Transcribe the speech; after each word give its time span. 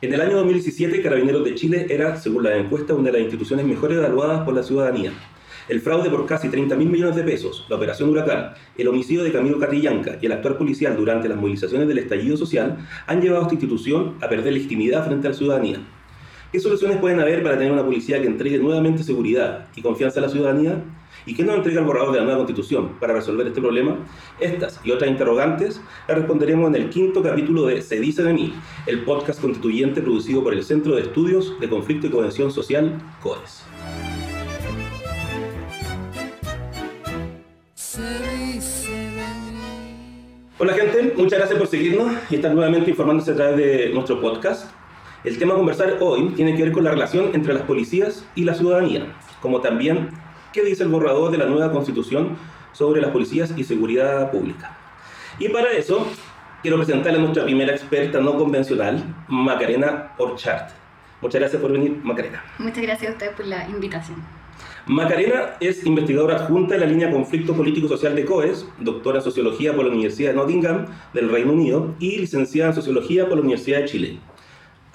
En 0.00 0.14
el 0.14 0.20
año 0.20 0.36
2017, 0.36 1.02
Carabineros 1.02 1.44
de 1.44 1.56
Chile 1.56 1.86
era, 1.90 2.14
según 2.14 2.44
la 2.44 2.56
encuesta, 2.56 2.94
una 2.94 3.06
de 3.06 3.14
las 3.14 3.22
instituciones 3.22 3.66
mejor 3.66 3.92
evaluadas 3.92 4.44
por 4.44 4.54
la 4.54 4.62
ciudadanía. 4.62 5.12
El 5.68 5.80
fraude 5.80 6.08
por 6.08 6.24
casi 6.24 6.48
30 6.48 6.76
mil 6.76 6.88
millones 6.88 7.16
de 7.16 7.24
pesos, 7.24 7.66
la 7.68 7.74
operación 7.74 8.08
Huracán, 8.10 8.52
el 8.76 8.86
homicidio 8.86 9.24
de 9.24 9.32
Camilo 9.32 9.58
Catrillanca 9.58 10.16
y 10.22 10.26
el 10.26 10.30
actuar 10.30 10.56
policial 10.56 10.94
durante 10.94 11.28
las 11.28 11.36
movilizaciones 11.36 11.88
del 11.88 11.98
estallido 11.98 12.36
social 12.36 12.78
han 13.08 13.20
llevado 13.20 13.40
a 13.40 13.46
esta 13.46 13.54
institución 13.56 14.14
a 14.20 14.28
perder 14.28 14.52
legitimidad 14.52 15.04
frente 15.04 15.26
a 15.26 15.30
la 15.30 15.36
ciudadanía. 15.36 15.80
¿Qué 16.52 16.60
soluciones 16.60 16.98
pueden 16.98 17.18
haber 17.18 17.42
para 17.42 17.58
tener 17.58 17.72
una 17.72 17.84
policía 17.84 18.20
que 18.20 18.28
entregue 18.28 18.58
nuevamente 18.58 19.02
seguridad 19.02 19.66
y 19.74 19.82
confianza 19.82 20.20
a 20.20 20.22
la 20.22 20.28
ciudadanía? 20.28 20.80
¿Y 21.26 21.34
qué 21.34 21.42
nos 21.44 21.56
entrega 21.56 21.80
el 21.80 21.86
borrador 21.86 22.12
de 22.12 22.18
la 22.18 22.24
nueva 22.24 22.38
constitución 22.38 22.94
para 23.00 23.14
resolver 23.14 23.46
este 23.46 23.60
problema? 23.60 23.96
Estas 24.40 24.80
y 24.84 24.90
otras 24.90 25.10
interrogantes 25.10 25.80
las 26.06 26.18
responderemos 26.18 26.68
en 26.68 26.82
el 26.82 26.90
quinto 26.90 27.22
capítulo 27.22 27.66
de 27.66 27.82
Se 27.82 28.00
dice 28.00 28.22
de 28.22 28.32
mí, 28.32 28.54
el 28.86 29.04
podcast 29.04 29.40
constituyente 29.40 30.00
producido 30.00 30.42
por 30.42 30.54
el 30.54 30.62
Centro 30.64 30.94
de 30.94 31.02
Estudios 31.02 31.58
de 31.60 31.68
Conflicto 31.68 32.06
y 32.06 32.10
Cohesión 32.10 32.50
Social, 32.50 33.00
COES. 33.22 33.64
Hola 40.60 40.72
gente, 40.72 41.14
muchas 41.16 41.38
gracias 41.38 41.58
por 41.58 41.68
seguirnos 41.68 42.12
y 42.30 42.34
estar 42.34 42.52
nuevamente 42.52 42.90
informándose 42.90 43.30
a 43.30 43.36
través 43.36 43.56
de 43.56 43.90
nuestro 43.94 44.20
podcast. 44.20 44.68
El 45.24 45.38
tema 45.38 45.54
a 45.54 45.56
conversar 45.56 45.98
hoy 46.00 46.30
tiene 46.30 46.56
que 46.56 46.64
ver 46.64 46.72
con 46.72 46.84
la 46.84 46.90
relación 46.90 47.30
entre 47.32 47.54
las 47.54 47.62
policías 47.62 48.24
y 48.34 48.44
la 48.44 48.54
ciudadanía, 48.54 49.16
como 49.40 49.60
también 49.60 50.10
qué 50.58 50.64
dice 50.64 50.82
el 50.82 50.88
borrador 50.88 51.30
de 51.30 51.38
la 51.38 51.46
nueva 51.46 51.70
constitución 51.70 52.36
sobre 52.72 53.00
las 53.00 53.10
policías 53.10 53.54
y 53.56 53.62
seguridad 53.62 54.30
pública. 54.32 54.76
Y 55.38 55.48
para 55.50 55.70
eso 55.70 56.06
quiero 56.62 56.76
presentarle 56.78 57.18
a 57.18 57.22
nuestra 57.22 57.44
primera 57.44 57.72
experta 57.72 58.20
no 58.20 58.36
convencional, 58.36 59.02
Macarena 59.28 60.14
Orchard. 60.18 60.72
Muchas 61.20 61.40
gracias 61.40 61.62
por 61.62 61.72
venir, 61.72 61.96
Macarena. 62.02 62.42
Muchas 62.58 62.82
gracias 62.82 63.10
a 63.10 63.12
ustedes 63.12 63.34
por 63.34 63.46
la 63.46 63.68
invitación. 63.68 64.16
Macarena 64.86 65.56
es 65.60 65.84
investigadora 65.86 66.36
adjunta 66.36 66.74
de 66.74 66.80
la 66.80 66.86
línea 66.86 67.10
Conflicto 67.10 67.54
Político-Social 67.54 68.16
de 68.16 68.24
COES, 68.24 68.66
doctora 68.80 69.18
en 69.18 69.24
Sociología 69.24 69.74
por 69.74 69.84
la 69.84 69.92
Universidad 69.92 70.30
de 70.30 70.36
Nottingham 70.36 70.86
del 71.12 71.30
Reino 71.30 71.52
Unido 71.52 71.94
y 72.00 72.18
licenciada 72.18 72.70
en 72.70 72.74
Sociología 72.74 73.28
por 73.28 73.36
la 73.36 73.42
Universidad 73.42 73.80
de 73.80 73.84
Chile. 73.84 74.18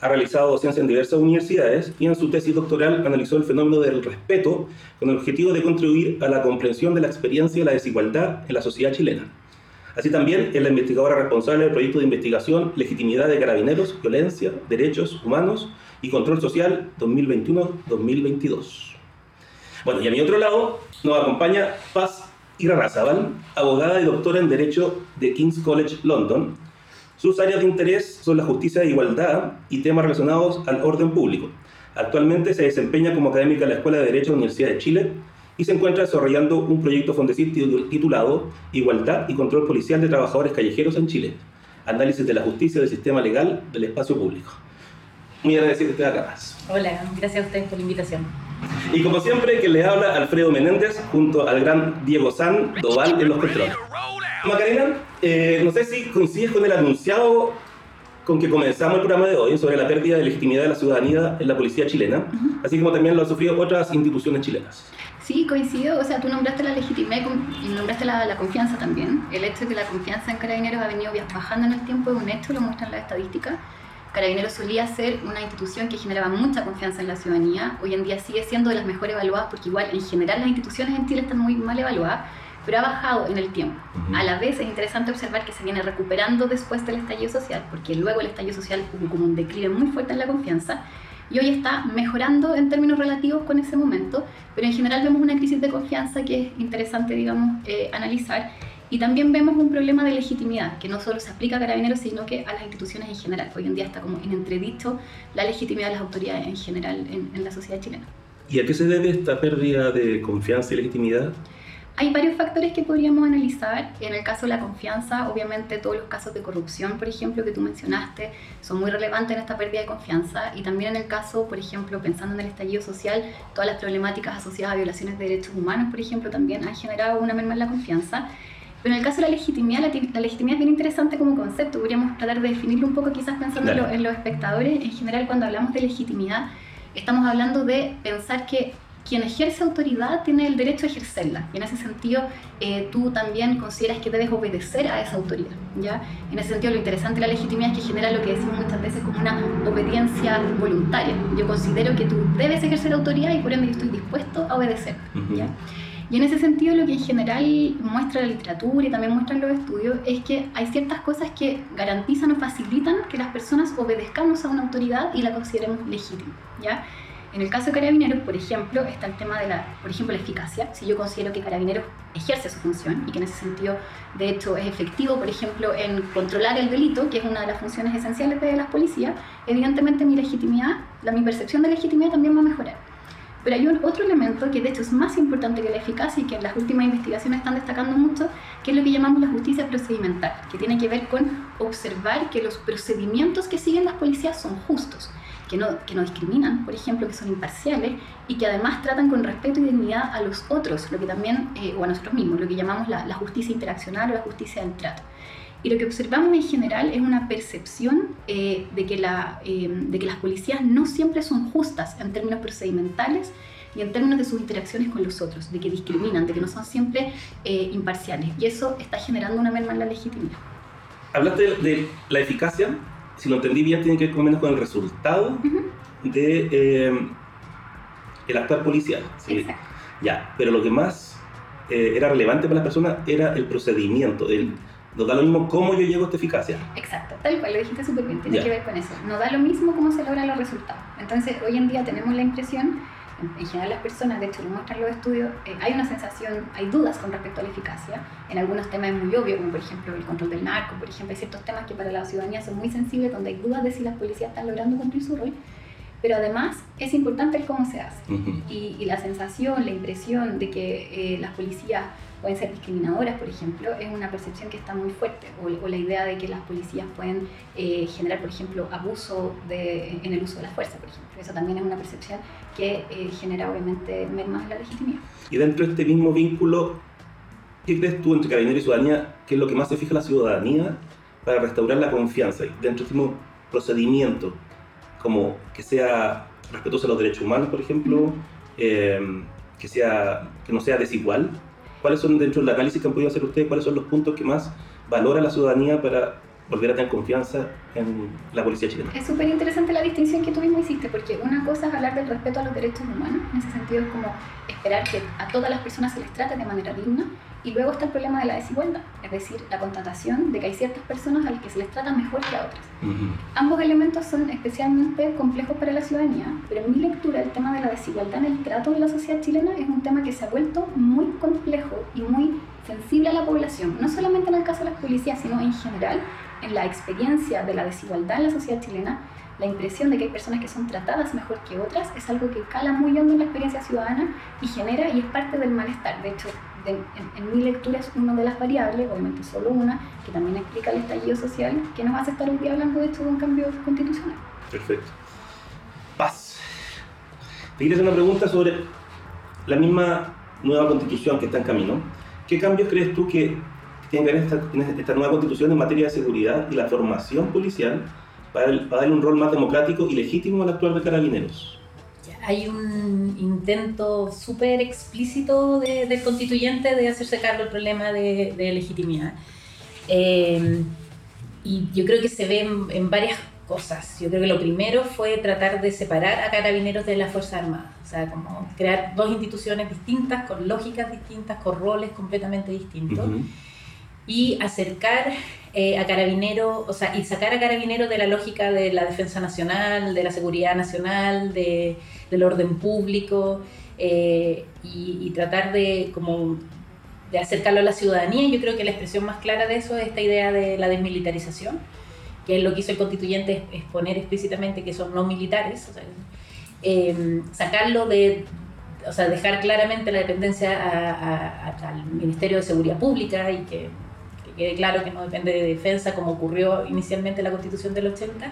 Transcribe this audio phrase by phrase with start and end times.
[0.04, 4.04] Ha realizado docencia en diversas universidades y en su tesis doctoral analizó el fenómeno del
[4.04, 4.68] respeto
[5.00, 8.54] con el objetivo de contribuir a la comprensión de la experiencia de la desigualdad en
[8.54, 9.32] la sociedad chilena.
[9.95, 15.23] Así también es la investigadora responsable del proyecto de investigación Legitimidad de Carabineros, Violencia, Derechos
[15.23, 15.70] Humanos
[16.02, 18.98] y Control Social 2021-2022.
[19.86, 25.02] Bueno, y a mi otro lado nos acompaña Paz Irarrázaval, abogada y doctora en Derecho
[25.16, 26.58] de King's College London.
[27.24, 31.50] Sus áreas de interés son la justicia e igualdad y temas relacionados al orden público.
[31.96, 35.12] Actualmente se desempeña como académica en la Escuela de Derecho de la Universidad de Chile
[35.56, 37.54] y se encuentra desarrollando un proyecto Fondesit
[37.90, 41.34] titulado Igualdad y Control Policial de Trabajadores Callejeros en Chile.
[41.86, 44.52] Análisis de la justicia del sistema legal del espacio público.
[45.44, 46.36] Muy agradecido que esté acá.
[46.68, 48.26] Hola, gracias a ustedes por la invitación.
[48.92, 53.30] Y como siempre, que les habla Alfredo Menéndez junto al gran Diego San Doval en
[53.30, 53.78] los controles.
[54.43, 57.54] Macarena, eh, no sé si coincides con el anunciado
[58.26, 61.37] con que comenzamos el programa de hoy sobre la pérdida de legitimidad de la ciudadanía
[61.39, 62.26] en la policía chilena,
[62.64, 64.92] así como también lo han sufrido otras instituciones chilenas.
[65.23, 65.99] Sí, coincido.
[65.99, 67.21] O sea, tú nombraste la legitimidad
[67.64, 69.23] y nombraste la, la, confianza también.
[69.32, 72.17] El hecho de que la confianza en Carabineros ha venido bajando en el tiempo es
[72.17, 73.55] un hecho, lo muestran las estadísticas.
[74.14, 77.77] Carabineros solía ser una institución que generaba mucha confianza en la ciudadanía.
[77.82, 80.99] Hoy en día sigue siendo de las mejor evaluadas porque igual en general las instituciones
[80.99, 82.26] en Chile están muy mal evaluadas,
[82.66, 83.80] pero ha bajado en el tiempo.
[84.14, 87.96] A la vez es interesante observar que se viene recuperando después del estallido social, porque
[87.96, 90.84] luego el estallido social hubo como un declive muy fuerte en la confianza
[91.30, 94.26] y hoy está mejorando en términos relativos con ese momento,
[94.56, 98.52] pero en general vemos una crisis de confianza que es interesante, digamos, eh, analizar
[98.94, 102.28] y también vemos un problema de legitimidad, que no solo se aplica a carabineros, sino
[102.28, 103.52] que a las instituciones en general.
[103.56, 105.00] Hoy en día está como en entredicho
[105.34, 108.06] la legitimidad de las autoridades en general en, la sociedad chilena.
[108.50, 111.34] ¿Y a qué se debe esta pérdida de confianza y legitimidad?
[111.95, 113.93] Hay varios factores que podríamos analizar.
[113.99, 117.52] En el caso de la confianza, obviamente todos los casos de corrupción, por ejemplo, que
[117.52, 118.31] tú mencionaste,
[118.61, 120.53] son muy relevantes en esta pérdida de confianza.
[120.55, 124.37] Y también en el caso, por ejemplo, pensando en el estallido social, todas las problemáticas
[124.37, 127.67] asociadas a violaciones de derechos humanos, por ejemplo, también han generado una merma en la
[127.67, 128.27] confianza.
[128.81, 131.80] Pero en el caso de la legitimidad, la, legitimidad es bien interesante como concepto.
[131.80, 134.83] Podríamos tratar de definirlo un poco quizás pensando en, los espectadores.
[134.83, 136.48] En general, cuando hablamos de legitimidad,
[136.95, 138.74] estamos hablando de pensar que
[139.07, 141.50] quien ejerce autoridad tiene el derecho a ejercerla.
[141.53, 142.24] Y en ese sentido,
[142.59, 145.51] eh, tú también consideras que debes obedecer a esa autoridad.
[145.80, 146.01] ¿ya?
[146.31, 148.81] En ese sentido, lo interesante de la legitimidad es que genera lo que decimos muchas
[148.81, 151.15] veces como una obediencia voluntaria.
[151.38, 154.95] Yo considero que tú debes ejercer autoridad y por ende yo estoy dispuesto a obedecer.
[155.35, 155.47] ¿ya?
[156.09, 159.51] Y en ese sentido lo que en general muestra la literatura y también muestran los
[159.51, 164.50] estudios es que hay ciertas cosas que garantizan o facilitan que las personas obedezcamos a
[164.50, 166.85] una autoridad y la consideremos legítima, ¿ya?
[167.33, 170.21] En el caso de Carabineros, por ejemplo, está el tema de la, por ejemplo, la
[170.21, 170.71] eficacia.
[170.75, 171.83] Si yo considero que Carabineros
[172.13, 173.75] ejerce su función y que en ese sentido,
[174.19, 177.60] de hecho, es efectivo, por ejemplo, en controlar el delito, que es una de las
[177.60, 179.16] funciones esenciales de las policías,
[179.48, 182.77] evidentemente mi legitimidad, la, mi percepción de legitimidad también va a mejorar.
[183.44, 186.27] Pero hay un otro elemento que de hecho es más importante que la eficacia y
[186.27, 188.30] que en las últimas investigaciones están destacando mucho,
[188.63, 192.44] que es lo que llamamos la justicia procedimental, que tiene que ver con observar que
[192.44, 195.09] los procedimientos que siguen las policías son justos,
[195.53, 197.91] que no, que no discriminan, por ejemplo, que son imparciales
[198.27, 201.75] y que además tratan con respeto y dignidad a los otros, lo que también, eh,
[201.77, 204.73] o a nosotros mismos, lo que llamamos la, la justicia interaccional o la justicia del
[204.73, 205.03] trato.
[205.61, 210.00] Y lo que observamos en general es una percepción eh, de, que la, eh, de
[210.00, 213.31] que las policías no siempre son justas en términos procedimentales
[213.75, 216.47] y en términos de sus interacciones con los otros, de que discriminan, de que no
[216.47, 217.13] son siempre
[217.45, 218.29] eh, imparciales.
[218.39, 220.38] Y eso está generando una merma en la legitimidad.
[221.13, 222.75] Hablaste de la eficacia
[223.18, 225.38] si lo entendí bien, tiene que ver con menos con el resultado
[226.04, 227.07] de eh,
[228.27, 229.01] el actuar policial.
[230.01, 231.19] Ya, pero lo que más
[231.69, 234.54] eh, era relevante para las personas era el procedimiento, el,
[234.95, 236.57] nos da lo mismo cómo yo llego a esta eficacia.
[236.75, 238.94] Exacto, tal cual, lo dijiste súper bien, tiene que ver con eso.
[239.07, 240.81] No da lo mismo cómo se logran los resultados.
[241.00, 242.81] Entonces, hoy en día tenemos la impresión,
[243.37, 246.67] en general las personas, de hecho lo muestran los estudios, eh, hay una sensación, hay
[246.67, 248.01] dudas con respecto a la eficacia.
[248.29, 251.11] En algunos temas es muy obvio, como por ejemplo el control del narco, por ejemplo,
[251.11, 253.83] hay ciertos temas que para la ciudadanía son muy sensibles, donde hay dudas de si
[253.83, 255.33] las policías están logrando cumplir su rol
[256.03, 258.03] pero además es importante el cómo se hace.
[258.49, 261.85] y, la sensación, la impresión de que eh, las policías
[262.23, 266.05] pueden ser discriminadoras, por ejemplo, es una percepción que está muy fuerte, o, la idea
[266.05, 267.27] de que las policías pueden
[267.57, 271.19] eh, generar, por ejemplo, abuso de, en el uso de la fuerza, por ejemplo.
[271.19, 272.21] Eso también es una percepción
[272.55, 275.01] que eh, genera, obviamente, más la legitimidad.
[275.29, 276.79] Y dentro de este mismo vínculo,
[277.65, 279.15] ¿qué crees tú entre carabinero y ciudadanía?
[279.27, 280.77] ¿Qué es lo que más se fija la ciudadanía
[281.25, 282.45] para restaurar la confianza?
[282.61, 283.15] Dentro de este mismo
[283.51, 284.33] procedimiento,
[285.01, 288.13] como que sea respetuoso a los derechos humanos, por ejemplo,
[288.57, 289.23] eh,
[289.59, 291.31] que, sea, que no sea desigual.
[291.83, 294.24] ¿Cuáles son, dentro del análisis que han podido hacer ustedes, cuáles son los puntos que
[294.24, 294.50] más
[294.89, 296.15] valora la ciudadanía para
[296.50, 297.45] volver a tener confianza
[297.75, 298.89] en la policía chilena?
[298.95, 302.07] Es súper interesante la distinción que tú mismo hiciste, porque una cosa es hablar del
[302.07, 304.07] respeto a los derechos humanos, en ese sentido es como
[304.47, 307.06] esperar que a todas las personas se les trate de manera digna,
[307.44, 310.54] y luego está el problema de la desigualdad, es decir, la constatación de que hay
[310.54, 312.62] ciertas personas a las que se les trata mejor que a otras.
[313.36, 317.62] Ambos elementos son especialmente complejos para la ciudadanía, pero en mi lectura el tema de
[317.62, 320.30] la desigualdad en el trato de la sociedad chilena es un tema que se ha
[320.30, 324.72] vuelto muy complejo y muy sensible a la población, no solamente en el caso de
[324.72, 326.00] las policías, sino en general
[326.42, 329.00] en la experiencia de la desigualdad en la sociedad chilena
[329.40, 332.42] la impresión de que hay personas que son tratadas mejor que otras es algo que
[332.44, 336.01] cala muy hondo en la experiencia ciudadana y genera y es parte del malestar.
[336.04, 336.30] De hecho,
[336.65, 340.81] en, mi lectura es una de las variables, obviamente solo una, que también explica el
[340.81, 344.15] estallido social, que nos hace estar hoy día hablando de esto de un cambio constitucional.
[344.50, 344.86] Perfecto.
[345.98, 346.39] Paz.
[347.57, 348.54] Te quería hacer una pregunta sobre
[349.48, 350.13] la misma
[350.44, 351.81] nueva constitución que está en camino.
[352.27, 353.38] ¿Qué cambios crees tú que
[353.89, 354.42] tiene que haber esta,
[354.80, 357.83] esta nueva constitución en materia de seguridad y la formación policial
[358.31, 361.59] para, darle un rol más democrático y legítimo al actuar de carabineros?
[362.25, 369.13] Hay un intento súper explícito del constituyente de hacerse cargo del problema de, legitimidad.
[369.89, 370.63] Eh,
[371.43, 373.99] y yo creo que se ve en, varias cosas.
[373.99, 377.73] Yo creo que lo primero fue tratar de separar a carabineros de la Fuerza Armada.
[377.83, 383.09] O sea, como crear dos instituciones distintas, con lógicas distintas, con roles completamente distintos.
[384.07, 385.13] Y acercar
[385.53, 389.19] eh, a Carabinero, o sea, y sacar a Carabinero de la lógica de la defensa
[389.19, 391.77] nacional, de la seguridad nacional, de,
[392.13, 393.42] del orden público,
[393.77, 396.38] eh, y, tratar de, como,
[397.12, 398.30] de acercarlo a la ciudadanía.
[398.30, 401.60] Yo creo que la expresión más clara de eso es esta idea de la desmilitarización,
[402.25, 405.83] que es lo que hizo el constituyente exponer explícitamente que son no militares, o sea,
[406.62, 408.25] eh, sacarlo de,
[408.88, 413.69] o sea, dejar claramente la dependencia al Ministerio de Seguridad Pública y que
[414.38, 418.31] quede claro que no depende de defensa, como ocurrió inicialmente en la Constitución del 80.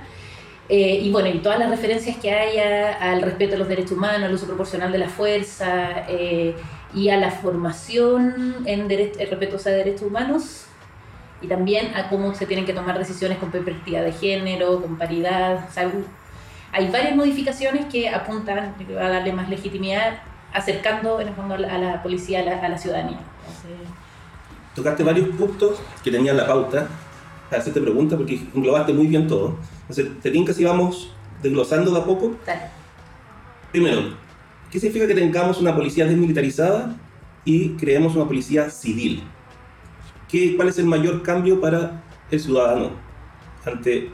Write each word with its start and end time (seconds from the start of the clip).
Eh, 0.69 0.99
y 1.03 1.11
bueno, 1.11 1.27
y 1.27 1.39
todas 1.39 1.59
las 1.59 1.69
referencias 1.69 2.17
que 2.17 2.31
haya 2.31 2.93
al 2.93 3.21
respeto 3.21 3.55
a 3.55 3.57
los 3.57 3.67
derechos 3.67 3.93
humanos, 3.93 4.23
al 4.23 4.33
uso 4.33 4.45
proporcional 4.45 4.91
de 4.91 4.97
la 4.99 5.09
fuerza 5.09 6.05
eh, 6.07 6.55
y 6.93 7.09
a 7.09 7.17
la 7.17 7.31
formación 7.31 8.55
en 8.65 8.89
respeto 8.89 9.57
a 9.57 9.69
derechos 9.69 10.03
humanos 10.03 10.65
y 11.41 11.47
también 11.47 11.93
a 11.95 12.07
cómo 12.09 12.33
se 12.35 12.45
tienen 12.45 12.65
que 12.65 12.73
tomar 12.73 12.97
decisiones 12.97 13.37
con 13.37 13.51
perspectiva 13.51 14.01
de 14.01 14.13
género, 14.13 14.81
con 14.81 14.97
paridad. 14.97 15.67
hay 16.71 16.89
varias 16.89 17.15
modificaciones 17.15 17.85
que 17.87 18.07
apuntan 18.07 18.75
a 18.99 19.09
darle 19.09 19.33
más 19.33 19.49
legitimidad, 19.49 20.21
acercando 20.53 21.19
en 21.19 21.29
el 21.29 21.33
fondo 21.33 21.55
a 21.55 21.57
la, 21.57 22.03
policía, 22.03 22.39
a 22.39 22.69
la, 22.69 22.77
ciudadanía 22.77 23.19
tocaste 24.75 25.03
varios 25.03 25.29
puntos 25.29 25.79
que 26.03 26.11
tenían 26.11 26.37
la 26.37 26.47
pauta 26.47 26.87
para 27.49 27.61
hacerte 27.61 27.81
preguntas 27.81 28.17
porque 28.17 28.41
englobaste 28.55 28.93
muy 28.93 29.07
bien 29.07 29.27
todo. 29.27 29.55
Entonces, 29.91 30.21
¿te 30.21 30.31
tinca 30.31 30.53
si 30.53 30.63
vamos 30.63 31.11
desglosando 31.43 31.91
de 31.91 31.99
a 31.99 32.05
poco? 32.05 32.37
Primero, 33.73 34.13
¿qué 34.71 34.79
significa 34.79 35.05
que 35.05 35.15
tengamos 35.15 35.59
una 35.59 35.75
policía 35.75 36.05
desmilitarizada 36.05 36.95
y 37.43 37.71
creemos 37.71 38.15
una 38.15 38.25
policía 38.25 38.69
civil? 38.69 39.21
¿Qué, 40.29 40.55
¿Cuál 40.55 40.69
es 40.69 40.79
el 40.79 40.85
mayor 40.85 41.21
cambio 41.23 41.59
para 41.59 42.01
el 42.31 42.39
ciudadano 42.39 42.91
ante 43.65 44.11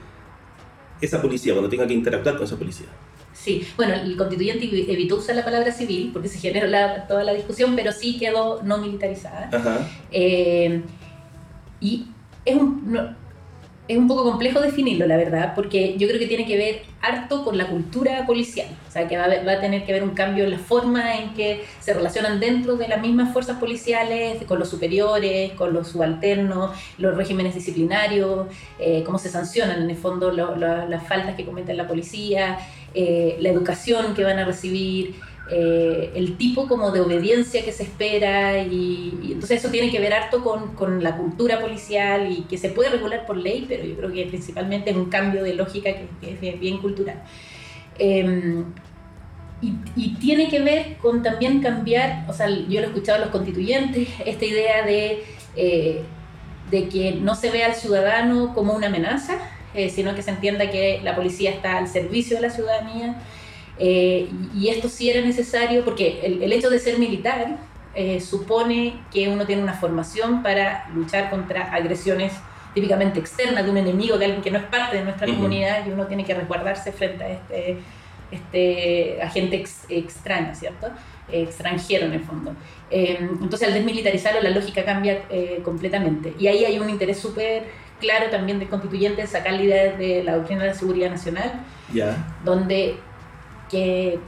esa 0.99 1.21
policía, 1.21 1.53
cuando 1.53 1.69
tenga 1.69 1.85
que 1.85 1.93
interactuar 1.93 2.37
con 2.37 2.45
esa 2.45 2.57
policía? 2.57 2.87
Sí, 3.31 3.67
bueno, 3.75 3.93
el 3.93 4.17
constituyente 4.17 4.65
evitó 4.91 5.17
usar 5.17 5.35
la 5.35 5.45
palabra 5.45 5.71
civil 5.71 6.09
porque 6.11 6.27
se 6.27 6.39
generó 6.39 6.67
toda 7.07 7.23
la 7.23 7.35
discusión, 7.35 7.75
pero 7.75 7.91
sí 7.91 8.17
quedó 8.17 8.63
no 8.63 8.79
militarizada. 8.79 9.51
Eh, 10.11 10.81
y 11.79 12.07
es 12.45 12.55
un, 12.55 13.15
es 13.87 13.97
un 13.97 14.07
poco 14.07 14.23
complejo 14.23 14.59
definirlo, 14.59 15.07
la 15.07 15.15
verdad, 15.15 15.53
porque 15.55 15.95
yo 15.97 16.07
creo 16.07 16.19
que 16.19 16.27
tiene 16.27 16.45
que 16.45 16.57
ver 16.57 16.81
harto 17.01 17.43
con 17.45 17.57
la 17.57 17.67
cultura 17.67 18.25
policial. 18.25 18.67
O 18.87 18.91
sea, 18.91 19.07
que 19.07 19.17
va 19.17 19.25
a, 19.25 19.59
tener 19.59 19.85
que 19.85 19.93
haber 19.93 20.03
un 20.03 20.11
cambio 20.11 20.43
en 20.43 20.51
la 20.51 20.59
forma 20.59 21.17
en 21.17 21.33
que 21.33 21.63
se 21.79 21.93
relacionan 21.93 22.39
dentro 22.39 22.75
de 22.75 22.87
las 22.87 23.01
mismas 23.01 23.31
fuerzas 23.31 23.57
policiales, 23.57 24.43
con 24.45 24.59
los 24.59 24.69
superiores, 24.69 25.53
con 25.53 25.73
los 25.73 25.89
subalternos, 25.89 26.75
los 26.97 27.15
regímenes 27.15 27.55
disciplinarios, 27.55 28.47
eh, 28.79 29.03
cómo 29.05 29.19
se 29.19 29.29
sancionan 29.29 29.81
en 29.81 29.89
el 29.89 29.97
fondo 29.97 30.31
las 30.31 31.07
faltas 31.07 31.35
que 31.35 31.45
comete 31.45 31.73
la 31.73 31.87
policía, 31.87 32.57
eh, 32.93 33.37
la 33.39 33.49
educación 33.49 34.13
que 34.15 34.23
van 34.23 34.39
a 34.39 34.45
recibir. 34.45 35.15
Eh, 35.49 36.11
el 36.15 36.35
tipo 36.35 36.67
como 36.67 36.91
de 36.91 36.99
obediencia 36.99 37.63
que 37.63 37.71
se 37.71 37.83
espera 37.83 38.61
y, 38.63 39.17
entonces 39.31 39.59
eso 39.59 39.69
tiene 39.69 39.89
que 39.89 39.99
ver 39.99 40.13
harto 40.13 40.43
con, 40.43 40.75
con, 40.75 41.01
la 41.01 41.15
cultura 41.15 41.61
policial 41.61 42.29
y 42.29 42.41
que 42.41 42.57
se 42.57 42.69
puede 42.69 42.89
regular 42.89 43.25
por 43.25 43.37
ley, 43.37 43.65
pero 43.65 43.85
yo 43.85 43.95
creo 43.95 44.11
que 44.11 44.25
principalmente 44.25 44.89
es 44.89 44.97
un 44.97 45.05
cambio 45.05 45.43
de 45.43 45.53
lógica 45.53 45.91
que, 45.93 46.51
es 46.51 46.59
bien 46.59 46.79
cultural. 46.79 47.23
Em, 47.97 48.65
y, 49.61 49.73
y, 49.95 50.15
tiene 50.15 50.49
que 50.49 50.59
ver 50.59 50.97
con 50.97 51.23
también 51.23 51.61
cambiar, 51.61 52.25
o 52.27 52.33
sea, 52.33 52.49
yo 52.49 52.81
lo 52.81 52.87
he 52.87 52.89
escuchado 52.89 53.19
a 53.19 53.21
los 53.21 53.29
constituyentes, 53.29 54.09
esta 54.25 54.45
idea 54.45 54.85
de, 54.85 55.23
eh, 55.55 56.03
de 56.69 56.89
que 56.89 57.13
no 57.13 57.35
se 57.35 57.51
vea 57.51 57.67
al 57.67 57.75
ciudadano 57.75 58.53
como 58.53 58.73
una 58.73 58.87
amenaza, 58.87 59.39
eh, 59.73 59.89
sino 59.89 60.13
que 60.13 60.21
se 60.21 60.31
entienda 60.31 60.69
que 60.69 60.99
la 61.03 61.15
policía 61.15 61.51
está 61.51 61.77
al 61.77 61.87
servicio 61.87 62.35
de 62.35 62.41
la 62.41 62.49
ciudadanía. 62.49 63.15
Eh, 63.79 64.29
y 64.55 64.69
esto 64.69 64.89
sí 64.89 65.09
era 65.09 65.21
necesario 65.21 65.85
porque 65.85 66.19
el, 66.23 66.41
el 66.41 66.53
hecho 66.53 66.69
de 66.69 66.79
ser 66.79 66.97
militar 66.97 67.57
eh, 67.93 68.19
supone 68.19 69.01
que 69.11 69.27
uno 69.29 69.45
tiene 69.45 69.61
una 69.61 69.73
formación 69.73 70.41
para 70.41 70.87
luchar 70.93 71.29
contra 71.29 71.71
agresiones 71.73 72.33
típicamente 72.73 73.19
externas 73.19 73.65
de 73.65 73.71
un 73.71 73.77
enemigo, 73.77 74.17
de 74.17 74.25
alguien 74.25 74.43
que 74.43 74.51
no 74.51 74.59
es 74.59 74.65
parte 74.65 74.97
de 74.97 75.03
nuestra 75.03 75.27
comunidad 75.27 75.85
y 75.85 75.91
uno 75.91 76.05
tiene 76.05 76.23
que 76.23 76.33
resguardarse 76.33 76.91
frente 76.91 77.23
a 77.23 77.29
este, 77.29 77.77
este 78.31 79.21
agente 79.21 79.63
extraño, 79.89 80.53
¿cierto? 80.53 80.87
extranjero 81.29 82.05
en 82.05 82.13
el 82.13 82.23
fondo. 82.23 82.55
entonces 82.89 83.67
al 83.67 83.73
desmilitarizarlo 83.73 84.41
la 84.41 84.49
lógica 84.51 84.85
cambia 84.85 85.23
completamente 85.61 86.33
y 86.39 86.47
ahí 86.47 86.63
hay 86.63 86.79
un 86.79 86.89
interés 86.89 87.19
súper 87.19 87.65
claro 87.99 88.29
también 88.29 88.59
del 88.59 88.69
constituyente 88.69 89.23
de 89.23 89.27
sacar 89.27 89.53
la 89.53 89.61
idea 89.61 89.97
de 89.97 90.23
la 90.23 90.37
doctrina 90.37 90.61
de 90.61 90.67
la 90.69 90.73
seguridad 90.73 91.09
nacional, 91.09 91.51
donde 92.45 92.97
que 93.69 94.19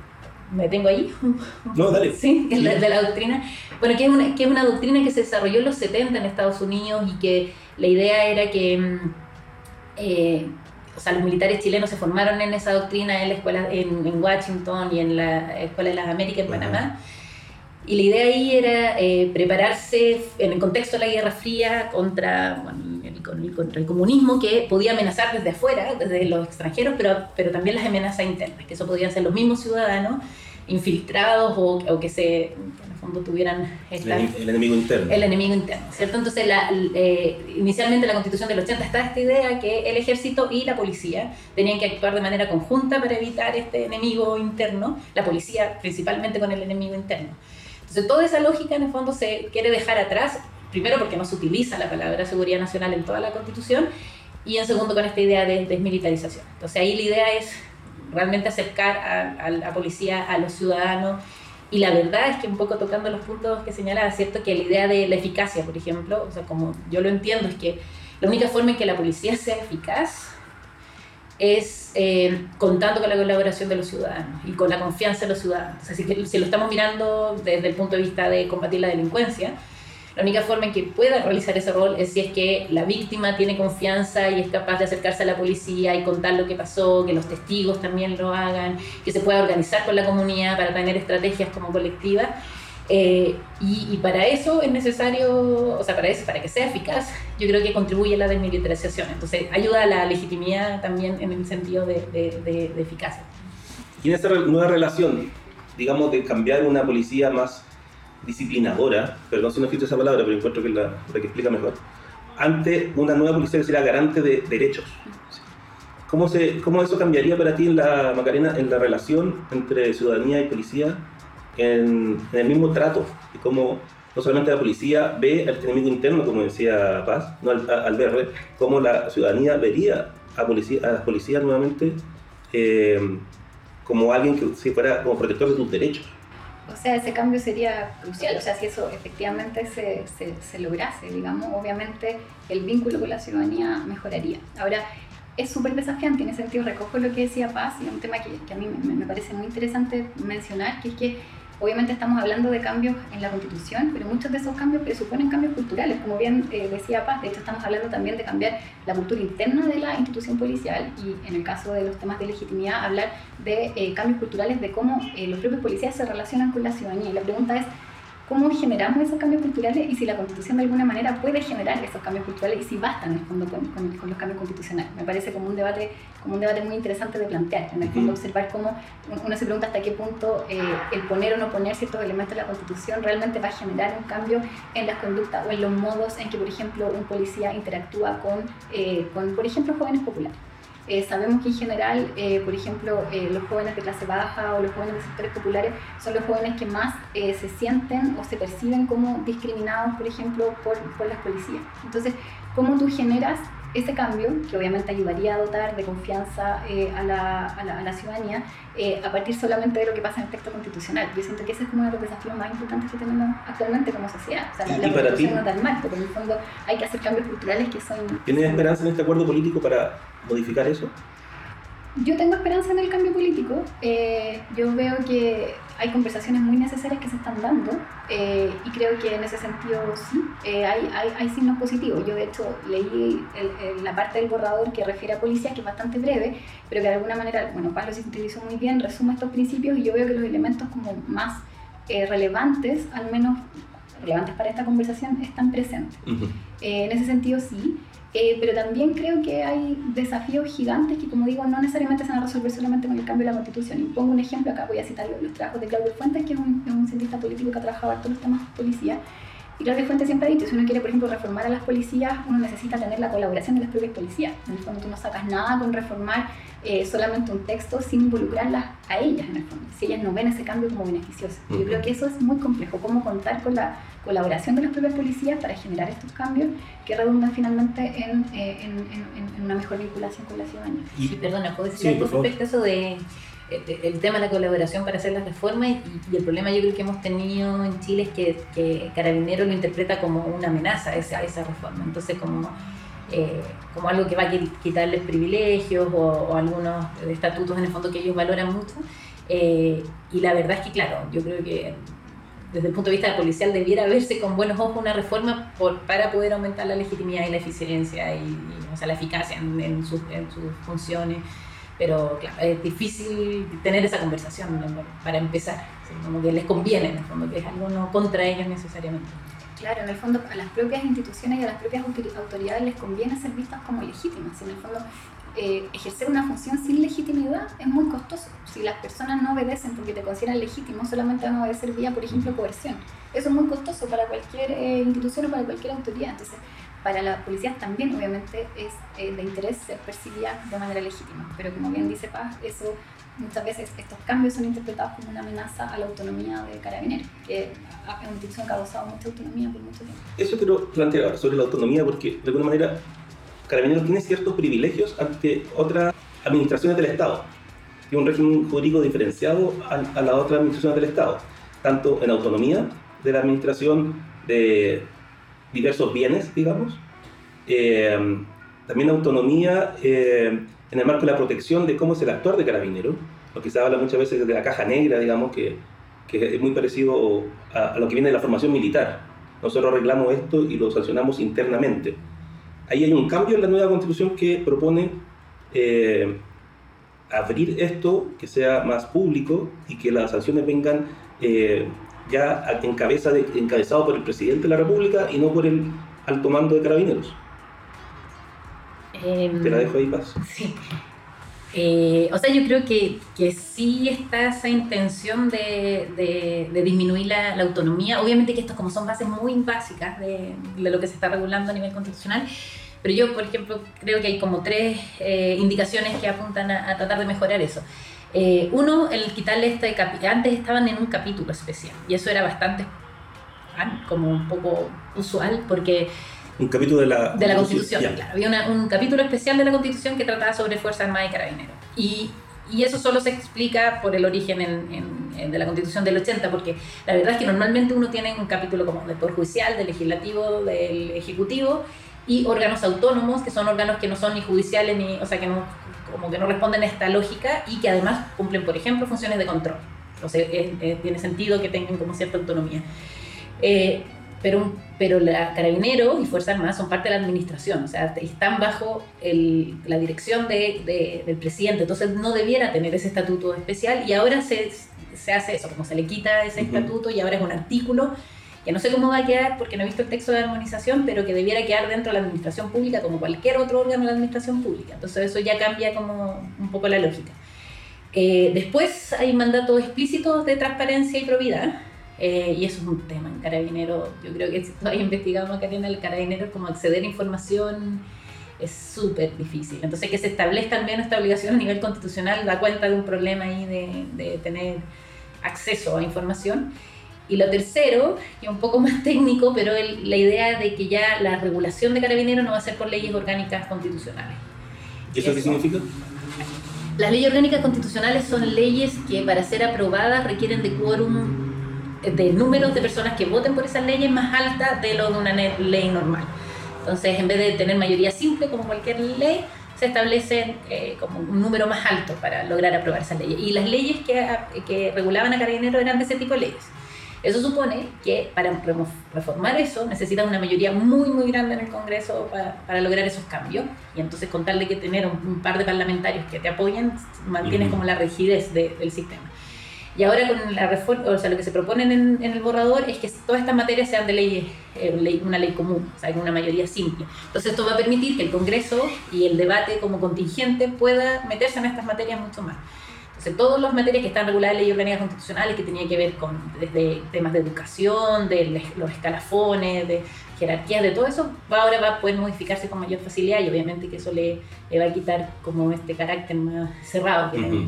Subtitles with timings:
[0.51, 1.13] me tengo ahí.
[1.75, 2.13] No, dale.
[2.13, 3.43] Sí, de la doctrina.
[3.79, 6.25] Bueno, que es, una, que es una doctrina que se desarrolló en los 70 en
[6.25, 9.13] Estados Unidos y que la idea era que, mm,
[9.97, 10.47] eh,
[10.95, 14.21] o sea, los militares chilenos se formaron en esa doctrina en la escuela en, en
[14.21, 16.99] Washington y en la Escuela de las Américas en Panamá.
[17.85, 22.63] Y la idea ahí era eh, prepararse en el contexto de la Guerra Fría contra,
[23.33, 27.75] el, contra el comunismo que podía amenazar desde afuera, desde los extranjeros, pero, pero también
[27.75, 30.23] las amenazas internas, que eso podían ser los mismos ciudadanos
[30.67, 34.11] infiltrados o, o que se en el fondo tuvieran el,
[34.49, 35.11] enemigo interno.
[35.11, 36.17] El enemigo interno, ¿cierto?
[36.17, 40.63] Entonces, la, eh, inicialmente la Constitución del 80 está esta idea que el ejército y
[40.65, 45.79] la policía tenían que actuar de manera conjunta para evitar este enemigo interno, la policía
[45.81, 47.29] principalmente con el enemigo interno.
[47.81, 50.39] Entonces, toda esa lógica en el fondo se quiere dejar atrás,
[50.71, 53.87] primero porque no se utiliza la palabra seguridad nacional en toda la Constitución,
[54.45, 56.45] y en segundo con esta idea de desmilitarización.
[56.53, 57.51] Entonces, ahí la idea es
[58.11, 61.21] realmente acercar a, la policía a los ciudadanos.
[61.71, 64.41] Y la verdad es que un poco tocando los puntos que señalaba, ¿cierto?
[64.41, 67.55] Que la idea de la eficacia, por ejemplo, o sea, como yo lo entiendo, es
[67.55, 67.79] que
[68.21, 70.29] la única forma en que la policía sea eficaz
[71.37, 75.39] es eh, contando con la colaboración de los ciudadanos y con la confianza de los
[75.39, 75.89] ciudadanos.
[75.89, 79.53] Así que si lo estamos mirando desde el punto de vista de combatir la delincuencia,
[80.19, 83.37] la única forma en que pueda realizar ese rol es si es que la víctima
[83.37, 87.05] tiene confianza y es capaz de acercarse a la policía y contar lo que pasó,
[87.05, 90.97] que los testigos también lo hagan, que se pueda organizar con la comunidad para tener
[90.97, 92.35] estrategias como colectiva.
[92.89, 97.07] Eh, y, para eso es necesario, o sea, para eso, para que sea eficaz,
[97.39, 99.07] yo creo que contribuye a la desmilitarización.
[99.13, 103.23] Entonces, ayuda a la legitimidad también en el sentido de, de, de, eficacia.
[104.03, 105.31] Y en esta nueva relación,
[105.77, 107.63] digamos, de cambiar una policía más
[108.25, 111.49] disciplinadora, perdón si no escrito esa palabra, pero encuentro que es la, la que explica
[111.49, 111.73] mejor,
[112.37, 114.85] ante una nueva policía que será garante de derechos.
[116.09, 120.41] ¿Cómo, se, ¿Cómo eso cambiaría para ti en la Macarena, en la relación entre ciudadanía
[120.41, 120.97] y policía
[121.57, 123.79] en, el mismo trato, y cómo
[124.15, 128.31] no solamente la policía ve al enemigo interno, como decía Paz, no al, al ver,
[128.57, 131.93] cómo la ciudadanía vería a, policía, a las policías nuevamente
[132.53, 133.19] eh,
[133.83, 136.07] como alguien que si fuera como protector de tus derechos.
[136.73, 141.07] O sea, ese cambio sería crucial, o sea, si eso efectivamente se, se, se lograse,
[141.09, 142.17] digamos, obviamente
[142.49, 144.39] el vínculo con la ciudadanía mejoraría.
[144.57, 144.83] Ahora,
[145.37, 148.31] es súper desafiante, en ese sentido recojo lo que decía Paz y un tema que,
[148.45, 151.17] que a mí me, me, parece muy interesante mencionar, que es que
[151.61, 155.53] Obviamente estamos hablando de cambios en la Constitución, pero muchos de esos cambios presuponen cambios
[155.53, 157.21] culturales, como bien eh, decía Paz.
[157.21, 161.27] De hecho, estamos hablando también de cambiar la cultura interna de la institución policial y,
[161.27, 163.11] en el caso de los temas de legitimidad, hablar
[163.43, 167.09] de eh, cambios culturales, de cómo eh, los propios policías se relacionan con la ciudadanía.
[167.09, 167.65] Y la pregunta es,
[168.29, 171.99] cómo generamos esos cambios culturales y si la Constitución de alguna manera puede generar esos
[172.03, 174.91] cambios culturales y si bastan en el fondo con, con, los cambios constitucionales.
[174.95, 178.11] Me parece como un debate como un debate muy interesante de plantear, en el fondo
[178.11, 178.77] observar cómo
[179.25, 182.41] uno se pregunta hasta qué punto eh, el poner o no poner ciertos elementos de
[182.41, 184.41] la Constitución realmente va a generar un cambio
[184.75, 188.43] en las conductas o en los modos en que, por ejemplo, un policía interactúa con,
[188.71, 190.37] eh, con por ejemplo, jóvenes populares.
[190.89, 194.63] Eh, sabemos que en general, eh, por ejemplo, eh, los jóvenes de clase baja o
[194.63, 198.87] los jóvenes de sectores populares son los jóvenes que más se sienten o se perciben
[198.87, 201.61] como discriminados, por ejemplo, por, por las policías.
[201.85, 202.15] Entonces,
[202.55, 203.39] ¿cómo tú generas
[203.73, 207.93] ese cambio, que obviamente ayudaría a dotar de confianza a, la, a, la, a, la,
[207.93, 208.43] ciudadanía,
[209.03, 211.07] a partir solamente de lo que pasa en el texto constitucional.
[211.15, 214.09] Yo siento que ese es uno de los desafíos más importantes que tenemos actualmente como
[214.09, 214.47] sociedad.
[214.53, 216.85] O sea, la, la constitución no da el marco, pero en el fondo hay que
[216.85, 217.97] hacer cambios culturales que son...
[218.25, 219.97] ¿Tienes esperanza en este acuerdo político para
[220.27, 220.89] modificar eso?
[222.05, 223.63] Yo tengo esperanza en el cambio político.
[223.81, 227.71] Eh, yo veo que hay conversaciones muy necesarias que se están dando
[228.09, 232.05] eh, y creo que en ese sentido sí, eh, hay, hay, hay, signos positivos.
[232.05, 235.59] Yo de hecho leí el, el, la parte del borrador que refiere a policía, que
[235.59, 236.37] es bastante breve,
[236.69, 239.83] pero que de alguna manera, bueno, Paz lo sintetizó muy bien, resume estos principios y
[239.83, 241.41] yo veo que los elementos como más
[241.87, 243.39] relevantes, al menos
[244.01, 245.97] relevantes para esta conversación, están presentes.
[246.05, 246.29] Uh -huh.
[246.61, 247.79] en ese sentido sí.
[248.13, 252.23] Eh, pero también creo que hay desafíos gigantes que, como digo, no necesariamente se van
[252.23, 253.81] a resolver solamente con el cambio de la constitución.
[253.81, 256.33] Y pongo un ejemplo, acá voy a citar los, los trabajos de Claudio Fuentes, que
[256.33, 258.99] es un, un, cientista político que ha trabajado en todos los temas de policía,
[259.59, 262.13] Y Claudia Fuente siempre ha dicho, si uno quiere, por ejemplo, reformar a las policías,
[262.27, 264.33] uno necesita tener la colaboración de las propias policías.
[264.47, 266.29] En el fondo tú no sacas nada con reformar
[266.63, 270.29] eh, solamente un texto sin involucrarlas a ellas, en el fondo, si ellas no ven
[270.29, 271.37] ese cambio como beneficioso.
[271.51, 273.77] Yo creo que eso es muy complejo, cómo contar con la
[274.09, 276.49] colaboración de las propias policías para generar estos cambios
[276.83, 278.79] que redundan finalmente en, eh, en,
[279.37, 280.81] en, una mejor vinculación con la ciudadanía.
[280.97, 282.97] Y, perdona, ¿puedo decir algo respecto a eso de
[283.51, 285.69] el tema de la colaboración para hacer las reformas
[286.11, 289.53] y, el problema yo creo que hemos tenido en Chile es que, que Carabinero lo
[289.53, 292.49] interpreta como una amenaza a esa, esa reforma, entonces como,
[293.11, 293.41] eh,
[293.75, 294.31] como algo que va a
[294.63, 298.75] quitarles privilegios o, algunos estatutos en el fondo que ellos valoran mucho.
[299.31, 301.75] Eh, y la verdad es que, claro, yo creo que
[302.53, 306.11] desde el punto de vista policial debiera verse con buenos ojos una reforma por, para
[306.11, 308.37] poder aumentar la legitimidad y la eficiencia y,
[308.73, 310.01] o sea, la eficacia en, sus,
[310.65, 311.19] funciones
[311.77, 314.59] pero claro, es difícil tener esa conversación
[315.01, 315.65] para empezar,
[316.03, 319.07] como que les conviene en el fondo, que es algo no contra ellos necesariamente.
[319.57, 323.19] Claro, en el fondo a las propias instituciones y a las propias autoridades les conviene
[323.19, 324.41] ser vistas como legítimas.
[324.41, 324.79] En el fondo,
[325.35, 328.27] eh, ejercer una función sin legitimidad es muy costoso.
[328.51, 332.03] Si las personas no obedecen porque te consideran legítimo, solamente van a obedecer vía, por
[332.03, 332.75] ejemplo, coerción.
[333.13, 336.11] Eso es muy costoso para cualquier eh, institución o para cualquier autoridad.
[336.11, 336.37] Entonces,
[336.83, 341.53] para la policía también obviamente es eh, de interés ser percibida de manera legítima, pero
[341.53, 342.73] como bien dice Paz, eso
[343.17, 347.43] muchas veces estos cambios son interpretados como una amenaza a la autonomía de Carabineros, que
[347.43, 347.49] es
[347.85, 349.99] una institución que ha causado mucha autonomía por mucho tiempo.
[350.17, 352.79] Eso quiero plantear sobre la autonomía porque de alguna manera
[353.49, 357.23] Carabineros tiene ciertos privilegios ante otras administraciones del Estado.
[357.89, 361.17] Tiene un régimen jurídico diferenciado a, a las otras administraciones del Estado,
[361.61, 362.69] tanto en autonomía
[363.03, 363.95] de la administración
[364.27, 364.83] de
[365.51, 366.77] diversos bienes, digamos.
[367.47, 367.97] Eh,
[368.67, 370.39] también autonomía eh,
[370.71, 372.95] en el marco de la protección de cómo es el actuar de carabinero,
[373.33, 375.55] lo que se habla muchas veces de la caja negra, digamos, que,
[376.07, 379.01] que es muy parecido a, lo que viene de la formación militar.
[379.41, 381.95] Nosotros arreglamos esto y lo sancionamos internamente.
[382.69, 384.91] Ahí hay un cambio en la nueva constitución que propone
[385.53, 386.17] eh,
[387.11, 390.87] abrir esto, que sea más público y que las sanciones vengan
[392.09, 395.71] ya en cabeza de, encabezado por el presidente de la República y no por el
[396.05, 397.13] alto mando de carabineros.
[399.03, 400.15] Em, Te la dejo ahí, Paz.
[400.27, 400.53] Sí.
[401.53, 405.89] Eh, o sea, yo creo que, que, sí está esa intención de,
[406.53, 408.01] de, disminuir la, la, autonomía.
[408.01, 411.49] Obviamente que estas como son bases muy básicas de, de, lo que se está regulando
[411.49, 412.27] a nivel constitucional,
[412.81, 416.77] pero yo, por ejemplo, creo que hay como tres eh, indicaciones que apuntan a, a,
[416.77, 417.61] tratar de mejorar eso.
[418.13, 422.23] Eh, uno, el quitarle este capítulo, antes estaban en un capítulo especial y eso era
[422.23, 422.65] bastante
[423.87, 425.89] como un poco usual porque...
[426.39, 428.11] Un capítulo de la, de la Constitución, claro.
[428.13, 431.55] Había un capítulo especial de la Constitución que trataba sobre Fuerzas Armadas y Carabineros.
[431.75, 432.11] Y,
[432.49, 436.55] y eso solo se explica por el origen en, de la Constitución del 80, porque
[436.87, 440.43] la verdad es que normalmente uno tiene un capítulo como del Poder Judicial, del Legislativo,
[440.45, 441.65] del Ejecutivo,
[442.09, 445.27] y órganos autónomos, que son órganos que no son ni judiciales, ni, o sea, que
[445.27, 445.45] no
[445.91, 449.25] como que no responden a esta lógica y que además cumplen, por ejemplo, funciones de
[449.25, 449.57] control.
[450.03, 452.61] O sea, tiene sentido que tengan como cierta autonomía.
[453.41, 453.83] Eh,
[454.21, 458.37] pero, pero la Carabinero y Fuerza Armada son parte de la administración, o sea, están
[458.37, 463.93] bajo el, la dirección de, del presidente, entonces no debiera tener ese estatuto especial y
[463.93, 464.51] ahora se,
[464.93, 467.93] se hace eso, como se le quita ese estatuto y ahora es un artículo
[468.49, 470.83] que no sé cómo va a quedar porque no he visto el texto de armonización,
[470.83, 473.91] pero que debiera quedar dentro de la administración pública como cualquier otro órgano de la
[473.91, 474.73] administración pública.
[474.73, 477.11] Entonces eso ya cambia como un poco la lógica.
[477.93, 481.61] Eh, después hay mandatos explícitos de transparencia y probidad,
[481.99, 483.93] eh, y eso es un tema en Carabinero.
[484.03, 487.81] Yo creo que si todavía investigamos en el Carabinero, como acceder a información
[488.39, 489.59] es súper difícil.
[489.61, 493.25] Entonces que se establezca al esta obligación a nivel constitucional da cuenta de un problema
[493.25, 494.55] ahí de, de tener
[495.21, 496.51] acceso a información.
[497.09, 499.51] Y lo tercero, y un poco más técnico, pero
[499.83, 502.93] la idea de que ya la regulación de carabineros no va a ser por leyes
[502.93, 504.15] orgánicas constitucionales.
[504.93, 505.59] ¿Y eso, qué significa?
[506.77, 511.29] Las leyes orgánicas constitucionales son leyes que para ser aprobadas requieren de quórum
[511.81, 515.13] de números de personas que voten por esas leyes más alta de lo de una
[515.13, 516.03] ley normal.
[516.59, 519.25] Entonces, en vez de tener mayoría simple como cualquier ley,
[519.57, 523.19] se establece eh, como un número más alto para lograr aprobar esas leyes.
[523.19, 524.07] Y las leyes que,
[524.47, 526.45] que regulaban a carabineros eran de ese tipo de leyes.
[527.01, 528.41] Eso supone que para
[528.93, 532.09] reformar eso necesitan una mayoría muy, muy grande en el Congreso
[532.45, 533.45] para, lograr esos cambios.
[533.75, 536.73] Y entonces, con tal de que tener un, par de parlamentarios que te apoyen,
[537.07, 539.03] mantienes como la rigidez del sistema.
[539.77, 542.79] Y ahora con la reforma, o sea, lo que se propone en, el borrador es
[542.79, 546.11] que todas estas materias sean de ley, eh, una ley común, o sea, con una
[546.11, 546.85] mayoría simple.
[547.07, 551.39] Entonces esto va a permitir que el Congreso y el debate como contingente pueda meterse
[551.39, 552.35] en estas materias mucho más.
[552.99, 555.93] Entonces, todas las materias que están reguladas en leyes orgánicas constitucionales, que tenían que ver
[555.93, 559.83] con desde temas de educación, de los escalafones, de
[560.19, 563.77] jerarquías, de todo eso, ahora va a poder modificarse con mayor facilidad y obviamente que
[563.77, 564.19] eso le,
[564.59, 567.47] va a quitar como este carácter más cerrado que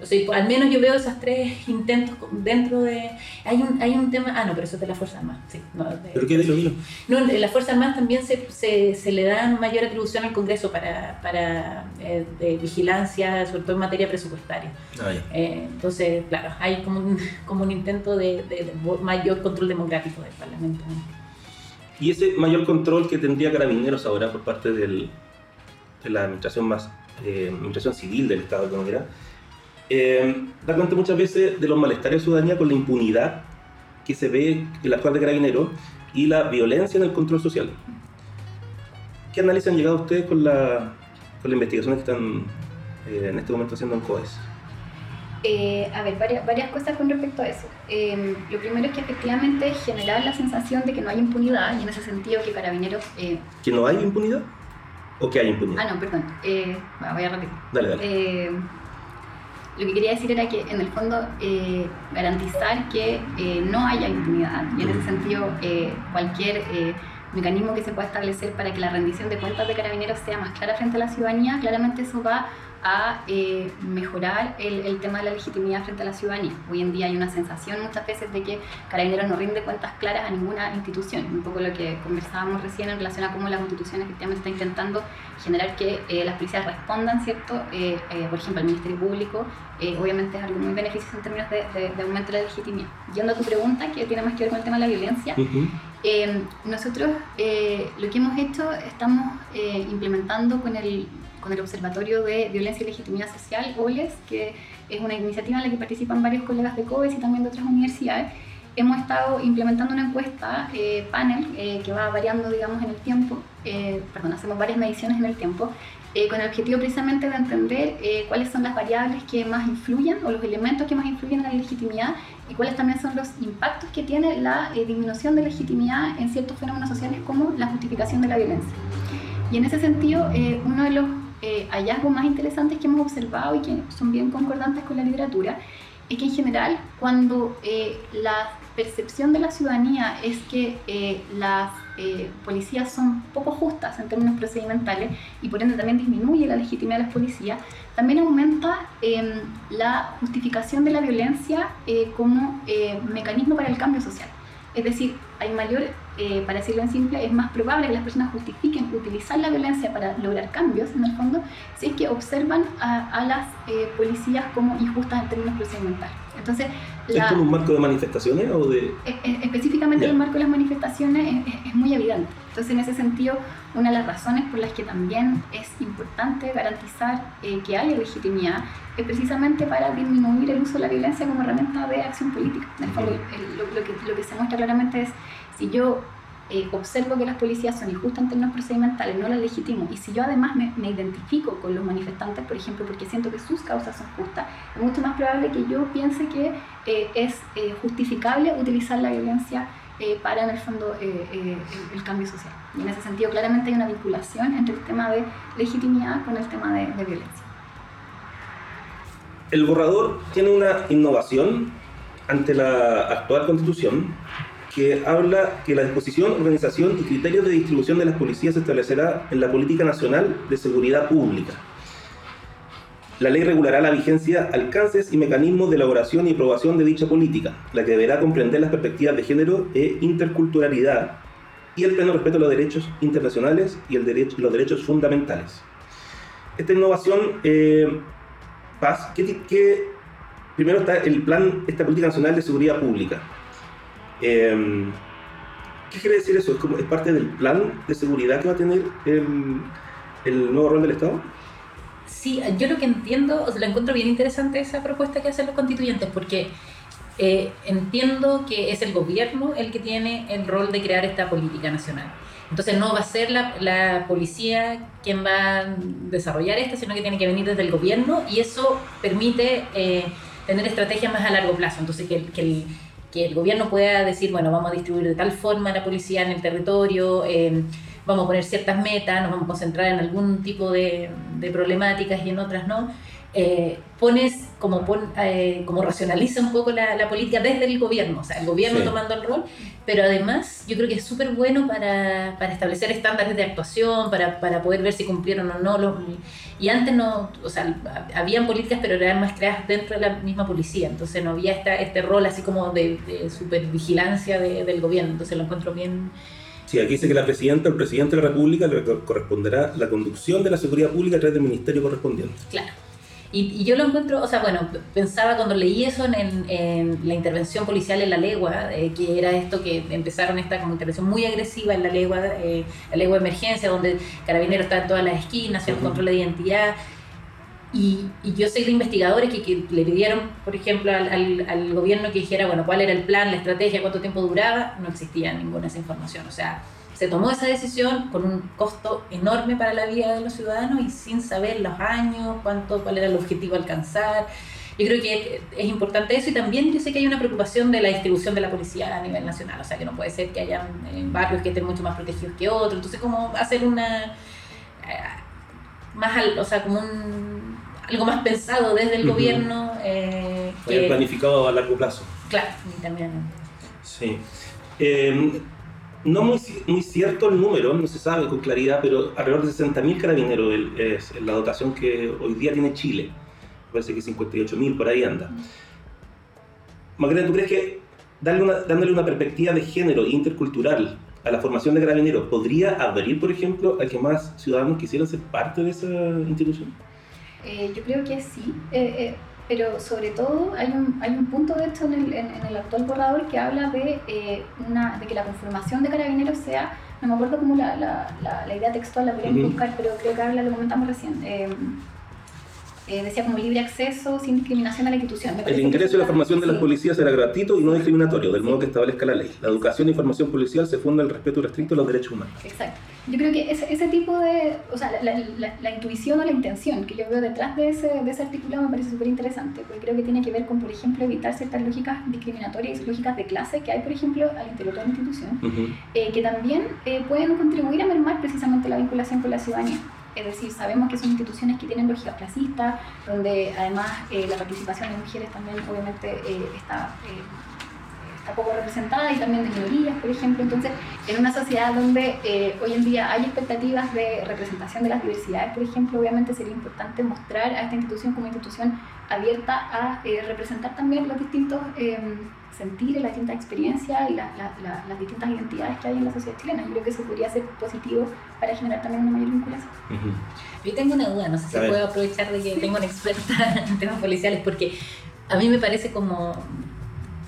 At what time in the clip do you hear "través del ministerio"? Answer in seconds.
311.18-311.82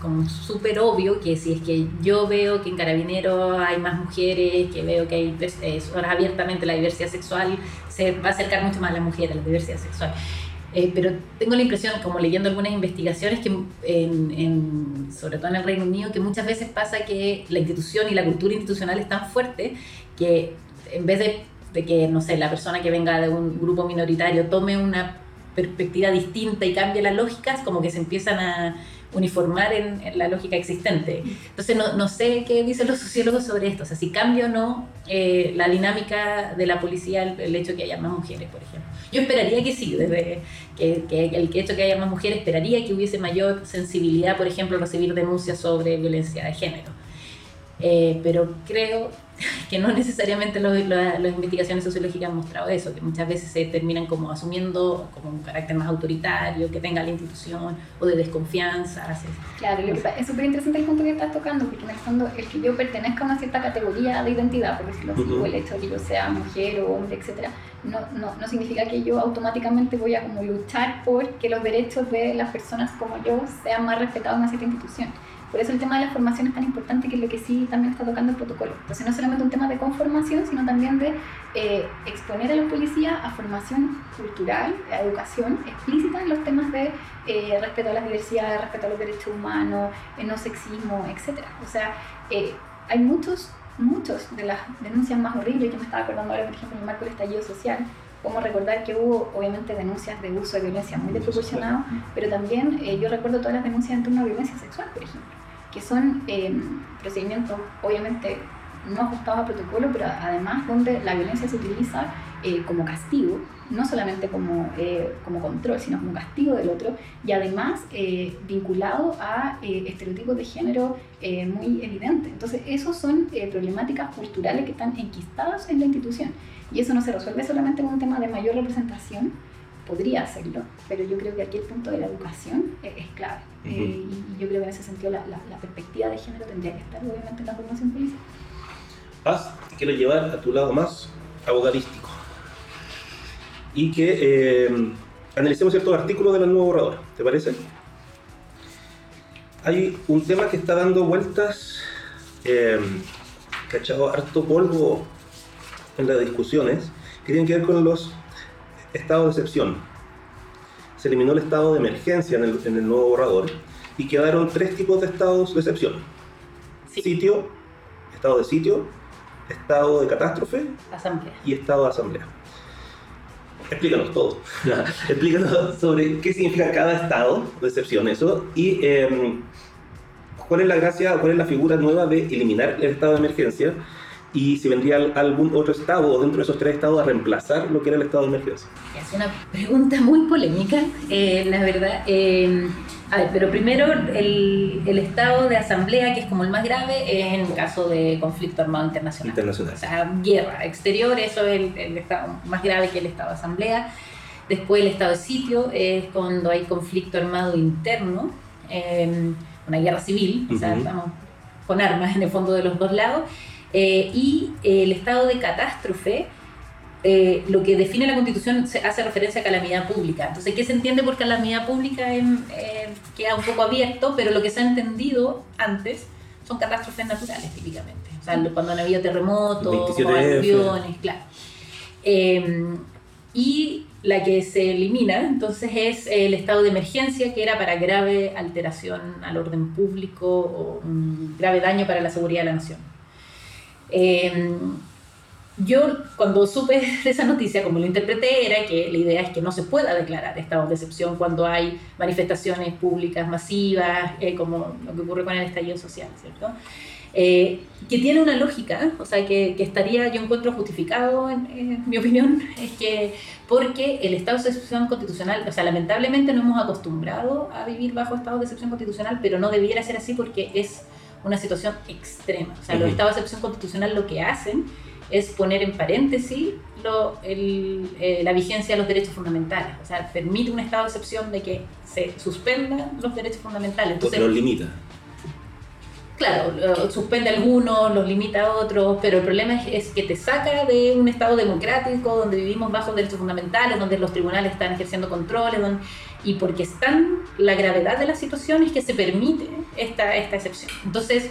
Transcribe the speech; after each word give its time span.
como 0.03 0.29
súper 0.29 0.81
obvio 0.81 1.21
que 1.21 1.37
si 1.37 1.53
es 1.53 1.61
que 1.63 1.87
yo 2.03 2.27
veo 2.27 2.61
que 2.61 2.71
en 2.71 2.77
Carabineros 2.77 3.57
hay 3.61 3.79
más 3.79 4.05
mujeres, 4.05 4.69
que 4.75 4.83
veo 4.83 5.07
que 5.07 5.15
hay 5.15 5.37
eh, 5.63 5.81
abiertamente 6.05 6.67
la 6.67 6.75
diversidad 6.75 7.09
sexual, 7.09 7.57
se 7.89 8.11
va 8.11 8.31
a 8.31 8.33
acercar 8.33 8.65
mucho 8.65 8.81
más 8.81 8.91
a 8.91 8.95
la 8.95 9.01
mujer, 9.01 9.31
a 9.31 9.37
la 9.37 9.43
diversidad 9.43 9.79
sexual. 9.79 10.13
Eh, 10.75 10.91
pero 10.93 11.13
tengo 11.39 11.55
la 11.55 11.63
impresión, 11.63 11.93
como 12.03 12.19
leyendo 12.19 12.49
algunas 12.49 12.73
investigaciones, 12.73 13.41
que 13.41 13.57
en, 13.85 15.09
sobre 15.13 15.39
todo 15.39 15.49
en 15.49 15.57
el 15.57 15.65
Reino 15.65 15.85
Unido, 15.85 16.11
que 16.11 16.19
muchas 16.19 16.47
veces 16.47 16.69
pasa 16.69 17.05
que 17.05 17.45
la 17.49 17.61
institución 17.61 18.07
y 18.11 18.15
la 18.15 18.25
cultura 18.25 18.55
institucional 18.55 18.99
es 18.99 19.09
tan 19.09 19.31
fuerte 19.31 19.77
que 20.19 20.55
en 20.91 21.07
vez 21.07 21.21
de, 21.21 21.45
de 21.75 21.85
que, 21.85 22.09
no 22.09 22.21
sé, 22.21 22.37
la 22.39 22.51
persona 22.51 22.83
que 22.83 22.91
venga 22.91 23.21
de 23.21 23.29
un 23.29 23.61
grupo 23.61 23.87
minoritario 23.87 24.47
tome 24.47 24.77
una 24.77 25.19
perspectiva 25.55 26.11
distinta 26.11 26.65
y 26.65 26.75
cambie 26.75 27.03
las 27.03 27.15
lógicas, 27.15 27.61
como 27.61 27.81
que 27.81 27.91
se 27.91 27.99
empiezan 27.99 28.41
a 28.41 28.77
uniformar 29.15 29.73
en, 29.73 30.01
la 30.17 30.29
lógica 30.29 30.57
existente. 30.57 31.23
Entonces, 31.51 31.77
no, 31.77 31.95
no, 31.95 32.09
sé 32.09 32.45
qué 32.47 32.63
dicen 32.65 32.87
los 32.87 32.99
sociólogos 32.99 33.47
sobre 33.47 33.69
esto, 33.69 33.83
o 33.83 33.87
sea, 33.87 33.97
si 33.97 34.11
cambia 34.11 34.47
o 34.47 34.49
no 34.49 34.89
eh, 35.07 35.53
la 35.57 35.69
dinámica 35.69 36.55
de 36.57 36.67
la 36.67 36.81
policía 36.81 37.23
el, 37.23 37.55
hecho 37.55 37.73
de 37.73 37.79
que 37.79 37.85
haya 37.85 37.99
más 37.99 38.13
mujeres, 38.13 38.49
por 38.51 38.63
ejemplo. 38.63 38.91
Yo 39.13 39.21
esperaría 39.21 39.63
que 39.63 39.75
sí, 39.75 39.95
desde 39.95 40.41
que, 40.77 41.05
que 41.09 41.27
el 41.27 41.51
hecho 41.55 41.73
de 41.73 41.77
que 41.77 41.83
haya 41.83 41.99
más 41.99 42.09
mujeres, 42.09 42.39
esperaría 42.39 42.85
que 42.85 42.95
hubiese 42.95 43.19
mayor 43.19 43.67
sensibilidad, 43.67 44.37
por 44.37 44.47
ejemplo, 44.47 44.77
a 44.77 44.81
recibir 44.81 45.13
denuncias 45.15 45.59
sobre 45.59 45.97
violencia 45.97 46.45
de 46.45 46.55
género. 46.55 47.03
Eh, 47.85 48.21
pero 48.23 48.55
creo 48.67 49.11
que 49.71 49.79
no 49.79 49.89
necesariamente 49.93 50.61
las 50.61 51.35
investigaciones 51.35 51.85
sociológicas 51.85 52.31
han 52.31 52.37
mostrado 52.37 52.69
eso, 52.69 52.95
que 52.95 53.01
muchas 53.01 53.29
veces 53.29 53.51
se 53.51 53.65
terminan 53.67 54.07
como 54.07 54.31
asumiendo 54.31 55.09
como 55.15 55.31
un 55.31 55.41
carácter 55.41 55.77
más 55.77 55.89
autoritario 55.89 56.71
que 56.71 56.81
tenga 56.81 57.03
la 57.03 57.11
institución 57.11 57.77
o 58.01 58.07
de 58.07 58.17
desconfianza. 58.17 59.07
Claro, 59.59 59.83
es 60.19 60.27
súper 60.27 60.45
interesante 60.45 60.79
el 60.79 60.85
punto 60.85 61.03
que 61.03 61.11
estás 61.11 61.33
tocando, 61.33 61.67
porque 61.67 61.85
en 61.85 61.91
el 61.91 61.97
fondo 61.97 62.31
el 62.37 62.47
que 62.47 62.61
yo 62.61 62.77
pertenezca 62.77 63.23
a 63.23 63.27
una 63.27 63.39
cierta 63.39 63.63
categoría 63.63 64.23
de 64.23 64.31
identidad, 64.31 64.79
por 64.79 64.87
decirlo 64.87 65.13
así, 65.13 65.23
o 65.23 65.47
el 65.47 65.55
hecho 65.55 65.75
de 65.75 65.81
que 65.81 65.89
yo 65.91 65.99
sea 65.99 66.31
mujer 66.31 66.81
o 66.81 66.95
hombre, 66.95 67.17
etcétera, 67.17 67.51
no, 67.85 67.99
no, 68.13 68.35
no 68.37 68.49
significa 68.49 68.85
que 68.87 69.03
yo 69.03 69.19
automáticamente 69.19 69.97
voy 69.97 70.15
a 70.15 70.23
como 70.23 70.43
luchar 70.43 71.05
por 71.05 71.29
que 71.35 71.49
los 71.49 71.63
derechos 71.63 72.11
de 72.11 72.35
las 72.35 72.51
personas 72.51 72.93
como 72.93 73.23
yo 73.25 73.41
sean 73.63 73.85
más 73.85 73.99
respetados 73.99 74.37
en 74.37 74.43
una 74.43 74.49
cierta 74.49 74.67
institución. 74.67 75.09
Por 75.53 75.61
eso 75.61 75.71
el 75.71 75.79
tema 75.79 75.99
de 75.99 76.07
la 76.07 76.13
formación 76.13 76.47
es 76.47 76.55
tan 76.55 76.65
importante, 76.65 77.09
que 77.09 77.17
es 77.17 77.21
lo 77.21 77.29
que 77.29 77.39
sí 77.39 77.69
también 77.71 77.93
está 77.93 78.07
tocando 78.07 78.33
el 78.33 78.37
protocolo. 78.37 78.73
Entonces 78.81 79.07
no 79.07 79.13
solamente 79.13 79.45
un 79.45 79.51
tema 79.51 79.69
de 79.69 79.77
conformación, 79.77 80.47
sino 80.47 80.65
también 80.65 80.99
de 80.99 81.13
eh, 81.55 81.87
exponer 82.07 82.51
a 82.53 82.57
los 82.57 82.73
policías 82.73 83.23
a 83.23 83.31
formación 83.33 83.99
cultural, 84.17 84.75
a 84.91 85.03
educación 85.03 85.59
explícita 85.67 86.23
en 86.23 86.31
los 86.31 86.43
temas 86.43 86.73
de 86.73 86.91
eh, 87.27 87.59
respeto 87.61 87.91
a 87.91 87.93
las 87.93 88.05
diversidades, 88.05 88.63
respeto 88.63 88.87
a 88.87 88.91
los 88.91 88.99
derechos 88.99 89.27
humanos, 89.27 89.93
eh, 90.17 90.25
no 90.25 90.39
sexismo, 90.39 91.05
etc. 91.07 91.41
O 91.63 91.69
sea, 91.69 91.93
hay 92.89 92.99
muchos, 92.99 93.51
muchos 93.77 94.35
de 94.35 94.45
las 94.45 94.59
denuncias 94.81 95.19
más 95.19 95.37
horribles, 95.37 95.71
yo 95.71 95.79
me 95.79 95.85
estaba 95.85 96.05
acordando 96.05 96.33
ahora, 96.33 96.47
por 96.47 96.55
ejemplo, 96.55 96.77
en 96.77 96.81
el 96.81 96.87
marco 96.87 97.05
del 97.05 97.13
estallido 97.13 97.43
social, 97.43 97.81
como 98.23 98.41
recordar 98.41 98.85
que 98.85 98.95
hubo 98.95 99.31
obviamente 99.37 99.75
denuncias 99.75 100.23
de 100.23 100.31
uso 100.33 100.57
de 100.57 100.63
violencia 100.63 100.97
muy 100.97 101.13
desproporcionado, 101.13 101.85
pero 102.15 102.31
también 102.31 102.79
yo 102.79 103.11
recuerdo 103.11 103.39
todas 103.39 103.55
las 103.55 103.65
denuncias 103.65 103.99
en 103.99 104.05
torno 104.05 104.23
a 104.23 104.25
violencia 104.25 104.57
sexual, 104.57 104.89
por 104.95 105.03
ejemplo 105.03 105.42
que 105.73 105.81
son 105.81 106.23
em, 106.27 106.83
procedimientos 107.01 107.59
obviamente 107.83 108.39
no 108.89 109.03
ajustados 109.03 109.41
a 109.41 109.45
protocolo, 109.47 109.89
pero 109.93 110.07
además 110.07 110.67
donde 110.67 111.01
la 111.05 111.15
violencia 111.15 111.49
se 111.49 111.57
utiliza 111.57 112.07
eh, 112.43 112.63
como 112.67 112.85
castigo, 112.85 113.41
no 113.71 113.87
solamente 113.87 114.29
como, 114.29 114.69
eh, 114.77 115.15
como 115.25 115.41
control, 115.41 115.79
sino 115.79 115.99
como 115.99 116.13
castigo 116.13 116.57
del 116.57 116.69
otro, 116.69 116.97
y 117.25 117.33
además 117.33 117.85
eh, 117.93 118.37
vinculado 118.49 119.17
a 119.21 119.59
estereotipos 119.63 120.37
de 120.37 120.45
género 120.45 120.97
muy 121.21 121.85
evidentes. 121.85 122.33
Entonces, 122.33 122.63
esos 122.67 122.97
son 122.97 123.29
problemáticas 123.51 124.15
culturales 124.15 124.65
que 124.65 124.73
están 124.73 124.99
enquistadas 124.99 125.71
en 125.71 125.79
la 125.79 125.87
institución, 125.87 126.33
y 126.73 126.81
eso 126.81 126.95
no 126.95 127.01
se 127.01 127.13
resuelve 127.13 127.45
solamente 127.45 127.83
con 127.83 127.95
un 127.95 128.01
tema 128.01 128.19
de 128.19 128.27
mayor 128.27 128.57
representación, 128.57 129.33
podría 129.87 130.23
hacerlo, 130.23 130.63
pero 130.89 131.05
yo 131.05 131.19
creo 131.19 131.35
que 131.35 131.43
aquí 131.43 131.59
el 131.59 131.65
punto 131.65 131.91
de 131.91 131.99
la 131.99 132.07
educación 132.07 132.77
es, 132.83 133.07
clave. 133.15 133.41
y, 133.65 134.09
yo 134.39 134.49
creo 134.49 134.61
que 134.61 134.65
en 134.65 134.71
ese 134.71 134.83
sentido 134.83 135.11
la, 135.11 135.27
la, 135.27 135.57
perspectiva 135.61 136.09
de 136.09 136.19
género 136.19 136.45
tendría 136.47 136.73
que 136.73 136.83
estar 136.83 137.01
obviamente 137.03 137.41
en 137.41 137.47
la 137.47 137.55
formación 137.55 137.91
política. 137.91 138.19
Paz, 139.25 139.55
te 139.71 139.77
quiero 139.77 139.93
llevar 139.93 140.25
a 140.31 140.41
tu 140.41 140.53
lado 140.53 140.73
más 140.73 141.09
abogadístico 141.47 142.09
y 143.75 143.91
que 143.91 144.19
eh, 144.21 144.93
analicemos 145.37 145.73
ciertos 145.73 145.95
artículos 145.95 146.33
de 146.35 146.41
la 146.41 146.47
nueva 146.47 146.65
borradora, 146.65 146.99
¿te 147.17 147.25
parece? 147.25 147.55
Hay 149.65 149.97
un 150.09 150.25
tema 150.25 150.49
que 150.49 150.57
está 150.57 150.75
dando 150.75 151.05
vueltas, 151.05 151.79
eh, 152.45 152.81
que 153.71 153.77
ha 153.77 153.81
echado 153.81 154.13
harto 154.13 154.45
polvo 154.45 155.07
en 155.99 156.07
las 156.07 156.21
discusiones, 156.21 156.91
que 157.25 157.33
tienen 157.33 157.47
que 157.47 157.57
ver 157.57 157.63
con 157.63 157.85
los 157.85 158.13
estados 158.93 159.37
de 159.37 159.43
excepción. 159.43 159.77
Se 160.97 161.09
eliminó 161.09 161.33
el 161.33 161.39
estado 161.39 161.75
de 161.75 161.81
emergencia 161.81 162.39
en 162.39 162.45
el, 162.45 162.61
en 162.65 162.77
el 162.77 162.87
nuevo 162.87 163.09
borrador 163.09 163.51
y 163.99 164.07
quedaron 164.07 164.49
tres 164.49 164.77
tipos 164.77 165.01
de 165.01 165.09
estados 165.09 165.55
de 165.55 165.61
excepción. 165.61 165.95
Sitio, 166.91 167.49
estado 168.15 168.39
de 168.39 168.45
sitio, 168.45 168.87
estado 169.49 170.01
de 170.01 170.07
catástrofe 170.07 170.67
asamblea. 170.93 171.33
y 171.45 171.55
estado 171.55 171.85
de 171.85 171.91
asamblea. 171.91 172.27
Explícanos 173.71 174.13
todo. 174.13 174.39
Explícanos 175.09 175.79
sobre 175.79 176.21
qué 176.21 176.33
significa 176.33 176.71
cada 176.73 176.93
estado 176.93 177.45
de 177.61 177.69
excepción 177.69 178.09
eso 178.09 178.45
y 178.55 178.85
em, 178.85 179.43
cuál 180.49 180.63
es 180.63 180.67
la 180.67 180.77
gracia, 180.77 181.17
cuál 181.19 181.33
es 181.33 181.39
la 181.39 181.47
figura 181.47 181.77
nueva 181.77 182.07
de 182.07 182.27
eliminar 182.27 182.77
el 182.81 182.91
estado 182.91 183.13
de 183.13 183.19
emergencia 183.19 183.75
y 184.35 184.57
si 184.57 184.69
vendría 184.69 184.97
algún 184.97 185.55
otro 185.55 185.73
estado 185.73 186.11
o 186.11 186.21
dentro 186.21 186.39
de 186.39 186.45
esos 186.45 186.59
tres 186.59 186.75
estados 186.75 187.01
a 187.01 187.05
reemplazar 187.05 187.71
lo 187.71 187.83
que 187.83 187.91
era 187.91 187.97
el 187.97 188.05
estado 188.05 188.23
de 188.25 188.37
emergencia. 188.37 188.69
Es 188.99 189.13
una 189.13 189.27
pregunta 189.51 190.01
muy 190.01 190.27
polémica, 190.29 190.83
eh, 191.11 191.45
la 191.49 191.61
verdad. 191.63 192.03
Eh, 192.07 192.69
a 193.11 193.19
ver, 193.19 193.29
pero 193.31 193.51
primero 193.51 193.93
el, 193.93 194.83
el, 194.87 194.99
estado 194.99 195.47
de 195.49 195.59
asamblea, 195.59 196.15
que 196.15 196.21
es 196.21 196.27
como 196.27 196.45
el 196.45 196.51
más 196.51 196.65
grave, 196.65 197.05
es 197.07 197.35
en 197.35 197.55
caso 197.55 197.91
de 197.91 198.17
conflicto 198.19 198.63
armado 198.63 198.87
internacional. 198.87 199.29
Internacional. 199.29 199.75
O 199.75 199.77
sea, 199.77 200.13
guerra 200.23 200.65
exterior, 200.65 201.19
eso 201.19 201.47
es 201.47 201.61
el, 201.61 201.79
el 201.79 201.99
estado 201.99 202.37
más 202.47 202.63
grave 202.63 202.89
que 202.89 203.01
el 203.01 203.07
estado 203.07 203.29
de 203.29 203.35
asamblea. 203.35 203.93
Después 204.49 204.83
el 204.83 204.89
estado 204.89 205.11
de 205.11 205.19
sitio 205.19 205.71
es 205.75 206.05
cuando 206.13 206.51
hay 206.51 206.63
conflicto 206.63 207.19
armado 207.19 207.57
interno, 207.57 208.31
eh, 208.71 209.33
una 209.69 209.79
guerra 209.79 210.01
civil, 210.01 210.49
o 210.51 210.57
sea, 210.57 210.75
estamos 210.75 211.05
con 211.67 211.81
armas 211.81 212.17
en 212.17 212.23
el 212.23 212.31
fondo 212.31 212.53
de 212.53 212.63
los 212.63 212.79
dos 212.79 212.93
lados. 212.93 213.23
Eh, 213.73 214.11
y 214.15 214.53
el 214.63 214.93
estado 214.93 215.27
de 215.27 215.39
catástrofe 215.39 216.27
eh, 217.05 217.45
lo 217.49 217.65
que 217.65 217.77
define 217.77 218.07
la 218.07 218.15
Constitución 218.15 218.65
hace 218.85 219.03
referencia 219.03 219.41
a 219.41 219.45
calamidad 219.45 219.89
pública. 219.89 220.29
Entonces, 220.29 220.55
¿qué 220.55 220.65
se 220.65 220.73
entiende 220.73 221.03
por 221.03 221.17
calamidad 221.17 221.67
pública? 221.67 222.15
Eh, 222.15 222.89
queda 223.17 223.35
un 223.35 223.43
poco 223.43 223.63
abierto, 223.63 224.15
pero 224.17 224.31
lo 224.31 224.41
que 224.41 224.51
se 224.51 224.61
ha 224.61 224.69
entendido 224.69 225.43
antes 225.59 226.07
son 226.47 226.59
catástrofes 226.59 227.07
naturales, 227.07 227.53
típicamente. 227.55 228.11
O 228.21 228.25
sea, 228.25 228.41
cuando 228.55 228.73
han 228.73 228.79
habido 228.79 229.01
terremotos, 229.01 229.99
aviones, 229.99 230.97
claro. 231.01 231.21
Em, 232.05 232.79
y 233.35 233.87
la 234.05 234.23
que 234.23 234.43
se 234.43 234.71
elimina, 234.71 235.23
entonces, 235.23 235.71
es 235.75 236.07
el 236.07 236.35
estado 236.35 236.63
de 236.63 236.69
emergencia, 236.69 237.35
que 237.35 237.43
era 237.43 237.59
para 237.59 237.77
grave 237.77 238.33
alteración 238.37 239.01
al 239.25 239.37
orden 239.39 239.75
público 239.75 240.29
o 240.29 240.81
un 240.85 241.35
grave 241.37 241.59
daño 241.59 241.85
para 241.85 242.01
la 242.01 242.11
seguridad 242.11 242.43
de 242.43 242.47
la 242.47 242.53
nación. 242.55 242.92
Em, 243.93 244.79
yo 245.59 245.81
cuando 246.17 246.47
supe 246.47 246.81
de 247.05 247.11
esa 247.11 247.25
noticia, 247.25 247.63
como 247.63 247.79
lo 247.79 247.87
interpreté, 247.87 248.47
era 248.47 248.67
que 248.67 248.91
la 248.91 248.99
idea 248.99 249.21
es 249.21 249.31
que 249.31 249.43
no 249.43 249.53
se 249.53 249.63
pueda 249.65 249.95
declarar 249.95 250.39
estado 250.39 250.67
de 250.67 250.75
excepción 250.75 251.17
cuando 251.17 251.47
hay 251.47 251.79
manifestaciones 251.99 252.73
públicas 252.75 253.29
masivas, 253.29 254.13
eh, 254.21 254.35
como 254.35 254.75
lo 254.85 254.95
que 254.95 255.01
ocurre 255.03 255.25
con 255.25 255.35
el 255.35 255.45
estallido 255.45 255.77
social, 255.77 256.09
¿cierto? 256.21 256.49
Eh, 257.15 257.61
que 257.91 257.99
tiene 257.99 258.23
una 258.23 258.37
lógica, 258.37 258.93
o 258.99 259.05
sea, 259.05 259.27
que, 259.27 259.55
que 259.55 259.63
estaría, 259.63 260.09
yo 260.09 260.23
encuentro 260.23 260.51
justificado, 260.53 261.29
en, 261.29 261.85
mi 261.87 261.99
opinión, 261.99 262.43
es 262.59 262.71
que 262.73 263.15
porque 263.47 264.01
el 264.03 264.15
estado 264.15 264.43
de 264.43 264.49
excepción 264.49 264.89
constitucional, 264.89 265.45
o 265.47 265.53
sea, 265.53 265.65
lamentablemente 265.65 266.33
no 266.33 266.41
hemos 266.41 266.63
acostumbrado 266.63 267.51
a 267.53 267.67
vivir 267.67 267.93
bajo 267.93 268.15
estado 268.15 268.39
de 268.39 268.45
excepción 268.45 268.71
constitucional, 268.71 269.19
pero 269.21 269.39
no 269.39 269.51
debiera 269.51 269.83
ser 269.83 269.99
así 269.99 270.15
porque 270.15 270.51
es 270.55 270.87
una 271.25 271.37
situación 271.37 271.75
extrema. 271.89 272.55
O 272.61 272.65
sea, 272.65 272.77
los 272.77 272.89
estados 272.89 273.15
de 273.15 273.21
excepción 273.21 273.41
constitucional 273.41 273.95
lo 273.95 274.07
que 274.07 274.21
hacen 274.21 274.67
es 275.11 275.31
poner 275.31 275.63
en 275.63 275.73
paréntesis 275.77 276.55
lo, 276.83 277.19
eh, 277.23 278.21
la 278.25 278.33
vigencia 278.33 278.75
de 278.75 278.79
los 278.79 278.89
derechos 278.89 279.15
fundamentales. 279.15 279.77
O 279.83 279.87
sea, 279.87 280.11
permite 280.13 280.51
un 280.51 280.59
estado 280.59 280.85
de 280.85 280.89
excepción 280.89 281.31
de 281.31 281.43
que 281.43 281.61
se 281.85 282.19
suspendan 282.19 282.99
los 283.01 283.15
derechos 283.15 283.39
fundamentales. 283.39 283.95
Entonces, 283.95 284.21
los 284.21 284.31
limita. 284.31 284.69
Claro, 286.17 286.91
suspende 286.91 287.31
algunos, 287.31 287.93
los 287.93 288.07
limita 288.07 288.43
a 288.43 288.53
otros, 288.53 288.99
pero 289.03 289.19
el 289.19 289.25
problema 289.25 289.61
es, 289.65 289.89
que 289.89 290.05
te 290.05 290.15
saca 290.15 290.65
de 290.67 290.95
un 290.97 291.09
estado 291.09 291.35
democrático 291.35 292.17
donde 292.17 292.37
vivimos 292.37 292.71
bajo 292.71 292.93
derechos 292.93 293.19
fundamentales, 293.19 293.81
donde 293.81 293.99
los 293.99 294.13
tribunales 294.13 294.53
están 294.53 294.73
ejerciendo 294.73 295.09
controles, 295.09 295.59
y 296.25 296.35
porque 296.35 296.63
están 296.63 297.21
la 297.39 297.55
gravedad 297.55 297.99
de 297.99 298.07
la 298.07 298.15
situación 298.15 298.63
es 298.63 298.73
que 298.73 298.83
se 298.83 298.95
permite 298.95 299.49
esta, 299.77 300.15
esta 300.17 300.37
excepción. 300.37 300.71
Entonces, 300.85 301.31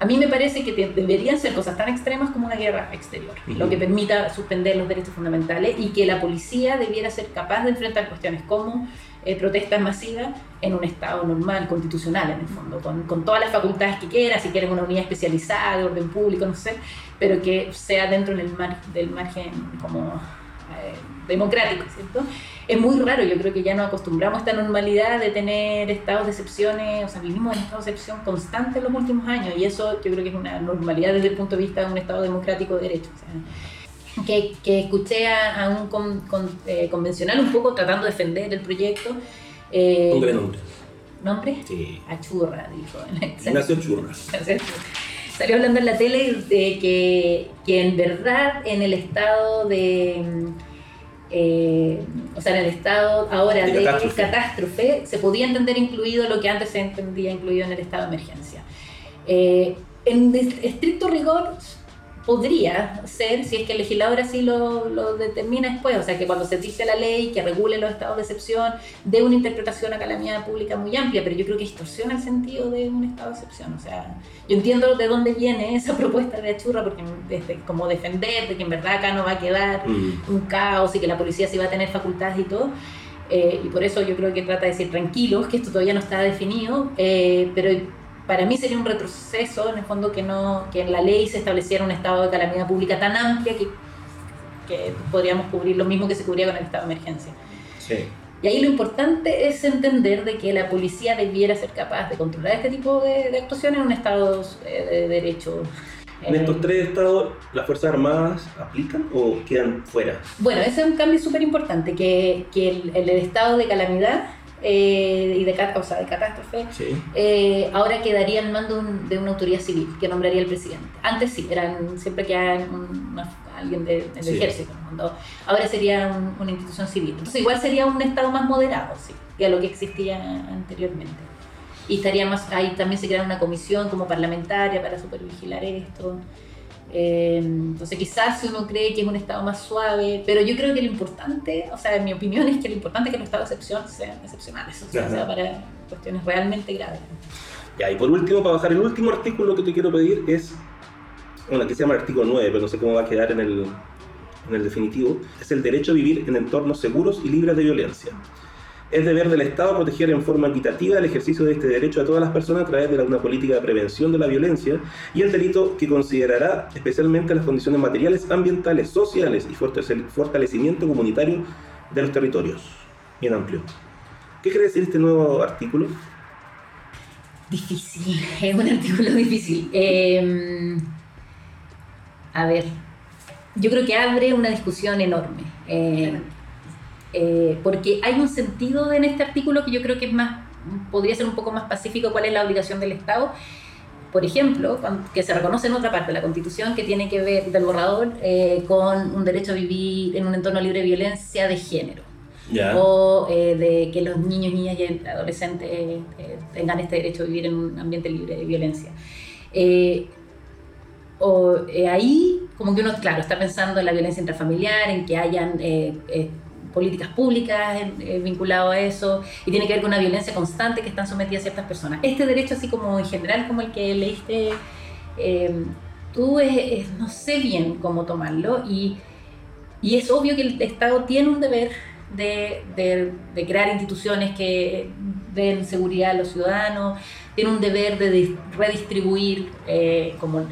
a 0.00 0.06
mí 0.06 0.16
me 0.16 0.28
parece 0.28 0.64
que 0.64 0.72
deberían 0.72 1.38
ser 1.38 1.54
cosas 1.54 1.76
tan 1.76 1.88
extremas 1.88 2.30
como 2.30 2.46
una 2.46 2.56
guerra 2.56 2.90
exterior, 2.92 3.34
lo 3.46 3.68
que 3.68 3.76
permita 3.76 4.28
suspender 4.28 4.76
los 4.76 4.88
derechos 4.88 5.14
fundamentales 5.14 5.76
y 5.78 5.90
que 5.90 6.04
la 6.04 6.20
policía 6.20 6.76
debiera 6.76 7.10
ser 7.10 7.28
capaz 7.32 7.62
de 7.62 7.70
enfrentar 7.70 8.08
cuestiones 8.08 8.42
como 8.42 8.88
eh, 9.24 9.36
protestas 9.36 9.80
masivas 9.80 10.28
en 10.60 10.74
un 10.74 10.84
Estado 10.84 11.24
normal, 11.24 11.68
constitucional 11.68 12.32
en 12.32 12.40
el 12.40 12.48
fondo, 12.48 12.80
con, 12.80 13.04
con, 13.04 13.24
todas 13.24 13.40
las 13.40 13.52
facultades 13.52 13.98
que 13.98 14.08
quiera, 14.08 14.38
si 14.38 14.50
quieren 14.50 14.72
una 14.72 14.82
unidad 14.82 15.02
especializada 15.02 15.78
de 15.78 15.84
orden 15.84 16.08
público, 16.08 16.44
no 16.44 16.54
sé, 16.54 16.76
pero 17.18 17.40
que 17.40 17.72
sea 17.72 18.10
dentro 18.10 18.36
del, 18.36 18.52
mar, 18.52 18.82
del 18.92 19.10
margen 19.10 19.52
como 19.80 20.08
eh, 20.08 20.94
democrático, 21.28 21.84
¿cierto? 21.94 22.24
Es 22.66 22.80
muy 22.80 22.98
raro, 23.00 23.22
yo 23.22 23.36
creo 23.36 23.52
que 23.52 23.62
ya 23.62 23.74
nos 23.74 23.88
acostumbramos 23.88 24.38
a 24.38 24.40
esta 24.40 24.52
normalidad 24.54 25.20
de 25.20 25.30
tener 25.30 25.90
estados 25.90 26.24
de 26.24 26.32
excepciones, 26.32 27.04
o 27.04 27.08
sea, 27.08 27.20
vivimos 27.20 27.54
en 27.56 27.62
estados 27.62 27.84
de 27.84 27.90
excepción 27.90 28.20
constante 28.24 28.78
en 28.78 28.84
los 28.84 28.94
últimos 28.94 29.28
años 29.28 29.54
y 29.58 29.64
eso 29.64 30.00
yo 30.02 30.10
creo 30.10 30.24
que 30.24 30.30
es 30.30 30.34
una 30.34 30.60
normalidad 30.60 31.12
desde 31.12 31.28
el 31.28 31.36
punto 31.36 31.56
de 31.56 31.62
vista 31.62 31.82
de 31.84 31.92
un 31.92 31.98
Estado 31.98 32.22
democrático 32.22 32.76
de 32.76 32.82
derecho. 32.82 33.10
que, 34.26 34.52
que, 34.62 34.80
escuché 34.80 35.28
a, 35.28 35.68
un 35.92 36.22
eh, 36.66 36.88
convencional 36.90 37.40
un 37.40 37.52
poco 37.52 37.74
tratando 37.74 38.06
de 38.06 38.12
defender 38.12 38.52
el 38.54 38.60
proyecto. 38.60 39.14
Eh, 39.70 40.10
nombre, 40.12 40.32
nombre. 40.32 40.58
¿Nombre? 41.22 41.56
Sí. 41.66 42.00
A 42.08 42.18
Churra, 42.20 42.68
dijo. 42.74 42.98
Ignacio 43.46 43.76
Churra. 43.76 44.14
Salió 45.36 45.56
hablando 45.56 45.80
en 45.80 45.86
la 45.86 45.98
tele 45.98 46.34
de 46.48 46.78
que, 46.78 47.50
que 47.66 47.80
en 47.80 47.96
verdad 47.96 48.62
en 48.64 48.82
el 48.82 48.94
estado 48.94 49.66
de 49.66 50.22
eh, 51.36 51.98
o 52.36 52.40
sea, 52.40 52.56
en 52.56 52.64
el 52.64 52.70
estado 52.72 53.28
ahora 53.32 53.66
de, 53.66 53.82
catástrofe. 54.14 55.04
se 55.04 55.18
podía 55.18 55.46
entender 55.46 55.76
incluido 55.76 56.28
lo 56.28 56.40
que 56.40 56.48
antes 56.48 56.70
se 56.70 56.78
entendía 56.78 57.32
incluido 57.32 57.66
en 57.66 57.72
el 57.72 57.80
estado 57.80 58.08
de 58.08 58.14
emergencia. 58.14 58.62
Eh, 59.26 59.74
en 60.04 60.32
estricto 60.32 61.08
rigor, 61.08 61.56
podría 62.26 63.02
ser, 63.06 63.44
si 63.44 63.56
es 63.56 63.66
que 63.66 63.72
el 63.72 63.78
legislador 63.78 64.18
así 64.20 64.42
lo, 64.42 64.88
lo, 64.88 65.16
determina 65.16 65.70
después, 65.70 65.96
o 65.98 66.02
sea, 66.02 66.18
que 66.18 66.26
cuando 66.26 66.46
se 66.46 66.56
dice 66.56 66.84
la 66.84 66.96
ley 66.96 67.32
que 67.32 67.42
regule 67.42 67.78
los 67.78 67.90
estados 67.90 68.16
de 68.16 68.22
excepción, 68.22 68.72
dé 69.04 69.22
una 69.22 69.34
interpretación 69.34 69.92
a 69.92 69.98
calamidad 69.98 70.46
pública 70.46 70.76
muy 70.76 70.96
amplia, 70.96 71.22
pero 71.22 71.36
yo 71.36 71.44
creo 71.44 71.58
que 71.58 71.64
distorsiona 71.64 72.14
el 72.14 72.22
sentido 72.22 72.70
de 72.70 72.88
un 72.88 73.04
estado 73.04 73.30
de 73.30 73.36
excepción. 73.36 73.74
O 73.74 73.78
sea, 73.78 74.16
yo 74.48 74.56
entiendo 74.56 74.96
de 74.96 75.06
dónde 75.06 75.34
viene 75.34 75.76
esa 75.76 75.96
propuesta 75.98 76.40
de 76.40 76.50
Achurra, 76.50 76.82
porque 76.82 77.02
desde 77.28 77.60
como 77.66 77.86
defender 77.86 78.48
de 78.48 78.56
que 78.56 78.62
en 78.62 78.70
verdad 78.70 78.96
acá 78.96 79.12
no 79.12 79.24
va 79.24 79.32
a 79.32 79.38
quedar 79.38 79.86
mm. 79.86 80.22
un 80.28 80.40
caos 80.48 80.94
y 80.94 81.00
que 81.00 81.06
la 81.06 81.18
policía 81.18 81.46
sí 81.46 81.58
va 81.58 81.64
a 81.64 81.70
tener 81.70 81.88
facultades 81.88 82.38
y 82.38 82.44
todo. 82.44 82.70
Eh, 83.30 83.60
y 83.64 83.68
por 83.68 83.82
eso 83.82 84.02
yo 84.02 84.16
creo 84.16 84.32
que 84.32 84.42
trata 84.42 84.62
de 84.62 84.72
decir 84.72 84.90
tranquilos, 84.90 85.46
que 85.46 85.56
esto 85.56 85.70
todavía 85.70 85.94
no 85.94 86.00
está 86.00 86.20
definido, 86.20 86.90
eh, 86.96 87.50
pero 87.54 87.70
para 88.26 88.46
mí 88.46 88.56
sería 88.56 88.78
un 88.78 88.84
retroceso, 88.84 89.70
en 89.70 89.78
el 89.78 89.84
fondo, 89.84 90.12
que, 90.12 90.22
no, 90.22 90.66
que 90.72 90.82
en 90.82 90.92
la 90.92 91.00
ley 91.00 91.28
se 91.28 91.38
estableciera 91.38 91.84
un 91.84 91.90
estado 91.90 92.22
de 92.22 92.30
calamidad 92.30 92.66
pública 92.66 92.98
tan 92.98 93.16
amplia 93.16 93.56
que, 93.56 93.68
que 94.66 94.94
podríamos 95.10 95.46
cubrir 95.46 95.76
lo 95.76 95.84
mismo 95.84 96.08
que 96.08 96.14
se 96.14 96.24
cubría 96.24 96.46
con 96.46 96.56
el 96.56 96.64
estado 96.64 96.86
de 96.86 96.94
emergencia. 96.94 97.32
Sí. 97.78 98.06
Y 98.42 98.46
ahí 98.48 98.60
lo 98.60 98.68
importante 98.68 99.48
es 99.48 99.64
entender 99.64 100.24
de 100.24 100.36
que 100.36 100.52
la 100.52 100.68
policía 100.68 101.16
debiera 101.16 101.54
ser 101.54 101.70
capaz 101.70 102.10
de 102.10 102.16
controlar 102.16 102.56
este 102.56 102.70
tipo 102.70 103.00
de, 103.00 103.38
actuaciones 103.38 103.80
en 103.80 103.86
un 103.86 103.92
estado 103.92 104.42
eh, 104.66 104.86
de 104.90 105.08
derecho 105.08 105.62
¿En 106.26 106.34
estos 106.34 106.60
tres 106.60 106.88
estados 106.88 107.32
las 107.52 107.66
Fuerzas 107.66 107.92
Armadas 107.92 108.46
aplican 108.58 109.08
o 109.12 109.38
quedan 109.46 109.84
fuera? 109.84 110.18
Bueno, 110.38 110.62
ese 110.62 110.80
es 110.80 110.86
un 110.86 110.96
cambio 110.96 111.18
súper 111.18 111.42
importante, 111.42 111.94
que, 111.94 112.46
que 112.52 112.70
el, 112.70 112.92
el, 112.94 113.10
estado 113.10 113.58
de 113.58 113.66
calamidad 113.66 114.30
eh, 114.66 115.36
y 115.38 115.44
de, 115.44 115.52
o 115.74 115.82
sea, 115.82 115.98
de 115.98 116.06
catástrofe 116.06 116.66
eh, 117.14 117.70
ahora 117.74 118.00
quedaría 118.00 118.40
en 118.40 118.50
mando 118.50 118.82
de 118.82 119.18
una 119.18 119.32
autoridad 119.32 119.60
civil 119.60 119.88
que 120.00 120.08
nombraría 120.08 120.40
el 120.40 120.46
presidente. 120.46 120.88
Antes 121.02 121.34
sí, 121.34 121.46
eran 121.50 121.98
siempre 121.98 122.24
que 122.24 122.34
un, 122.34 123.20
alguien 123.54 123.84
del 123.84 124.10
ejército. 124.16 124.72
Ahora 125.46 125.68
sería 125.68 126.18
una 126.40 126.50
institución 126.50 126.88
civil. 126.88 127.10
Entonces 127.10 127.42
igual 127.42 127.60
sería 127.60 127.84
un 127.84 128.00
estado 128.00 128.30
más 128.30 128.48
moderado, 128.48 128.94
sí, 128.98 129.12
que 129.36 129.44
a 129.44 129.50
lo 129.50 129.60
que 129.60 129.66
existía 129.66 130.16
anteriormente. 130.48 131.12
Y 131.86 131.96
estaría 131.96 132.24
más, 132.24 132.50
ahí 132.50 132.70
también 132.74 132.98
se 132.98 133.06
crea 133.06 133.22
una 133.22 133.38
comisión 133.38 133.90
como 133.90 134.06
parlamentaria 134.06 134.80
para 134.80 134.98
supervigilar 134.98 135.62
esto. 135.62 136.16
Eh, 136.96 137.38
entonces 137.42 137.98
quizás 137.98 138.44
uno 138.44 138.68
cree 138.68 138.94
que 138.94 139.00
es 139.00 139.06
un 139.06 139.16
estado 139.16 139.42
más 139.42 139.60
suave, 139.60 140.22
pero 140.24 140.40
yo 140.42 140.54
creo 140.54 140.72
que 140.72 140.80
lo 140.80 140.86
importante, 140.86 141.68
o 141.72 141.76
sea, 141.76 141.96
en 141.96 142.04
mi 142.04 142.12
opinión 142.12 142.46
es 142.46 142.62
que 142.62 142.68
lo 142.68 142.76
importante 142.76 143.08
es 143.08 143.14
que 143.14 143.18
los 143.18 143.26
estados 143.26 143.48
de 143.48 143.56
excepción 143.56 143.88
sean 143.88 144.16
excepcionales, 144.22 144.80
o 144.80 144.92
sea, 144.92 145.26
para 145.26 145.64
cuestiones 145.88 146.24
realmente 146.24 146.72
graves. 146.72 147.00
Ya, 147.80 147.90
y 147.90 147.96
por 147.96 148.08
último, 148.08 148.44
para 148.44 148.54
bajar 148.54 148.70
el 148.70 148.78
último 148.78 149.10
artículo 149.10 149.56
que 149.56 149.64
te 149.64 149.72
quiero 149.72 149.90
pedir 149.90 150.22
es, 150.28 150.54
bueno, 151.48 151.66
que 151.66 151.74
se 151.74 151.82
llama 151.82 151.94
el 151.94 152.00
artículo 152.02 152.26
9, 152.26 152.48
pero 152.50 152.60
no 152.60 152.68
sé 152.68 152.78
cómo 152.78 152.94
va 152.94 153.00
a 153.00 153.06
quedar 153.06 153.32
en 153.32 153.40
el, 153.40 153.66
en 154.48 154.54
el 154.54 154.62
definitivo, 154.62 155.20
es 155.40 155.50
el 155.50 155.64
derecho 155.64 155.90
a 155.90 155.94
vivir 155.96 156.24
en 156.28 156.36
entornos 156.36 156.78
seguros 156.78 157.20
y 157.24 157.28
libres 157.28 157.56
de 157.56 157.64
violencia. 157.64 158.12
Es 158.90 159.04
deber 159.04 159.28
del 159.28 159.40
Estado 159.40 159.74
proteger 159.74 160.10
en 160.10 160.22
forma 160.22 160.48
equitativa 160.48 160.98
el 160.98 161.04
ejercicio 161.04 161.44
de 161.44 161.52
este 161.52 161.66
derecho 161.66 162.00
a 162.00 162.04
todas 162.04 162.20
las 162.20 162.30
personas 162.30 162.62
a 162.62 162.66
través 162.66 162.90
de 162.90 163.02
una 163.02 163.20
política 163.20 163.54
de 163.54 163.60
prevención 163.60 164.12
de 164.12 164.18
la 164.18 164.26
violencia 164.26 164.80
y 165.14 165.22
el 165.22 165.32
delito 165.32 165.76
que 165.76 165.88
considerará 165.88 166.68
especialmente 166.74 167.34
las 167.34 167.44
condiciones 167.44 167.80
materiales, 167.80 168.30
ambientales, 168.30 168.90
sociales 168.90 169.48
y 169.50 169.54
fortalecimiento 169.54 170.86
comunitario 170.86 171.44
de 171.92 172.02
los 172.02 172.12
territorios. 172.12 172.62
Bien 173.20 173.34
amplio. 173.34 173.62
¿Qué 174.42 174.50
quiere 174.50 174.66
decir 174.66 174.82
este 174.82 174.98
nuevo 174.98 175.42
artículo? 175.42 175.88
Difícil, 177.50 178.20
es 178.42 178.54
un 178.54 178.68
artículo 178.68 179.10
difícil. 179.14 179.70
Em, 179.72 180.78
a 182.32 182.46
ver, 182.46 182.64
yo 183.54 183.70
creo 183.70 183.86
que 183.86 183.96
abre 183.96 184.34
una 184.34 184.50
discusión 184.50 185.00
enorme. 185.00 185.42
Eh, 185.66 186.20
eh, 187.14 187.58
porque 187.62 188.00
hay 188.02 188.14
un 188.14 188.28
sentido 188.28 188.92
en 188.92 189.04
este 189.04 189.22
artículo 189.22 189.64
que 189.64 189.70
yo 189.70 189.80
creo 189.82 189.98
que 189.98 190.06
es 190.06 190.12
más, 190.12 190.44
podría 190.90 191.14
ser 191.14 191.26
un 191.26 191.36
poco 191.36 191.52
más 191.52 191.64
pacífico 191.64 192.10
cuál 192.10 192.24
es 192.24 192.32
la 192.32 192.44
obligación 192.44 192.80
del 192.80 192.92
Estado. 192.92 193.30
Por 194.12 194.24
ejemplo, 194.24 194.78
que 195.12 195.22
se 195.22 195.32
reconoce 195.32 195.68
en 195.68 195.74
otra 195.74 195.90
parte 195.90 196.08
de 196.08 196.14
la 196.14 196.22
Constitución 196.22 196.74
que 196.74 196.84
tiene 196.84 197.08
que 197.08 197.20
ver 197.20 197.50
del 197.50 197.64
borrador 197.64 198.12
eh, 198.22 198.64
con 198.66 199.14
un 199.14 199.24
derecho 199.24 199.52
a 199.52 199.54
vivir 199.54 200.16
en 200.16 200.26
un 200.26 200.34
entorno 200.34 200.60
libre 200.60 200.80
de 200.80 200.86
violencia 200.86 201.48
de 201.48 201.56
género. 201.56 202.02
O 202.76 203.26
eh, 203.30 203.56
de 203.56 203.90
que 203.90 204.02
los 204.02 204.18
niños, 204.18 204.52
niñas 204.52 204.76
y 204.78 205.06
adolescentes 205.06 206.02
tengan 206.52 206.78
este 206.78 206.96
derecho 206.96 207.22
a 207.22 207.26
vivir 207.26 207.46
en 207.46 207.54
un 207.54 207.78
ambiente 207.78 208.10
libre 208.10 208.36
de 208.36 208.44
violencia. 208.44 208.90
o 211.18 211.66
ahí, 211.90 212.40
como 212.58 212.74
que 212.74 212.82
uno, 212.82 212.92
claro, 213.00 213.20
está 213.20 213.38
pensando 213.38 213.80
en 213.80 213.86
la 213.86 213.92
violencia 213.92 214.20
intrafamiliar, 214.20 214.90
en 214.90 215.06
que 215.06 215.16
hayan 215.16 215.58
políticas 216.74 217.08
públicas 217.08 217.80
eh, 218.00 218.20
vinculado 218.22 218.72
a 218.72 218.78
eso 218.78 219.22
y 219.46 219.50
tiene 219.50 219.66
que 219.66 219.74
ver 219.74 219.82
con 219.82 219.90
una 219.90 219.98
violencia 219.98 220.34
constante 220.34 220.82
que 220.82 220.88
están 220.88 221.06
sometidas 221.06 221.42
ciertas 221.44 221.66
personas. 221.66 222.00
Este 222.02 222.26
derecho, 222.26 222.54
así 222.54 222.68
como 222.68 222.98
en 222.98 223.06
general, 223.06 223.46
como 223.46 223.60
el 223.62 223.72
que 223.72 223.94
leíste 223.94 224.50
eh, 225.16 225.64
tú, 226.12 226.38
no 226.98 227.08
sé 227.08 227.38
bien 227.38 227.76
cómo 227.76 228.04
tomarlo 228.04 228.64
y, 228.68 228.96
y, 229.80 229.96
es 229.96 230.10
obvio 230.10 230.34
que 230.36 230.42
el 230.42 230.62
Estado 230.62 231.04
tiene 231.04 231.28
un 231.28 231.40
deber 231.40 231.70
de, 232.14 232.62
de, 233.34 233.46
crear 233.46 233.68
instituciones 233.72 234.36
que 234.36 234.90
den 235.34 235.64
seguridad 235.64 236.12
a 236.12 236.14
los 236.14 236.28
ciudadanos, 236.28 236.98
tiene 237.34 237.50
un 237.50 237.60
deber 237.60 237.98
de 237.98 238.36
redistribuir 238.56 239.50
eh, 239.66 240.14
como 240.20 240.46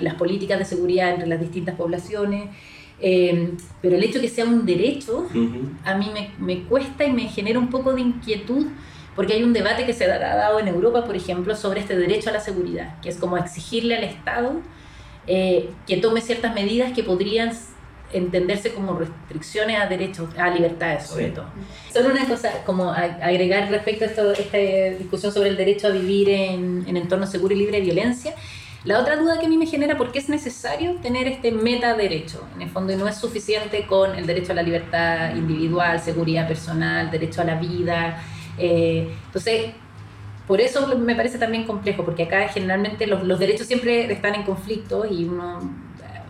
las 0.00 0.14
políticas 0.14 0.58
de 0.58 0.64
seguridad 0.64 1.10
entre 1.10 1.28
las 1.28 1.40
distintas 1.40 1.76
poblaciones. 1.76 2.50
Em, 3.00 3.56
pero 3.82 3.96
el 3.96 4.04
hecho 4.04 4.14
de 4.14 4.22
que 4.22 4.28
sea 4.28 4.44
un 4.44 4.64
derecho, 4.64 5.26
a 5.84 5.94
mí 5.96 6.10
me, 6.12 6.30
me, 6.38 6.62
cuesta 6.62 7.04
y 7.04 7.12
me 7.12 7.28
genera 7.28 7.58
un 7.58 7.68
poco 7.68 7.92
de 7.92 8.00
inquietud, 8.00 8.66
porque 9.16 9.34
hay 9.34 9.42
un 9.42 9.52
debate 9.52 9.84
que 9.84 9.92
se 9.92 10.04
ha 10.04 10.18
dado 10.18 10.58
en 10.58 10.68
Europa, 10.68 11.04
por 11.04 11.16
ejemplo, 11.16 11.54
sobre 11.56 11.80
este 11.80 11.96
derecho 11.96 12.30
a 12.30 12.32
la 12.32 12.40
seguridad, 12.40 13.00
que 13.00 13.08
es 13.08 13.16
como 13.16 13.36
exigirle 13.36 13.96
al 13.96 14.04
Estado 14.04 14.60
eh, 15.26 15.70
que 15.86 15.96
tome 15.96 16.20
ciertas 16.20 16.54
medidas 16.54 16.92
que 16.92 17.02
podrían 17.02 17.52
entenderse 18.12 18.72
como 18.74 18.98
restricciones 18.98 19.80
a 19.80 19.86
derechos, 19.86 20.28
a 20.38 20.50
libertades 20.50 21.06
sobre 21.06 21.30
todo. 21.30 21.46
Solo 21.92 22.10
una 22.10 22.26
cosa, 22.26 22.62
como 22.64 22.90
agregar 22.90 23.70
respecto 23.70 24.04
a 24.04 24.08
esto, 24.08 24.32
esta 24.32 24.58
discusión 24.98 25.32
sobre 25.32 25.48
el 25.48 25.56
derecho 25.56 25.88
a 25.88 25.90
vivir 25.90 26.28
en, 26.28 26.84
en 26.86 26.96
entornos 26.96 27.30
seguros 27.30 27.56
y 27.56 27.60
libre 27.60 27.78
de 27.78 27.84
violencia, 27.84 28.34
la 28.84 28.98
otra 28.98 29.16
duda 29.16 29.38
que 29.40 29.46
a 29.46 29.48
mí 29.48 29.56
me 29.56 29.66
genera, 29.66 29.96
¿por 29.96 30.12
qué 30.12 30.18
es 30.18 30.28
necesario 30.28 30.96
tener 30.96 31.26
este 31.26 31.50
metaderecho? 31.50 32.46
En 32.54 32.62
el 32.62 32.70
fondo, 32.70 32.92
y 32.92 32.96
no 32.96 33.08
es 33.08 33.16
suficiente 33.16 33.86
con 33.86 34.14
el 34.14 34.26
derecho 34.26 34.52
a 34.52 34.56
la 34.56 34.62
libertad 34.62 35.34
individual, 35.34 36.00
seguridad 36.00 36.46
personal, 36.46 37.10
derecho 37.10 37.40
a 37.40 37.44
la 37.44 37.54
vida. 37.58 38.22
Eh, 38.58 39.10
entonces, 39.26 39.72
por 40.46 40.60
eso 40.60 40.98
me 40.98 41.14
parece 41.14 41.38
también 41.38 41.64
complejo, 41.64 42.04
porque 42.04 42.24
acá 42.24 42.48
generalmente 42.48 43.06
los, 43.06 43.24
los 43.24 43.38
derechos 43.38 43.66
siempre 43.66 44.12
están 44.12 44.34
en 44.34 44.42
conflicto 44.42 45.06
y 45.10 45.24
uno 45.24 45.60
eh, 45.60 46.20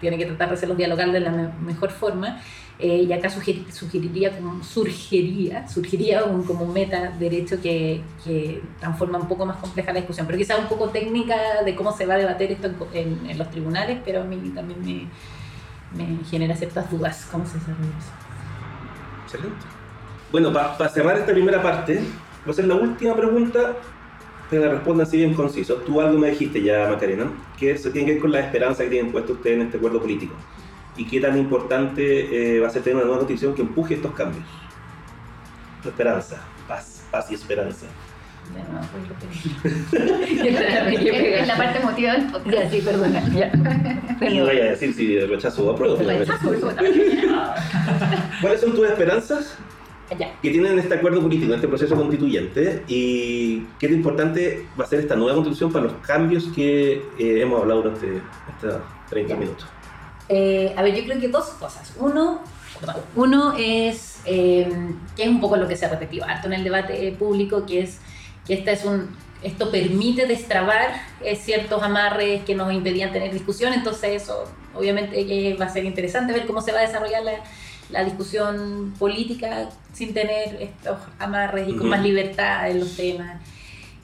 tiene 0.00 0.18
que 0.18 0.26
tratar 0.26 0.48
de 0.48 0.54
hacerlos 0.54 0.76
dialogar 0.76 1.12
de 1.12 1.20
la 1.20 1.30
mejor 1.30 1.92
forma. 1.92 2.40
Eh, 2.76 3.06
y 3.08 3.12
acá 3.12 3.30
sugeriría, 3.30 4.36
como, 4.36 4.62
surgiría, 4.64 5.68
surgiría 5.68 6.22
como 6.22 6.66
meta 6.66 7.12
derecho 7.20 7.60
que, 7.62 8.00
que, 8.24 8.62
transforma 8.80 9.18
un 9.18 9.28
poco 9.28 9.46
más 9.46 9.58
compleja 9.58 9.92
la 9.92 10.00
discusión, 10.00 10.26
pero 10.26 10.36
quizás 10.36 10.58
un 10.58 10.66
poco 10.66 10.88
técnica 10.88 11.62
de 11.64 11.76
cómo 11.76 11.96
se 11.96 12.04
va 12.04 12.14
a 12.14 12.18
debatir 12.18 12.50
esto 12.50 12.70
en, 12.92 13.30
en, 13.30 13.38
los 13.38 13.48
tribunales, 13.50 14.00
pero 14.04 14.22
a 14.22 14.24
mí 14.24 14.36
también 14.50 14.80
me, 14.84 15.06
me 15.96 16.24
genera 16.24 16.56
ciertas 16.56 16.90
dudas 16.90 17.28
cómo 17.30 17.46
se 17.46 17.58
desarrolla 17.58 17.90
eso. 17.96 18.12
Excelente. 19.24 19.66
Bueno, 20.32 20.52
para 20.52 20.88
cerrar 20.88 21.16
esta 21.16 21.32
primera 21.32 21.62
parte, 21.62 22.00
va 22.44 22.50
a 22.50 22.54
ser 22.54 22.64
la 22.64 22.74
última 22.74 23.14
pregunta, 23.14 23.76
pero 24.50 24.66
la 24.66 24.72
responda 24.72 25.04
así 25.04 25.18
bien 25.18 25.34
conciso. 25.34 25.76
Tú 25.76 26.00
algo 26.00 26.18
me 26.18 26.30
dijiste 26.30 26.60
ya, 26.60 26.88
Macarena, 26.90 27.30
que 27.56 27.70
eso 27.70 27.90
tiene 27.90 28.08
que 28.08 28.12
ver 28.14 28.20
con 28.20 28.32
la 28.32 28.40
esperanza 28.40 28.82
que 28.82 28.90
tienen 28.90 29.12
puesto 29.12 29.34
ustedes 29.34 29.60
en 29.60 29.66
este 29.66 29.76
acuerdo 29.76 30.00
político 30.00 30.34
y 30.96 31.06
qué 31.06 31.20
tan 31.20 31.38
importante 31.38 32.56
eh, 32.56 32.60
va 32.60 32.68
a 32.68 32.70
ser 32.70 32.82
tener 32.82 32.96
una 32.96 33.04
nueva 33.04 33.20
constitución 33.20 33.54
que 33.54 33.62
empuje 33.62 33.94
estos 33.94 34.12
cambios. 34.14 34.44
Esperanza, 35.84 36.42
paz, 36.68 37.04
paz 37.10 37.30
y 37.30 37.34
esperanza. 37.34 37.86
es 40.44 41.46
la 41.46 41.56
parte 41.56 41.80
emotiva 41.80 42.12
del 42.12 42.30
podcast. 42.30 42.56
Ya, 42.56 42.70
sí, 42.70 42.80
perdona. 42.80 43.28
Ya. 43.28 43.52
Y 44.28 44.40
voy 44.40 44.60
a 44.60 44.70
decir 44.70 44.94
si 44.94 45.18
rechazo 45.20 45.66
o 45.66 45.72
apruebo. 45.72 45.96
¿Cuáles 48.40 48.60
son 48.60 48.74
tus 48.74 48.88
esperanzas 48.88 49.58
que 50.42 50.50
tienen 50.50 50.78
este 50.78 50.94
acuerdo 50.94 51.20
político, 51.20 51.54
este 51.54 51.68
proceso 51.68 51.96
constituyente? 51.96 52.82
¿Y 52.86 53.60
qué 53.78 53.88
tan 53.88 53.96
importante 53.96 54.66
va 54.78 54.84
a 54.84 54.86
ser 54.86 55.00
esta 55.00 55.16
nueva 55.16 55.34
constitución 55.34 55.72
para 55.72 55.86
los 55.86 55.94
cambios 56.06 56.44
que 56.54 57.02
eh, 57.18 57.40
hemos 57.40 57.60
hablado 57.60 57.82
durante 57.82 58.22
estos 58.56 58.80
30 59.10 59.36
minutos? 59.36 59.73
Eh, 60.28 60.74
a 60.76 60.82
ver, 60.82 60.94
yo 60.94 61.04
creo 61.04 61.20
que 61.20 61.28
dos 61.28 61.46
cosas. 61.50 61.92
Uno, 61.98 62.40
uno 63.14 63.54
es 63.58 64.18
eh, 64.24 64.68
que 65.16 65.24
es 65.24 65.28
un 65.28 65.40
poco 65.40 65.56
lo 65.56 65.68
que 65.68 65.76
se 65.76 65.86
ha 65.86 65.90
repetido 65.90 66.24
harto 66.24 66.46
en 66.46 66.54
el 66.54 66.64
debate 66.64 67.14
público, 67.18 67.66
que 67.66 67.80
es 67.80 67.98
que 68.46 68.54
esta 68.54 68.72
es 68.72 68.84
un, 68.84 69.16
esto 69.42 69.70
permite 69.70 70.26
destrabar 70.26 70.94
eh, 71.22 71.36
ciertos 71.36 71.82
amarres 71.82 72.44
que 72.44 72.54
nos 72.54 72.72
impedían 72.72 73.12
tener 73.12 73.32
discusión, 73.32 73.72
entonces 73.72 74.22
eso 74.22 74.44
obviamente 74.74 75.56
va 75.60 75.66
a 75.66 75.68
ser 75.68 75.84
interesante 75.84 76.32
ver 76.32 76.46
cómo 76.46 76.60
se 76.60 76.72
va 76.72 76.80
a 76.80 76.82
desarrollar 76.82 77.22
la, 77.22 77.32
la 77.90 78.04
discusión 78.04 78.94
política 78.98 79.68
sin 79.92 80.14
tener 80.14 80.56
estos 80.60 80.98
amarres 81.18 81.68
y 81.68 81.76
con 81.76 81.88
más 81.88 82.02
libertad 82.02 82.68
en 82.70 82.80
los 82.80 82.96
temas. 82.96 83.40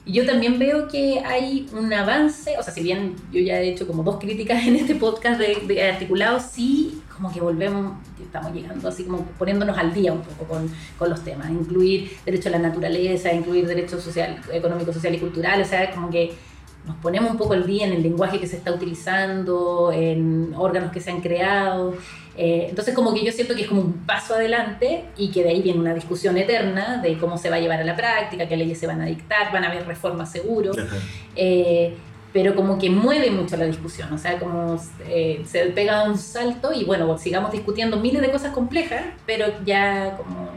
Yo 0.05 0.25
también 0.25 0.57
veo 0.57 0.87
que 0.87 1.19
hay 1.19 1.69
un 1.73 1.93
avance, 1.93 2.57
o 2.57 2.63
sea, 2.63 2.73
si 2.73 2.81
bien 2.81 3.15
yo 3.31 3.39
ya 3.39 3.61
he 3.61 3.69
hecho 3.69 3.85
como 3.85 4.01
dos 4.03 4.17
críticas 4.17 4.65
en 4.65 4.75
este 4.75 4.95
podcast 4.95 5.39
de, 5.39 5.57
de 5.67 5.83
articulado, 5.83 6.39
sí, 6.39 7.01
como 7.15 7.31
que 7.31 7.39
volvemos, 7.39 7.93
estamos 8.19 8.51
llegando 8.51 8.87
así 8.87 9.03
como 9.03 9.25
poniéndonos 9.37 9.77
al 9.77 9.93
día 9.93 10.11
un 10.11 10.21
poco 10.21 10.45
con, 10.45 10.71
con 10.97 11.09
los 11.09 11.23
temas, 11.23 11.51
incluir 11.51 12.17
derecho 12.25 12.49
a 12.49 12.53
la 12.53 12.59
naturaleza, 12.59 13.31
incluir 13.31 13.67
derecho 13.67 14.01
social, 14.01 14.41
económico, 14.51 14.91
social 14.91 15.13
y 15.13 15.19
cultural, 15.19 15.61
o 15.61 15.65
sea, 15.65 15.91
como 15.91 16.09
que 16.09 16.33
nos 16.85 16.95
ponemos 16.97 17.29
un 17.29 17.37
poco 17.37 17.53
al 17.53 17.67
día 17.67 17.85
en 17.85 17.93
el 17.93 18.01
lenguaje 18.01 18.39
que 18.39 18.47
se 18.47 18.57
está 18.57 18.71
utilizando, 18.71 19.91
en 19.93 20.53
órganos 20.55 20.91
que 20.91 20.99
se 20.99 21.11
han 21.11 21.21
creado. 21.21 21.95
Eh, 22.37 22.67
entonces 22.69 22.95
como 22.95 23.13
que 23.13 23.25
yo 23.25 23.31
siento 23.31 23.55
que 23.55 23.63
es 23.63 23.67
como 23.67 23.81
un 23.81 23.93
paso 24.05 24.35
adelante 24.35 25.05
y 25.17 25.31
que 25.31 25.43
de 25.43 25.49
ahí 25.49 25.61
viene 25.61 25.79
una 25.79 25.93
discusión 25.93 26.37
eterna 26.37 27.01
de 27.01 27.17
cómo 27.17 27.37
se 27.37 27.49
va 27.49 27.57
a 27.57 27.59
llevar 27.59 27.81
a 27.81 27.83
la 27.83 27.95
práctica, 27.95 28.47
qué 28.47 28.55
leyes 28.55 28.79
se 28.79 28.87
van 28.87 29.01
a 29.01 29.05
dictar, 29.05 29.51
van 29.51 29.65
a 29.65 29.69
haber 29.69 29.85
reformas 29.85 30.31
seguro. 30.31 30.71
Eh, 31.35 31.95
pero 32.33 32.55
como 32.55 32.77
que 32.77 32.89
mueve 32.89 33.29
mucho 33.29 33.57
la 33.57 33.65
discusión, 33.65 34.11
o 34.13 34.17
sea, 34.17 34.39
como 34.39 34.81
eh, 35.05 35.43
se 35.45 35.65
pega 35.67 36.03
un 36.03 36.17
salto 36.17 36.71
y 36.71 36.85
bueno, 36.85 37.17
sigamos 37.17 37.51
discutiendo 37.51 37.97
miles 37.97 38.21
de 38.21 38.31
cosas 38.31 38.53
complejas, 38.53 39.03
pero 39.25 39.47
ya 39.65 40.15
como, 40.15 40.49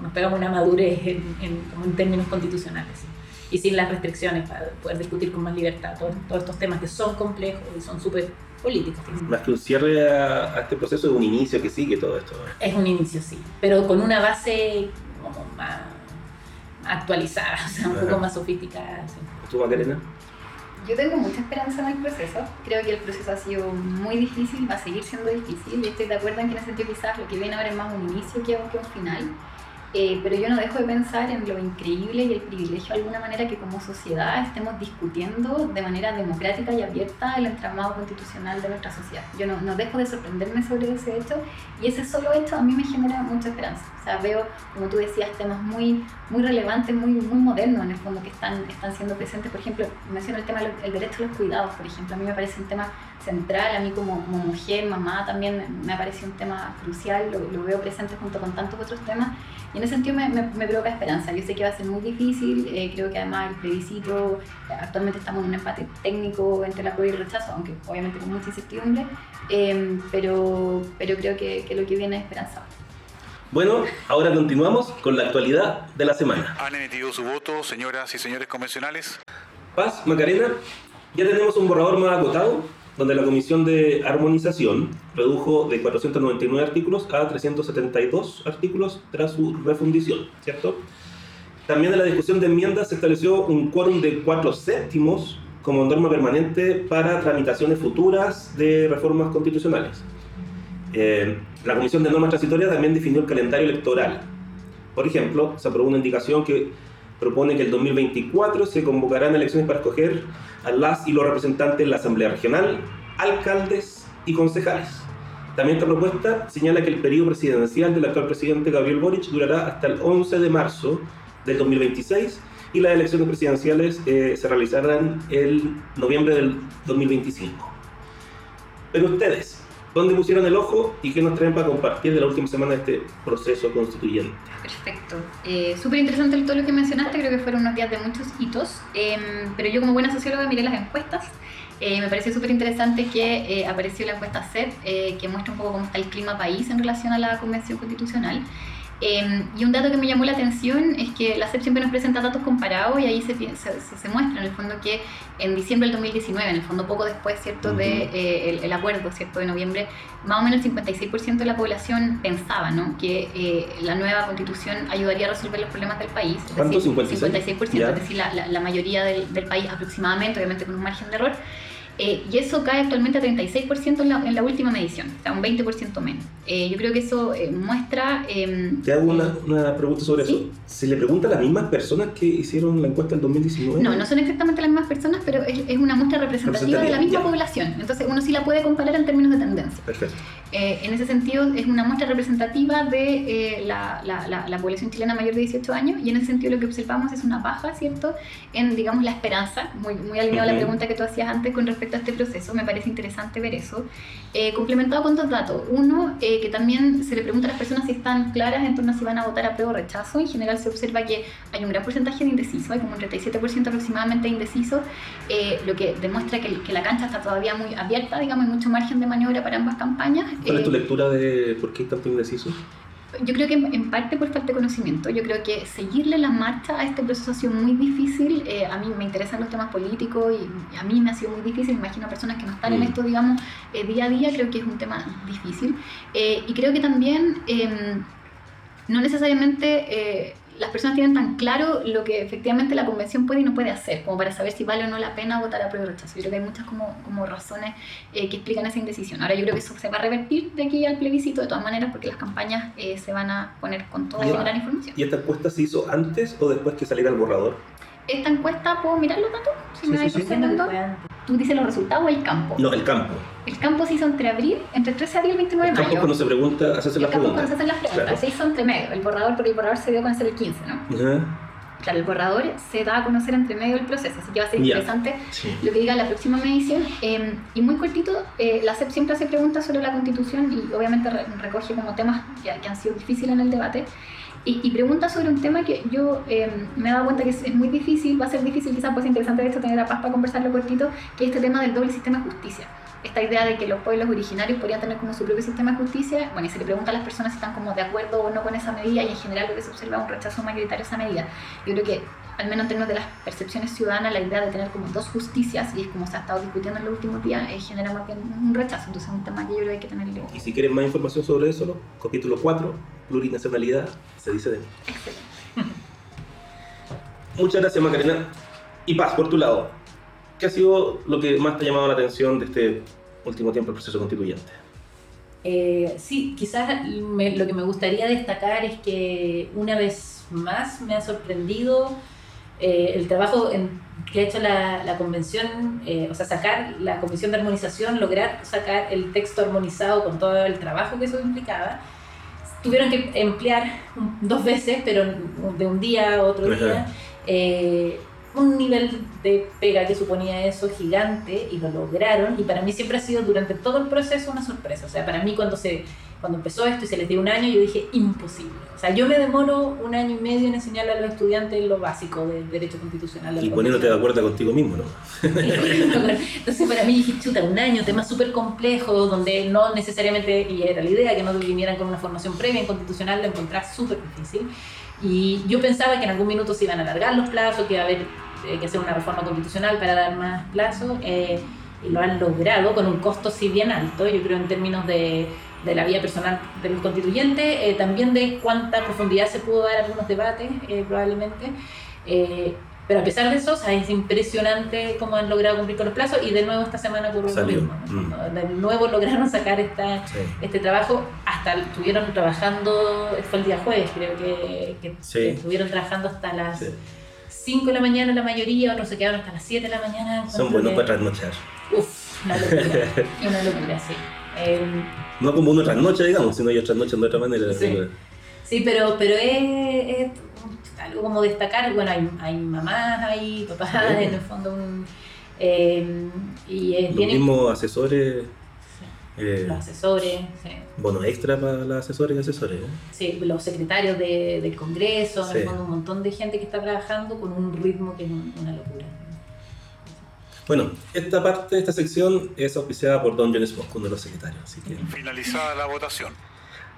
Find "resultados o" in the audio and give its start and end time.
261.64-262.08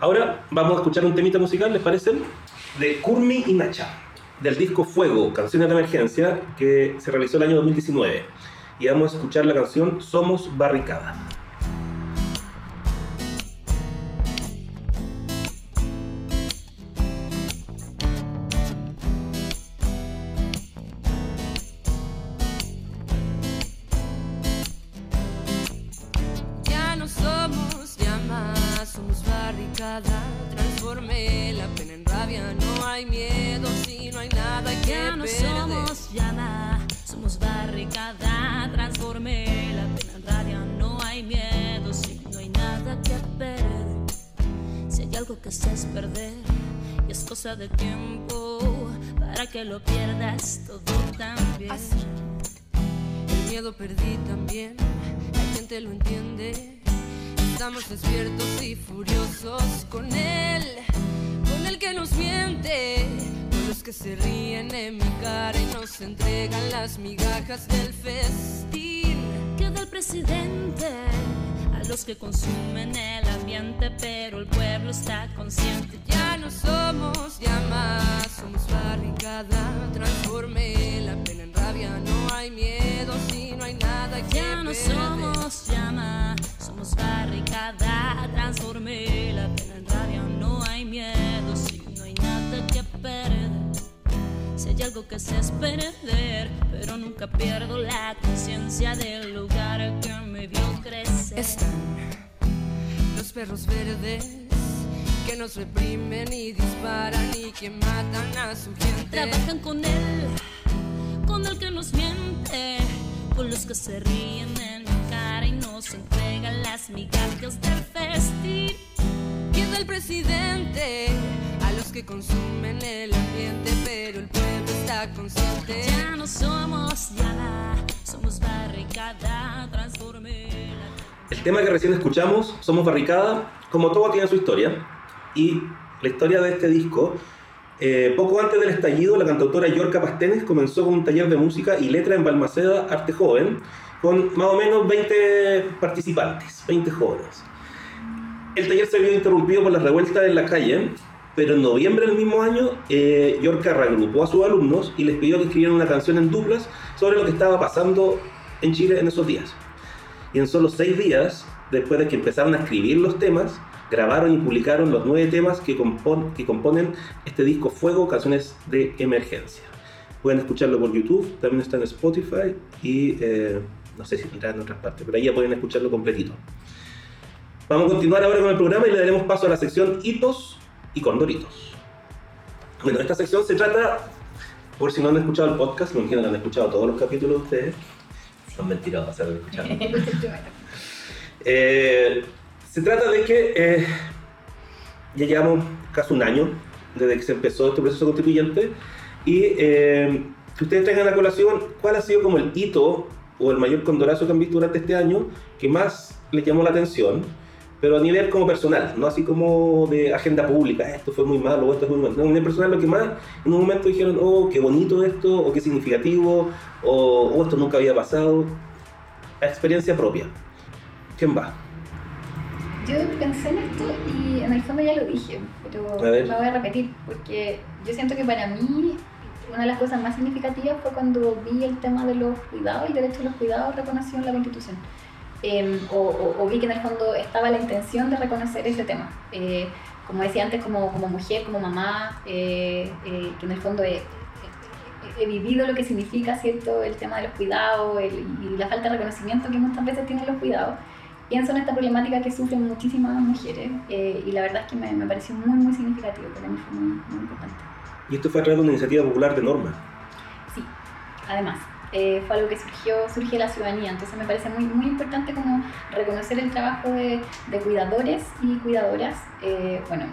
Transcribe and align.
Ahora 0.00 0.44
vamos 0.50 0.72
a 0.72 0.76
escuchar 0.76 1.04
un 1.04 1.14
temita 1.14 1.38
musical, 1.38 1.72
¿les 1.72 1.80
parece? 1.80 2.12
De 2.80 3.00
Kurmi 3.00 3.44
y 3.46 3.52
Nacha, 3.52 3.88
del 4.40 4.58
disco 4.58 4.84
Fuego, 4.84 5.32
Canciones 5.32 5.68
de 5.68 5.74
Emergencia, 5.74 6.40
que 6.58 6.96
se 6.98 7.12
realizó 7.12 7.36
el 7.36 7.44
año 7.44 7.56
2019. 7.56 8.24
Y 8.80 8.88
vamos 8.88 9.12
a 9.12 9.16
escuchar 9.18 9.46
la 9.46 9.54
canción 9.54 10.02
Somos 10.02 10.50
Barricada. 10.58 11.14
Algo 45.24 45.40
que 45.40 45.50
sé 45.50 45.72
es 45.72 45.86
perder, 45.86 46.34
y 47.08 47.12
es 47.12 47.20
cosa 47.20 47.56
de 47.56 47.66
tiempo 47.68 48.58
para 49.18 49.46
que 49.46 49.64
lo 49.64 49.82
pierdas 49.82 50.60
todo 50.66 50.94
también. 51.16 51.72
Así. 51.72 52.04
El 53.28 53.50
miedo 53.50 53.72
perdí 53.72 54.18
también, 54.26 54.76
la 55.32 55.56
gente 55.56 55.80
lo 55.80 55.92
entiende. 55.92 56.82
Estamos 57.52 57.88
despiertos 57.88 58.62
y 58.62 58.74
furiosos 58.74 59.86
con 59.88 60.12
él, 60.14 60.62
con 61.48 61.66
el 61.66 61.78
que 61.78 61.94
nos 61.94 62.12
miente, 62.12 63.06
con 63.50 63.68
los 63.68 63.82
que 63.82 63.94
se 63.94 64.16
ríen 64.16 64.74
en 64.74 64.96
mi 64.96 65.10
cara 65.22 65.58
y 65.58 65.64
nos 65.72 66.02
entregan 66.02 66.70
las 66.70 66.98
migajas 66.98 67.66
del 67.68 67.94
festín. 67.94 69.16
Queda 69.56 69.80
el 69.80 69.88
presidente 69.88 70.86
a 71.74 71.82
los 71.88 72.04
que 72.04 72.14
consumen 72.18 72.94
el 72.94 73.23
pero 74.00 74.38
el 74.40 74.46
pueblo 74.46 74.90
está 74.90 75.28
consciente. 75.36 75.98
Ya 76.06 76.36
no 76.36 76.50
somos 76.50 77.38
llamas, 77.38 78.28
somos 78.40 78.66
barricada. 78.68 79.90
Transformé 79.92 81.00
la 81.02 81.14
pena 81.22 81.44
en 81.44 81.54
rabia. 81.54 81.90
No 82.04 82.34
hay 82.34 82.50
miedo 82.50 83.14
si 83.28 83.52
no 83.52 83.64
hay 83.64 83.74
nada 83.74 84.20
que 84.28 84.36
Ya 84.38 84.56
no 84.56 84.70
perder. 84.70 84.94
somos 84.96 85.66
llama, 85.68 86.34
somos 86.58 86.96
barricada. 86.96 88.28
Transformé 88.34 89.32
la 89.34 89.48
pena 89.54 89.76
en 89.76 89.86
rabia. 89.86 90.22
No 90.22 90.62
hay 90.64 90.84
miedo 90.84 91.54
si 91.54 91.78
no 91.96 92.02
hay 92.02 92.14
nada 92.14 92.66
que 92.66 92.82
perder. 92.82 93.50
Si 94.56 94.68
hay 94.70 94.82
algo 94.82 95.06
que 95.06 95.20
sé 95.20 95.38
es 95.38 95.52
perder, 95.52 96.50
pero 96.72 96.96
nunca 96.96 97.28
pierdo 97.28 97.78
la 97.78 98.16
conciencia 98.20 98.96
del 98.96 99.32
lugar 99.34 100.00
que 100.00 100.12
me 100.26 100.48
vio 100.48 100.80
crecer. 100.82 101.38
Están 101.38 102.23
perros 103.34 103.66
verdes 103.66 104.30
que 105.26 105.36
nos 105.36 105.56
reprimen 105.56 106.32
y 106.32 106.52
disparan 106.52 107.30
y 107.36 107.50
que 107.50 107.68
matan 107.68 108.36
a 108.38 108.54
su 108.54 108.72
gente. 108.76 109.10
Trabajan 109.10 109.58
con 109.58 109.84
él, 109.84 110.28
con 111.26 111.44
el 111.44 111.58
que 111.58 111.68
nos 111.72 111.92
miente, 111.94 112.78
con 113.34 113.50
los 113.50 113.66
que 113.66 113.74
se 113.74 113.98
ríen 113.98 114.56
en 114.60 114.82
mi 114.82 115.10
cara 115.10 115.46
y 115.46 115.52
nos 115.52 115.92
entregan 115.94 116.62
las 116.62 116.88
migajas 116.90 117.60
del 117.60 117.84
festín. 117.92 118.76
Queda 119.52 119.78
el 119.78 119.86
presidente 119.86 121.08
a 121.62 121.72
los 121.72 121.86
que 121.86 122.04
consumen 122.04 122.80
el 122.82 123.12
ambiente, 123.12 123.72
pero 123.84 124.20
el 124.20 124.28
pueblo 124.28 124.70
está 124.80 125.12
consciente. 125.12 125.82
Ya 125.88 126.14
no 126.14 126.28
somos 126.28 127.10
llama, 127.16 127.84
somos 128.04 128.38
barricada, 128.38 129.68
transformé 129.72 130.72
la 130.78 130.83
El 131.30 131.42
tema 131.42 131.62
que 131.62 131.70
recién 131.70 131.94
escuchamos, 131.94 132.54
Somos 132.60 132.84
Barricada, 132.84 133.50
como 133.70 133.90
todo 133.92 134.10
tiene 134.10 134.28
su 134.28 134.36
historia. 134.36 134.86
Y 135.34 135.62
la 136.02 136.08
historia 136.08 136.40
de 136.40 136.50
este 136.50 136.68
disco 136.68 137.14
Eh, 137.80 138.14
poco 138.16 138.40
antes 138.40 138.60
del 138.60 138.70
estallido, 138.70 139.16
la 139.16 139.24
cantautora 139.24 139.66
Yorka 139.66 140.00
Pastenes 140.00 140.44
comenzó 140.44 140.84
con 140.84 140.94
un 140.94 141.04
taller 141.04 141.28
de 141.28 141.36
música 141.36 141.76
y 141.76 141.88
letra 141.88 142.14
en 142.14 142.22
Balmaceda 142.22 142.86
Arte 142.88 143.12
Joven, 143.12 143.58
con 144.00 144.32
más 144.36 144.46
o 144.46 144.56
menos 144.56 144.86
20 144.86 145.70
participantes, 145.80 146.64
20 146.68 146.90
jóvenes. 146.92 147.42
El 148.54 148.68
taller 148.68 148.86
se 148.86 149.00
vio 149.00 149.12
interrumpido 149.12 149.64
por 149.64 149.72
las 149.72 149.82
revueltas 149.82 150.24
en 150.24 150.36
la 150.36 150.44
calle, 150.44 150.90
pero 151.34 151.54
en 151.54 151.62
noviembre 151.62 152.06
del 152.06 152.16
mismo 152.16 152.42
año, 152.42 152.70
eh, 152.88 153.40
reagrupó 153.42 154.22
a 154.22 154.28
sus 154.28 154.44
alumnos 154.44 154.92
y 154.96 155.02
les 155.02 155.16
pidió 155.16 155.38
que 155.38 155.44
escribieran 155.44 155.74
una 155.74 155.88
canción 155.88 156.16
en 156.16 156.30
duplas 156.30 156.68
sobre 156.94 157.16
lo 157.16 157.24
que 157.24 157.32
estaba 157.32 157.58
pasando 157.58 158.20
en 158.62 158.72
Chile 158.72 159.00
en 159.00 159.08
esos 159.08 159.26
días. 159.26 159.52
Y 160.34 160.40
en 160.40 160.48
solo 160.48 160.68
seis 160.68 160.98
días, 160.98 161.46
después 161.70 161.98
de 162.00 162.08
que 162.08 162.16
empezaron 162.16 162.54
a 162.54 162.58
escribir 162.58 162.98
los 162.98 163.18
temas, 163.18 163.58
grabaron 163.90 164.34
y 164.34 164.38
publicaron 164.38 164.90
los 164.90 165.06
nueve 165.06 165.30
temas 165.30 165.60
que, 165.60 165.78
compon- 165.78 166.34
que 166.34 166.44
componen 166.44 166.94
este 167.24 167.44
disco 167.44 167.70
Fuego, 167.70 168.08
canciones 168.08 168.56
de 168.66 168.94
emergencia. 168.98 169.62
Pueden 170.22 170.40
escucharlo 170.40 170.80
por 170.80 170.92
YouTube, 170.92 171.38
también 171.40 171.62
está 171.62 171.76
en 171.76 171.84
Spotify 171.84 172.56
y 172.82 173.16
eh, 173.20 173.60
no 173.96 174.04
sé 174.04 174.16
si 174.16 174.24
tendrá 174.24 174.50
en 174.50 174.60
otras 174.60 174.78
partes, 174.78 175.04
pero 175.06 175.16
ahí 175.16 175.24
ya 175.24 175.34
pueden 175.34 175.52
escucharlo 175.52 175.90
completito. 175.90 176.32
Vamos 177.68 177.86
a 177.86 177.94
continuar 177.94 178.24
ahora 178.24 178.40
con 178.40 178.50
el 178.50 178.56
programa 178.56 178.88
y 178.88 178.90
le 178.90 178.98
daremos 178.98 179.22
paso 179.22 179.46
a 179.46 179.50
la 179.50 179.56
sección 179.56 180.00
Hitos 180.02 180.58
y 180.94 181.00
Condoritos. 181.00 181.74
Bueno, 182.82 183.00
esta 183.00 183.14
sección 183.14 183.46
se 183.46 183.54
trata, 183.54 184.10
por 184.78 184.90
si 184.90 185.00
no 185.00 185.10
han 185.10 185.16
escuchado 185.18 185.50
el 185.50 185.56
podcast, 185.56 185.94
me 185.94 186.00
imagino 186.00 186.22
que 186.22 186.28
han 186.28 186.36
escuchado 186.36 186.68
todos 186.68 186.86
los 186.88 186.98
capítulos 186.98 187.36
de 187.36 187.42
ustedes. 187.44 187.74
Son 188.56 188.70
escuchado. 188.72 189.12
Eh, 191.46 192.24
se 192.70 192.80
trata 192.80 193.10
de 193.10 193.22
que 193.24 193.52
eh, 193.54 193.86
ya 195.14 195.26
llevamos 195.26 195.62
casi 195.92 196.14
un 196.14 196.22
año 196.22 196.48
desde 196.94 197.16
que 197.16 197.22
se 197.22 197.32
empezó 197.32 197.68
este 197.68 197.82
proceso 197.82 198.06
constituyente 198.06 198.70
y 199.26 199.42
eh, 199.58 200.24
que 200.56 200.64
ustedes 200.64 200.84
traigan 200.84 201.06
a 201.06 201.14
colación 201.14 201.64
cuál 201.82 201.96
ha 201.96 202.00
sido 202.00 202.22
como 202.22 202.38
el 202.38 202.50
hito 202.54 203.08
o 203.38 203.50
el 203.50 203.58
mayor 203.58 203.82
condorazo 203.82 204.24
que 204.24 204.32
han 204.32 204.38
visto 204.38 204.54
durante 204.54 204.78
este 204.78 204.94
año 204.94 205.28
que 205.58 205.68
más 205.68 206.18
les 206.32 206.44
llamó 206.44 206.62
la 206.62 206.70
atención, 206.70 207.24
pero 207.84 207.98
a 207.98 208.00
nivel 208.00 208.30
como 208.30 208.46
personal, 208.46 208.94
no 208.96 209.06
así 209.06 209.24
como 209.24 209.86
de 209.90 210.14
agenda 210.14 210.46
pública, 210.46 210.84
"Ah, 210.86 210.96
esto 210.96 211.12
fue 211.12 211.26
muy 211.26 211.36
malo 211.36 211.70
esto 211.74 211.86
fue 211.86 211.98
muy 211.98 212.08
malo, 212.08 212.16
no, 212.16 212.22
a 212.22 212.26
nivel 212.28 212.42
personal 212.42 212.70
lo 212.70 212.80
que 212.80 212.86
más 212.86 213.02
en 213.44 213.52
un 213.52 213.60
momento 213.60 213.88
dijeron, 213.88 214.16
oh, 214.22 214.48
qué 214.50 214.58
bonito 214.58 215.04
esto, 215.04 215.38
o 215.38 215.52
qué 215.52 215.60
significativo, 215.60 216.48
o 216.82 217.30
"Oh, 217.36 217.42
esto 217.42 217.58
nunca 217.58 217.76
había 217.76 217.94
pasado, 217.94 218.46
a 219.38 219.44
experiencia 219.44 219.94
propia. 219.94 220.24
¿Quién 221.18 221.36
va? 221.36 221.52
Yo 222.88 222.94
pensé 223.18 223.50
en 223.50 223.58
esto 223.58 223.84
y 224.16 224.40
en 224.40 224.54
el 224.54 224.62
fondo 224.62 224.80
ya 224.82 224.94
lo 224.96 225.04
dije, 225.04 225.38
pero 225.64 225.82
lo 226.24 226.36
voy 226.38 226.46
a 226.46 226.52
repetir 226.54 226.90
porque 227.04 227.60
yo 227.86 227.92
siento 227.92 228.16
que 228.16 228.24
para 228.24 228.46
mí 228.46 228.96
una 229.52 229.60
de 229.60 229.66
las 229.66 229.78
cosas 229.78 230.00
más 230.02 230.14
significativas 230.14 230.76
fue 230.82 230.90
cuando 230.92 231.36
vi 231.44 231.64
el 231.64 231.76
tema 231.80 232.06
de 232.06 232.14
los 232.14 232.38
cuidados, 232.50 232.88
el 232.88 232.94
derecho 232.94 233.20
a 233.20 233.24
los 233.24 233.34
cuidados 233.34 233.76
reconocido 233.76 234.20
en 234.20 234.24
la 234.24 234.32
Constitución. 234.32 234.76
Eh, 235.46 235.78
o, 235.90 235.96
o- 235.98 236.42
o 236.42 236.48
vi 236.48 236.58
que 236.58 236.64
en 236.66 236.72
el 236.72 236.80
fondo 236.80 237.14
estaba 237.14 237.50
la 237.50 237.58
intención 237.58 238.08
de 238.10 238.16
reconocer 238.16 238.66
este 238.66 238.84
tema. 238.84 239.10
Eh, 239.30 239.68
como 240.06 240.22
decía 240.22 240.44
antes, 240.44 240.62
como, 240.64 240.90
como 240.92 241.06
mujer, 241.08 241.44
como 241.44 241.60
mamá, 241.60 242.20
eh, 242.26 242.90
eh, 243.04 243.32
que 243.38 243.46
en 243.46 243.52
el 243.52 243.60
fondo 243.60 243.82
he, 243.82 243.96
he- 243.96 245.22
he 245.22 245.26
vivido 245.26 245.66
lo 245.66 245.74
que 245.74 245.84
significa 245.84 246.36
¿cierto? 246.36 246.82
el 246.82 246.94
tema 246.96 247.16
de 247.18 247.24
los 247.24 247.32
cuidados 247.32 248.00
el- 248.00 248.26
y 248.42 248.56
la 248.56 248.68
falta 248.68 248.84
de 248.84 248.96
reconocimiento 248.96 249.50
que 249.50 249.58
muchas 249.58 249.84
veces 249.84 250.06
tienen 250.06 250.26
los 250.26 250.36
cuidados 250.38 250.74
pienso 251.28 251.52
en 251.52 251.58
esta 251.58 251.72
problemática 251.72 252.20
que 252.22 252.30
sufren 252.30 252.66
muchísimas 252.68 253.12
mujeres 253.14 253.70
eh, 253.88 254.22
y 254.26 254.30
la 254.32 254.42
verdad 254.42 254.62
es 254.64 254.70
que 254.70 254.76
me, 254.76 254.92
me 254.92 255.06
pareció 255.06 255.34
muy, 255.34 255.56
muy 255.58 255.72
significativo, 255.74 256.28
para 256.34 256.48
mí 256.48 256.58
fue 256.68 256.78
muy, 256.78 256.92
muy 257.08 257.18
importante. 257.24 257.54
Y 258.10 258.16
esto 258.16 258.28
fue 258.30 258.40
a 258.40 258.44
través 258.44 258.58
de 258.58 258.62
una 258.62 258.72
iniciativa 258.72 259.04
popular 259.04 259.34
de 259.34 259.42
norma. 259.42 259.72
Sí, 260.54 260.62
además, 261.28 261.58
eh, 261.94 262.22
fue 262.26 262.36
algo 262.36 262.48
que 262.48 262.58
surgió, 262.58 263.08
surgió 263.08 263.38
la 263.38 263.48
ciudadanía, 263.48 263.92
entonces 263.92 264.18
me 264.18 264.24
parece 264.24 264.50
muy, 264.50 264.64
muy 264.64 264.86
importante 264.86 265.32
como 265.32 265.64
reconocer 265.92 266.38
el 266.40 266.50
trabajo 266.50 266.90
de, 266.90 267.22
de 267.46 267.58
cuidadores 267.60 268.24
y 268.42 268.56
cuidadoras. 268.56 269.16
Eh, 269.40 269.80
bueno, 269.88 270.06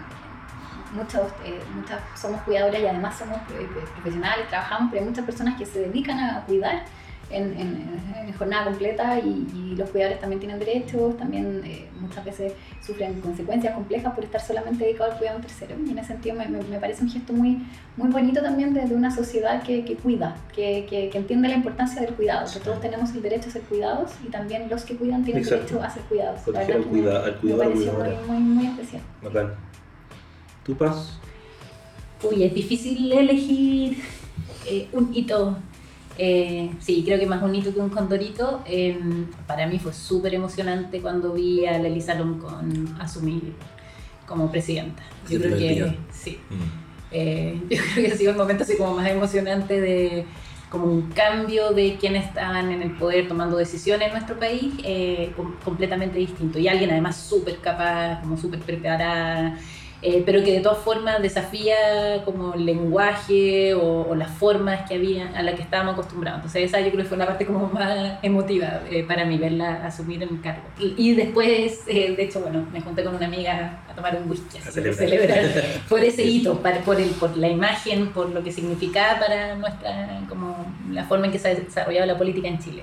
muchos, 0.94 1.32
eh, 1.44 1.60
muchas 1.74 2.00
somos 2.14 2.40
cuidadoras 2.42 2.80
y 2.80 2.86
además 2.86 3.18
somos 3.18 3.38
eh, 3.50 3.68
profesionales, 3.94 4.48
trabajamos, 4.48 4.90
pero 4.90 5.02
hay 5.02 5.08
muchas 5.08 5.24
personas 5.24 5.58
que 5.58 5.66
se 5.66 5.80
dedican 5.80 6.18
a 6.20 6.44
cuidar 6.44 6.84
en, 7.32 7.44
en- 7.58 8.02
en 8.26 8.32
jornada 8.34 8.64
completa 8.66 9.18
y, 9.18 9.46
y 9.54 9.74
los 9.76 9.90
cuidadores 9.90 10.20
también 10.20 10.38
tienen 10.40 10.58
derechos, 10.58 11.16
también 11.16 11.60
eh, 11.64 11.88
muchas 12.00 12.24
veces 12.24 12.52
sufren 12.84 13.20
consecuencias 13.20 13.74
complejas 13.74 14.14
por 14.14 14.24
estar 14.24 14.40
solamente 14.40 14.84
dedicados 14.84 15.12
al 15.14 15.18
cuidado 15.18 15.38
de 15.38 15.42
un 15.42 15.48
tercero. 15.48 15.74
Y 15.86 15.90
en 15.90 15.98
ese 15.98 16.08
sentido 16.08 16.36
me, 16.36 16.46
me- 16.48 16.62
me 16.62 16.78
parece 16.78 17.02
un 17.02 17.10
gesto 17.10 17.32
muy, 17.32 17.58
muy 17.96 18.08
bonito 18.10 18.40
también 18.42 18.74
de, 18.74 18.86
de 18.86 18.94
una 18.94 19.10
sociedad 19.14 19.62
que, 19.62 19.84
que 19.84 19.96
cuida, 19.96 20.36
que, 20.54 20.86
que- 20.88 21.10
que 21.10 21.18
entiende 21.18 21.48
la 21.48 21.54
importancia 21.54 22.00
del 22.00 22.14
cuidado, 22.14 22.50
que 22.52 22.60
todos 22.60 22.80
tenemos 22.80 23.10
el 23.12 23.22
derecho 23.22 23.48
a 23.48 23.52
ser 23.52 23.62
cuidados 23.62 24.12
y 24.26 24.30
también 24.30 24.68
los 24.70 24.84
que 24.84 24.96
cuidan 24.96 25.24
tienen 25.24 25.42
Exacto. 25.42 25.66
derecho 25.66 25.82
a 25.84 25.90
ser 25.90 26.02
cuidados. 26.04 26.40
Proteger 26.42 26.76
al 26.76 26.84
cuida- 26.84 27.24
al 27.24 27.36
cuidador 27.36 27.64
pareció 27.66 27.92
muy, 27.92 28.26
muy, 28.28 28.38
muy 28.38 28.66
especial. 28.66 29.02
Bacán. 29.22 29.52
¿Tu 30.64 30.76
paz? 30.76 31.18
Uy, 32.22 32.44
es 32.44 32.54
difícil 32.54 33.10
elegir 33.12 33.98
eh, 34.68 34.88
un 34.92 35.10
hito. 35.14 35.58
Eh, 36.24 36.70
sí, 36.78 37.02
creo 37.04 37.18
que 37.18 37.26
más 37.26 37.42
un 37.42 37.52
hito 37.52 37.74
que 37.74 37.80
un 37.80 37.88
condorito. 37.88 38.62
Eh, 38.64 38.96
para 39.48 39.66
mí 39.66 39.80
fue 39.80 39.92
súper 39.92 40.32
emocionante 40.34 41.00
cuando 41.00 41.32
vi 41.32 41.66
a 41.66 41.78
la 41.80 41.88
Elisa 41.88 42.14
Loncón 42.14 42.94
asumir 43.00 43.54
como 44.24 44.48
presidenta. 44.48 45.02
Yo 45.28 45.40
creo 45.40 45.58
que 45.58 45.96
sí. 46.12 46.38
Eh, 47.10 47.60
yo 47.70 47.76
creo 47.94 48.06
que 48.06 48.12
ha 48.12 48.16
sido 48.16 48.30
un 48.32 48.38
momento 48.38 48.62
así 48.62 48.76
como 48.76 48.94
más 48.94 49.08
emocionante 49.10 49.80
de 49.80 50.24
como 50.70 50.86
un 50.86 51.10
cambio 51.10 51.70
de 51.72 51.96
quienes 51.96 52.24
estaban 52.26 52.70
en 52.70 52.82
el 52.82 52.92
poder 52.92 53.26
tomando 53.26 53.56
decisiones 53.56 54.06
en 54.06 54.12
nuestro 54.14 54.38
país 54.38 54.72
eh, 54.84 55.32
com- 55.36 55.54
completamente 55.64 56.18
distinto 56.20 56.58
y 56.60 56.68
alguien 56.68 56.90
además 56.92 57.16
súper 57.16 57.58
capaz, 57.58 58.20
como 58.20 58.36
súper 58.38 58.60
preparada, 58.60 59.58
eh, 60.02 60.22
pero 60.26 60.42
que 60.42 60.52
de 60.54 60.60
todas 60.60 60.78
formas 60.78 61.22
desafía 61.22 62.22
como 62.24 62.54
el 62.54 62.66
lenguaje 62.66 63.72
o, 63.74 64.02
o 64.10 64.14
las 64.16 64.30
formas 64.32 64.88
que 64.88 64.96
había 64.96 65.28
a 65.36 65.42
las 65.42 65.54
que 65.54 65.62
estábamos 65.62 65.94
acostumbrados. 65.94 66.38
Entonces 66.40 66.64
esa 66.64 66.80
yo 66.80 66.90
creo 66.90 67.04
que 67.04 67.08
fue 67.08 67.16
la 67.18 67.26
parte 67.26 67.46
como 67.46 67.68
más 67.72 68.18
emotiva 68.22 68.82
eh, 68.90 69.04
para 69.04 69.24
mí, 69.24 69.38
verla 69.38 69.86
asumir 69.86 70.22
el 70.22 70.40
cargo. 70.40 70.62
Y, 70.78 70.94
y 70.96 71.14
después, 71.14 71.82
eh, 71.86 72.14
de 72.16 72.22
hecho, 72.24 72.40
bueno, 72.40 72.66
me 72.72 72.80
junté 72.80 73.04
con 73.04 73.14
una 73.14 73.26
amiga 73.26 73.84
a 73.88 73.94
tomar 73.94 74.16
un 74.16 74.28
whisky, 74.30 74.58
a 74.58 74.62
celebrar. 74.70 74.94
celebrar 75.08 75.44
por 75.88 76.00
ese 76.02 76.24
hito, 76.24 76.60
para- 76.60 76.80
por, 76.80 77.00
el, 77.00 77.10
por 77.10 77.36
la 77.36 77.48
imagen, 77.48 78.08
por 78.12 78.30
lo 78.30 78.42
que 78.42 78.52
significaba 78.52 79.20
para 79.20 79.54
nuestra, 79.56 80.20
como 80.28 80.66
la 80.90 81.04
forma 81.04 81.26
en 81.26 81.32
que 81.32 81.38
se 81.38 81.48
ha 81.48 81.54
desarrollado 81.54 82.06
la 82.06 82.18
política 82.18 82.48
en 82.48 82.58
Chile. 82.58 82.82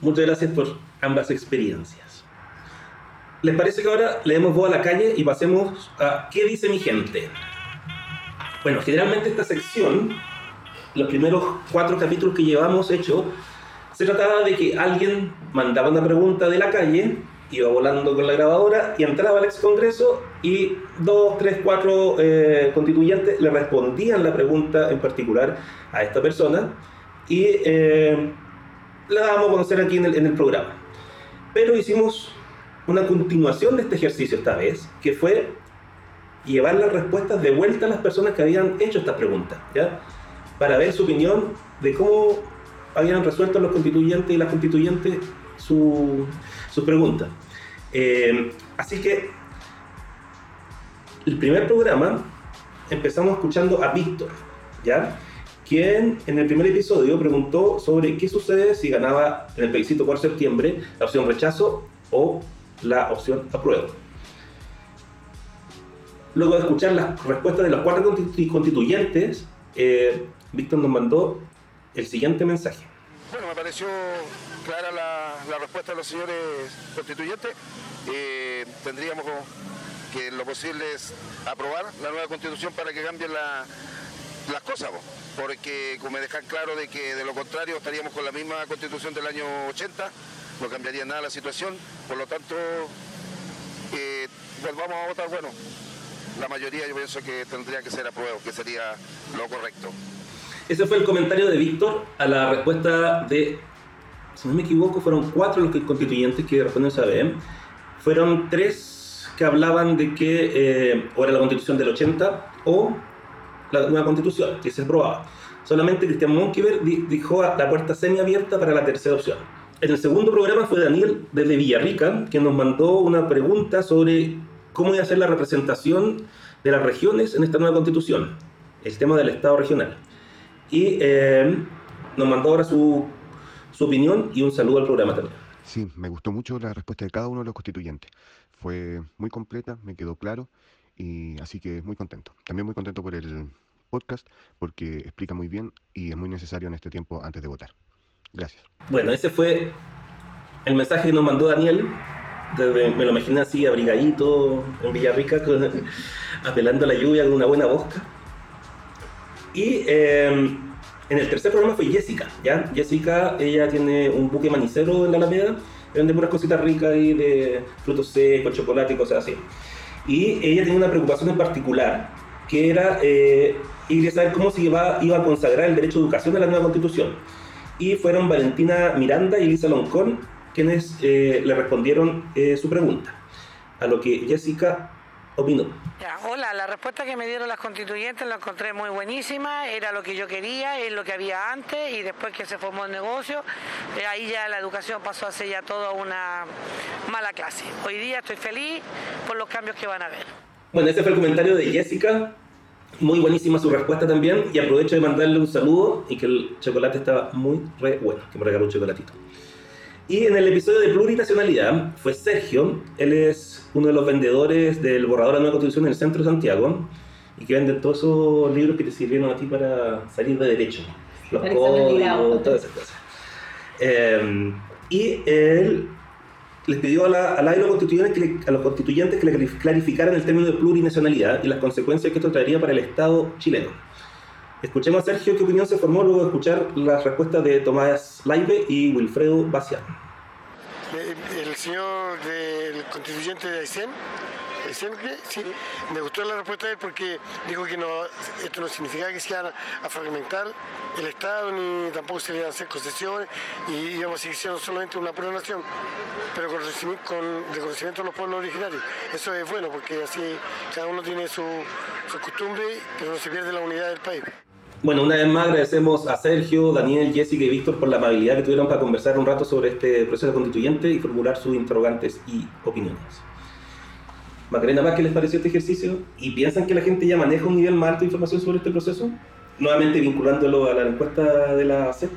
Muchas 0.00 0.24
gracias 0.26 0.50
por 0.52 0.78
ambas 1.00 1.30
experiencias. 1.30 1.99
¿Les 3.42 3.56
parece 3.56 3.80
que 3.82 3.88
ahora 3.88 4.20
le 4.24 4.34
demos 4.34 4.54
voz 4.54 4.70
a 4.70 4.76
la 4.76 4.82
calle 4.82 5.14
y 5.16 5.24
pasemos 5.24 5.90
a 5.98 6.28
¿Qué 6.30 6.44
dice 6.44 6.68
mi 6.68 6.78
gente? 6.78 7.30
Bueno, 8.62 8.82
generalmente 8.82 9.30
esta 9.30 9.44
sección, 9.44 10.14
los 10.94 11.08
primeros 11.08 11.42
cuatro 11.72 11.96
capítulos 11.96 12.34
que 12.34 12.42
llevamos 12.44 12.90
hecho, 12.90 13.24
se 13.94 14.04
trataba 14.04 14.42
de 14.42 14.54
que 14.56 14.76
alguien 14.76 15.32
mandaba 15.54 15.88
una 15.88 16.04
pregunta 16.04 16.50
de 16.50 16.58
la 16.58 16.68
calle, 16.68 17.16
iba 17.50 17.68
volando 17.68 18.14
con 18.14 18.26
la 18.26 18.34
grabadora 18.34 18.94
y 18.98 19.04
entraba 19.04 19.38
al 19.38 19.46
ex 19.46 19.58
congreso 19.58 20.22
y 20.42 20.76
dos, 20.98 21.38
tres, 21.38 21.60
cuatro 21.64 22.16
eh, 22.18 22.72
constituyentes 22.74 23.40
le 23.40 23.48
respondían 23.48 24.22
la 24.22 24.34
pregunta 24.34 24.90
en 24.90 24.98
particular 24.98 25.56
a 25.92 26.02
esta 26.02 26.20
persona 26.20 26.74
y 27.26 27.46
eh, 27.64 28.32
la 29.08 29.20
dábamos 29.22 29.48
a 29.48 29.52
conocer 29.52 29.80
aquí 29.80 29.96
en 29.96 30.04
el, 30.04 30.14
en 30.14 30.26
el 30.26 30.34
programa. 30.34 30.74
Pero 31.54 31.74
hicimos 31.74 32.34
una 32.90 33.06
continuación 33.06 33.76
de 33.76 33.82
este 33.82 33.96
ejercicio 33.96 34.38
esta 34.38 34.56
vez, 34.56 34.88
que 35.02 35.12
fue 35.12 35.48
llevar 36.44 36.74
las 36.74 36.92
respuestas 36.92 37.42
de 37.42 37.50
vuelta 37.50 37.86
a 37.86 37.88
las 37.88 37.98
personas 37.98 38.34
que 38.34 38.42
habían 38.42 38.76
hecho 38.80 38.98
esta 38.98 39.16
pregunta, 39.16 39.62
¿ya? 39.74 40.00
Para 40.58 40.78
ver 40.78 40.92
su 40.92 41.04
opinión 41.04 41.52
de 41.80 41.94
cómo 41.94 42.38
habían 42.94 43.24
resuelto 43.24 43.60
los 43.60 43.72
constituyentes 43.72 44.30
y 44.30 44.36
las 44.36 44.48
constituyentes 44.48 45.18
su, 45.56 46.26
sus 46.70 46.84
preguntas. 46.84 47.28
Eh, 47.92 48.52
así 48.76 49.00
que 49.00 49.30
el 51.26 51.38
primer 51.38 51.66
programa 51.66 52.24
empezamos 52.90 53.32
escuchando 53.32 53.82
a 53.82 53.92
Víctor, 53.92 54.30
¿ya? 54.84 55.18
quien 55.70 56.18
en 56.26 56.36
el 56.36 56.46
primer 56.46 56.66
episodio 56.66 57.16
preguntó 57.16 57.78
sobre 57.78 58.16
qué 58.16 58.28
sucede 58.28 58.74
si 58.74 58.88
ganaba 58.90 59.46
en 59.56 59.64
el 59.64 59.70
plebiscito 59.70 60.04
por 60.04 60.18
septiembre 60.18 60.80
la 60.98 61.06
opción 61.06 61.28
rechazo 61.28 61.86
o 62.10 62.40
la 62.82 63.10
opción 63.12 63.48
apruebo. 63.52 63.88
Luego 66.34 66.54
de 66.54 66.60
escuchar 66.60 66.92
las 66.92 67.22
respuestas 67.24 67.64
de 67.64 67.70
los 67.70 67.80
cuatro 67.80 68.14
constitu- 68.16 68.50
constituyentes, 68.50 69.44
eh, 69.74 70.26
Víctor 70.52 70.78
nos 70.78 70.90
mandó 70.90 71.40
el 71.94 72.06
siguiente 72.06 72.44
mensaje. 72.44 72.84
Bueno, 73.32 73.48
me 73.48 73.54
pareció 73.54 73.86
clara 74.64 74.90
la, 74.92 75.58
respuesta 75.58 75.92
de 75.92 75.96
los 75.98 76.06
señores 76.06 76.36
constituyentes. 76.94 77.50
Eh, 78.12 78.64
tendríamos 78.84 79.24
que 80.12 80.30
lo 80.32 80.44
posible 80.44 80.92
es 80.94 81.12
aprobar 81.46 81.84
la 82.02 82.10
nueva 82.10 82.26
constitución 82.28 82.72
para 82.74 82.92
que 82.92 83.02
cambien 83.04 83.32
la- 83.32 83.64
las 84.52 84.62
cosas, 84.62 84.90
po. 84.90 85.00
porque 85.40 85.96
como 86.00 86.12
me 86.12 86.20
dejan 86.20 86.44
claro 86.46 86.74
de 86.74 86.88
que 86.88 87.14
de 87.14 87.24
lo 87.24 87.34
contrario 87.34 87.76
estaríamos 87.76 88.12
con 88.12 88.24
la 88.24 88.32
misma 88.32 88.66
constitución 88.66 89.14
del 89.14 89.26
año 89.26 89.44
80, 89.68 90.10
no 90.60 90.68
cambiaría 90.68 91.04
nada 91.04 91.22
la 91.22 91.30
situación, 91.30 91.74
por 92.08 92.16
lo 92.16 92.26
tanto, 92.26 92.54
eh, 93.94 94.28
pues 94.62 94.74
vamos 94.76 94.94
a 95.04 95.08
votar, 95.08 95.28
bueno, 95.28 95.48
la 96.40 96.48
mayoría 96.48 96.86
yo 96.88 96.94
pienso 96.94 97.20
que 97.20 97.44
tendría 97.46 97.82
que 97.82 97.90
ser 97.90 98.06
aprobado, 98.06 98.38
que 98.44 98.52
sería 98.52 98.94
lo 99.36 99.46
correcto. 99.48 99.88
Ese 100.68 100.86
fue 100.86 100.98
el 100.98 101.04
comentario 101.04 101.46
de 101.48 101.56
Víctor 101.56 102.04
a 102.18 102.26
la 102.26 102.50
respuesta 102.50 103.22
de, 103.24 103.58
si 104.34 104.48
no 104.48 104.54
me 104.54 104.62
equivoco, 104.62 105.00
fueron 105.00 105.30
cuatro 105.30 105.62
los 105.62 105.74
constituyentes 105.84 106.46
que 106.46 106.62
respondieron 106.62 106.86
esa 106.98 107.06
vez. 107.06 107.32
Fueron 108.02 108.48
tres 108.48 109.28
que 109.36 109.44
hablaban 109.44 109.96
de 109.96 110.14
que 110.14 110.52
eh, 110.92 111.10
o 111.16 111.24
era 111.24 111.32
la 111.32 111.38
constitución 111.40 111.76
del 111.76 111.88
80 111.90 112.52
o 112.66 112.96
la 113.72 113.88
nueva 113.88 114.04
constitución, 114.04 114.60
que 114.62 114.70
se 114.70 114.82
aprobaba. 114.82 115.26
Solamente 115.64 116.06
Cristian 116.06 116.34
Monkever 116.34 116.82
di- 116.82 117.04
dijo 117.08 117.42
a 117.42 117.56
la 117.56 117.68
puerta 117.68 117.94
semiabierta 117.94 118.58
para 118.58 118.72
la 118.72 118.84
tercera 118.84 119.16
opción. 119.16 119.38
En 119.82 119.90
el 119.90 119.96
segundo 119.96 120.30
programa 120.30 120.66
fue 120.66 120.84
Daniel 120.84 121.26
desde 121.32 121.56
Villarrica, 121.56 122.26
que 122.26 122.38
nos 122.38 122.54
mandó 122.54 122.98
una 122.98 123.30
pregunta 123.30 123.82
sobre 123.82 124.36
cómo 124.74 124.92
iba 124.92 125.02
a 125.02 125.06
ser 125.06 125.16
la 125.16 125.26
representación 125.26 126.26
de 126.62 126.70
las 126.70 126.82
regiones 126.82 127.34
en 127.34 127.44
esta 127.44 127.56
nueva 127.56 127.76
constitución, 127.76 128.36
el 128.84 128.98
tema 128.98 129.16
del 129.16 129.30
Estado 129.30 129.56
regional. 129.56 129.96
Y 130.70 130.98
eh, 131.00 131.56
nos 132.18 132.28
mandó 132.28 132.50
ahora 132.50 132.64
su, 132.64 133.06
su 133.72 133.86
opinión 133.86 134.30
y 134.34 134.42
un 134.42 134.52
saludo 134.52 134.80
al 134.80 134.84
programa 134.84 135.14
también. 135.14 135.34
Sí, 135.64 135.88
me 135.96 136.10
gustó 136.10 136.30
mucho 136.30 136.58
la 136.58 136.74
respuesta 136.74 137.06
de 137.06 137.10
cada 137.10 137.28
uno 137.28 137.40
de 137.40 137.46
los 137.46 137.54
constituyentes. 137.54 138.10
Fue 138.50 139.00
muy 139.16 139.30
completa, 139.30 139.78
me 139.82 139.96
quedó 139.96 140.14
claro 140.14 140.50
y 140.94 141.40
así 141.40 141.58
que 141.58 141.80
muy 141.80 141.96
contento. 141.96 142.34
También 142.44 142.66
muy 142.66 142.74
contento 142.74 143.02
por 143.02 143.14
el 143.14 143.48
podcast 143.88 144.26
porque 144.58 144.98
explica 144.98 145.32
muy 145.32 145.48
bien 145.48 145.72
y 145.94 146.10
es 146.10 146.16
muy 146.18 146.28
necesario 146.28 146.68
en 146.68 146.74
este 146.74 146.90
tiempo 146.90 147.24
antes 147.24 147.40
de 147.40 147.48
votar. 147.48 147.70
Gracias. 148.32 148.62
Bueno, 148.88 149.12
ese 149.12 149.30
fue 149.30 149.72
el 150.64 150.74
mensaje 150.74 151.08
que 151.08 151.12
nos 151.12 151.24
mandó 151.24 151.48
Daniel. 151.48 151.86
Me 152.58 153.04
lo 153.04 153.10
imaginé 153.10 153.40
así, 153.42 153.64
abrigadito, 153.66 154.64
en 154.82 154.92
Villarrica, 154.92 155.42
con- 155.44 155.84
apelando 156.44 156.84
a 156.84 156.88
la 156.88 156.94
lluvia 156.94 157.24
con 157.24 157.34
una 157.34 157.46
buena 157.46 157.66
bosca. 157.66 158.02
Y 159.54 159.84
eh, 159.86 160.28
en 161.08 161.18
el 161.18 161.28
tercer 161.28 161.50
programa 161.52 161.76
fue 161.76 161.86
Jessica, 161.86 162.28
¿ya? 162.42 162.70
Jessica, 162.74 163.36
ella 163.38 163.68
tiene 163.68 164.08
un 164.10 164.30
buque 164.30 164.50
manicero 164.50 165.04
en 165.06 165.12
la 165.12 165.18
Alameda, 165.18 165.56
vende 165.94 166.14
puras 166.14 166.30
cositas 166.30 166.60
ricas 166.60 166.90
ahí 166.92 167.14
de 167.14 167.64
frutos 167.84 168.08
secos, 168.08 168.54
chocolate 168.54 168.94
y 168.94 168.96
cosas 168.96 169.18
así. 169.24 169.36
Y 170.06 170.38
ella 170.42 170.62
tenía 170.62 170.78
una 170.78 170.88
preocupación 170.90 171.30
en 171.30 171.36
particular, 171.38 172.10
que 172.48 172.70
era, 172.70 172.98
eh, 173.02 173.56
y 173.88 173.96
quería 173.96 174.10
saber 174.12 174.32
cómo 174.32 174.50
se 174.50 174.62
iba, 174.62 174.98
iba 175.02 175.18
a 175.18 175.24
consagrar 175.24 175.68
el 175.70 175.76
derecho 175.76 175.98
a 175.98 176.02
educación 176.02 176.34
de 176.34 176.40
la 176.40 176.46
nueva 176.46 176.62
constitución 176.64 177.14
y 177.80 177.96
fueron 177.96 178.28
Valentina 178.28 178.94
Miranda 178.96 179.38
y 179.38 179.44
Elisa 179.44 179.66
Loncón 179.66 180.20
quienes 180.54 180.96
eh, 181.02 181.42
le 181.44 181.54
respondieron 181.54 182.30
eh, 182.34 182.56
su 182.56 182.68
pregunta, 182.68 183.14
a 183.80 183.86
lo 183.86 184.00
que 184.00 184.26
Jessica 184.28 184.90
opinó. 185.36 185.64
Ya, 186.00 186.18
hola, 186.28 186.52
la 186.54 186.66
respuesta 186.66 187.04
que 187.04 187.16
me 187.16 187.26
dieron 187.26 187.48
las 187.48 187.58
constituyentes 187.58 188.26
la 188.26 188.34
encontré 188.34 188.72
muy 188.72 188.90
buenísima, 188.90 189.68
era 189.68 189.92
lo 189.92 190.02
que 190.02 190.14
yo 190.14 190.26
quería, 190.26 190.80
es 190.80 190.92
lo 190.92 191.04
que 191.04 191.12
había 191.12 191.52
antes 191.52 191.92
y 191.92 192.02
después 192.02 192.34
que 192.34 192.44
se 192.44 192.58
formó 192.58 192.84
el 192.84 192.92
negocio, 192.92 193.42
eh, 193.98 194.06
ahí 194.06 194.28
ya 194.28 194.48
la 194.48 194.58
educación 194.58 195.00
pasó 195.02 195.26
a 195.26 195.32
ser 195.32 195.48
ya 195.48 195.62
toda 195.62 195.92
una 195.92 196.44
mala 197.10 197.32
clase. 197.32 197.64
Hoy 197.86 197.96
día 197.98 198.18
estoy 198.18 198.36
feliz 198.36 198.82
por 199.26 199.36
los 199.36 199.48
cambios 199.48 199.76
que 199.76 199.86
van 199.86 200.02
a 200.02 200.06
haber. 200.06 200.26
Bueno, 200.72 200.90
ese 200.90 201.02
fue 201.02 201.12
el 201.12 201.16
comentario 201.16 201.56
de 201.56 201.66
Jessica, 201.66 202.34
muy 202.98 203.20
buenísima 203.20 203.58
su 203.58 203.70
respuesta 203.70 204.06
también, 204.06 204.44
y 204.52 204.58
aprovecho 204.58 204.96
de 204.96 205.00
mandarle 205.00 205.38
un 205.38 205.46
saludo 205.46 206.04
y 206.08 206.16
que 206.16 206.26
el 206.26 206.56
chocolate 206.60 206.98
estaba 206.98 207.30
muy 207.32 207.60
re 207.78 207.98
bueno, 208.02 208.20
que 208.32 208.38
me 208.38 208.44
regaló 208.44 208.64
un 208.64 208.70
chocolatito. 208.70 209.12
Y 210.08 210.26
en 210.26 210.36
el 210.36 210.48
episodio 210.48 210.80
de 210.80 210.88
plurinacionalidad 210.88 211.96
fue 211.96 212.14
Sergio, 212.14 212.82
él 212.98 213.12
es 213.12 213.70
uno 213.74 213.86
de 213.86 213.92
los 213.92 214.04
vendedores 214.04 214.82
del 214.82 215.06
borrador 215.06 215.34
de 215.34 215.38
la 215.38 215.42
nueva 215.42 215.52
constitución 215.52 215.84
en 215.84 215.92
el 215.92 215.96
centro 215.96 216.24
de 216.24 216.30
Santiago, 216.30 216.88
y 217.38 217.44
que 217.44 217.54
vende 217.54 217.74
todos 217.74 217.98
esos 217.98 218.54
libros 218.54 218.76
que 218.76 218.84
te 218.84 218.90
sirvieron 218.90 219.30
a 219.30 219.36
ti 219.36 219.46
para 219.46 220.08
salir 220.10 220.38
de 220.38 220.48
derecho, 220.48 220.82
los 221.30 221.40
códigos, 221.42 222.42
todas 222.42 222.64
esas 222.64 222.70
cosas. 222.72 222.94
Eh, 223.78 224.52
y 224.90 225.22
él 225.24 225.88
les 226.70 226.78
pidió 226.80 227.04
a, 227.06 227.08
la, 227.08 227.34
a 227.34 227.42
la 227.42 227.56
y 227.56 227.58
los 227.58 227.68
constituyentes 227.68 228.14
que, 228.14 228.20
le- 228.20 228.38
a 228.46 228.50
los 228.52 228.62
constituyentes 228.62 229.20
que 229.20 229.26
le 229.26 229.46
clarificaran 229.46 230.14
el 230.14 230.24
término 230.24 230.46
de 230.46 230.52
plurinacionalidad 230.54 231.42
y 231.44 231.48
las 231.48 231.58
consecuencias 231.58 232.12
que 232.12 232.18
esto 232.18 232.30
traería 232.32 232.60
para 232.60 232.72
el 232.72 232.78
Estado 232.78 233.32
chileno. 233.38 233.70
Escuchemos 234.62 235.02
a 235.02 235.04
Sergio 235.06 235.36
qué 235.36 235.42
opinión 235.44 235.66
se 235.66 235.78
formó 235.78 236.02
luego 236.02 236.20
de 236.20 236.26
escuchar 236.26 236.66
las 236.76 237.02
respuestas 237.02 237.42
de 237.44 237.60
Tomás 237.60 238.20
Laibe 238.24 238.64
y 238.68 238.92
Wilfredo 238.94 239.44
Bacián. 239.50 239.80
Eh, 240.94 241.14
El 241.48 241.54
señor 241.54 242.18
del 242.20 242.84
constituyente 242.92 243.48
de 243.48 243.60
Aysén, 243.60 243.88
Aysén, 244.70 244.92
¿qué? 245.02 245.16
sí, 245.28 245.42
me 245.92 246.00
gustó 246.00 246.22
la 246.22 246.36
respuesta 246.36 246.66
de 246.66 246.74
él 246.74 246.78
porque 246.80 247.18
dijo 247.48 247.64
que 247.64 247.76
no, 247.76 247.88
esto 248.44 248.60
no 248.60 248.68
significaba 248.68 249.12
que 249.12 249.18
se 249.18 249.30
iban 249.30 249.46
a 249.46 249.88
fragmentar 249.88 250.46
el 250.96 251.06
Estado 251.06 251.50
ni 251.50 251.90
tampoco 251.90 252.20
se 252.20 252.30
le 252.30 252.38
iban 252.38 252.50
a 252.50 252.54
hacer 252.54 252.68
concesiones 252.68 253.28
y 253.66 253.98
íbamos 253.98 254.20
a 254.20 254.22
seguir 254.22 254.36
siendo 254.36 254.60
solamente 254.60 254.96
una 254.96 255.12
pura 255.12 255.32
nación, 255.32 255.60
pero 256.36 256.50
con 257.04 257.44
reconocimiento 257.52 258.02
de 258.02 258.06
los 258.06 258.14
pueblos 258.14 258.38
originarios. 258.38 258.80
Eso 259.12 259.34
es 259.34 259.50
bueno 259.50 259.70
porque 259.70 260.04
así 260.04 260.20
cada 260.72 260.86
uno 260.86 261.02
tiene 261.02 261.26
su, 261.26 261.42
su 262.06 262.20
costumbre, 262.20 262.62
pero 262.96 263.10
no 263.10 263.18
se 263.18 263.28
pierde 263.28 263.52
la 263.52 263.62
unidad 263.62 263.88
del 263.88 264.00
país. 264.00 264.22
Bueno, 264.84 265.02
una 265.02 265.16
vez 265.16 265.26
más 265.26 265.48
agradecemos 265.48 266.06
a 266.06 266.16
Sergio, 266.16 266.72
Daniel, 266.72 267.12
Jessica 267.12 267.42
y 267.42 267.48
Víctor 267.48 267.80
por 267.80 267.88
la 267.88 267.96
amabilidad 267.96 268.36
que 268.36 268.42
tuvieron 268.44 268.68
para 268.68 268.80
conversar 268.80 269.18
un 269.18 269.26
rato 269.26 269.44
sobre 269.44 269.70
este 269.70 270.06
proceso 270.06 270.32
constituyente 270.32 270.88
y 270.88 271.00
formular 271.00 271.36
sus 271.36 271.56
interrogantes 271.56 272.20
y 272.28 272.46
opiniones. 272.64 273.20
Macarena, 274.50 274.82
¿más 274.82 274.94
qué 274.96 275.02
les 275.02 275.12
pareció 275.12 275.36
este 275.36 275.48
ejercicio? 275.48 275.98
¿Y 276.18 276.32
piensan 276.32 276.66
que 276.66 276.74
la 276.74 276.80
gente 276.80 277.06
ya 277.06 277.16
maneja 277.16 277.46
un 277.46 277.56
nivel 277.56 277.74
más 277.74 277.90
alto 277.90 278.00
de 278.00 278.06
información 278.06 278.40
sobre 278.40 278.58
este 278.58 278.70
proceso? 278.72 279.08
Nuevamente 279.60 280.00
vinculándolo 280.00 280.68
a 280.68 280.74
la 280.74 280.88
encuesta 280.88 281.54
de 281.54 281.64
la 281.64 281.92
CEP. 281.92 282.10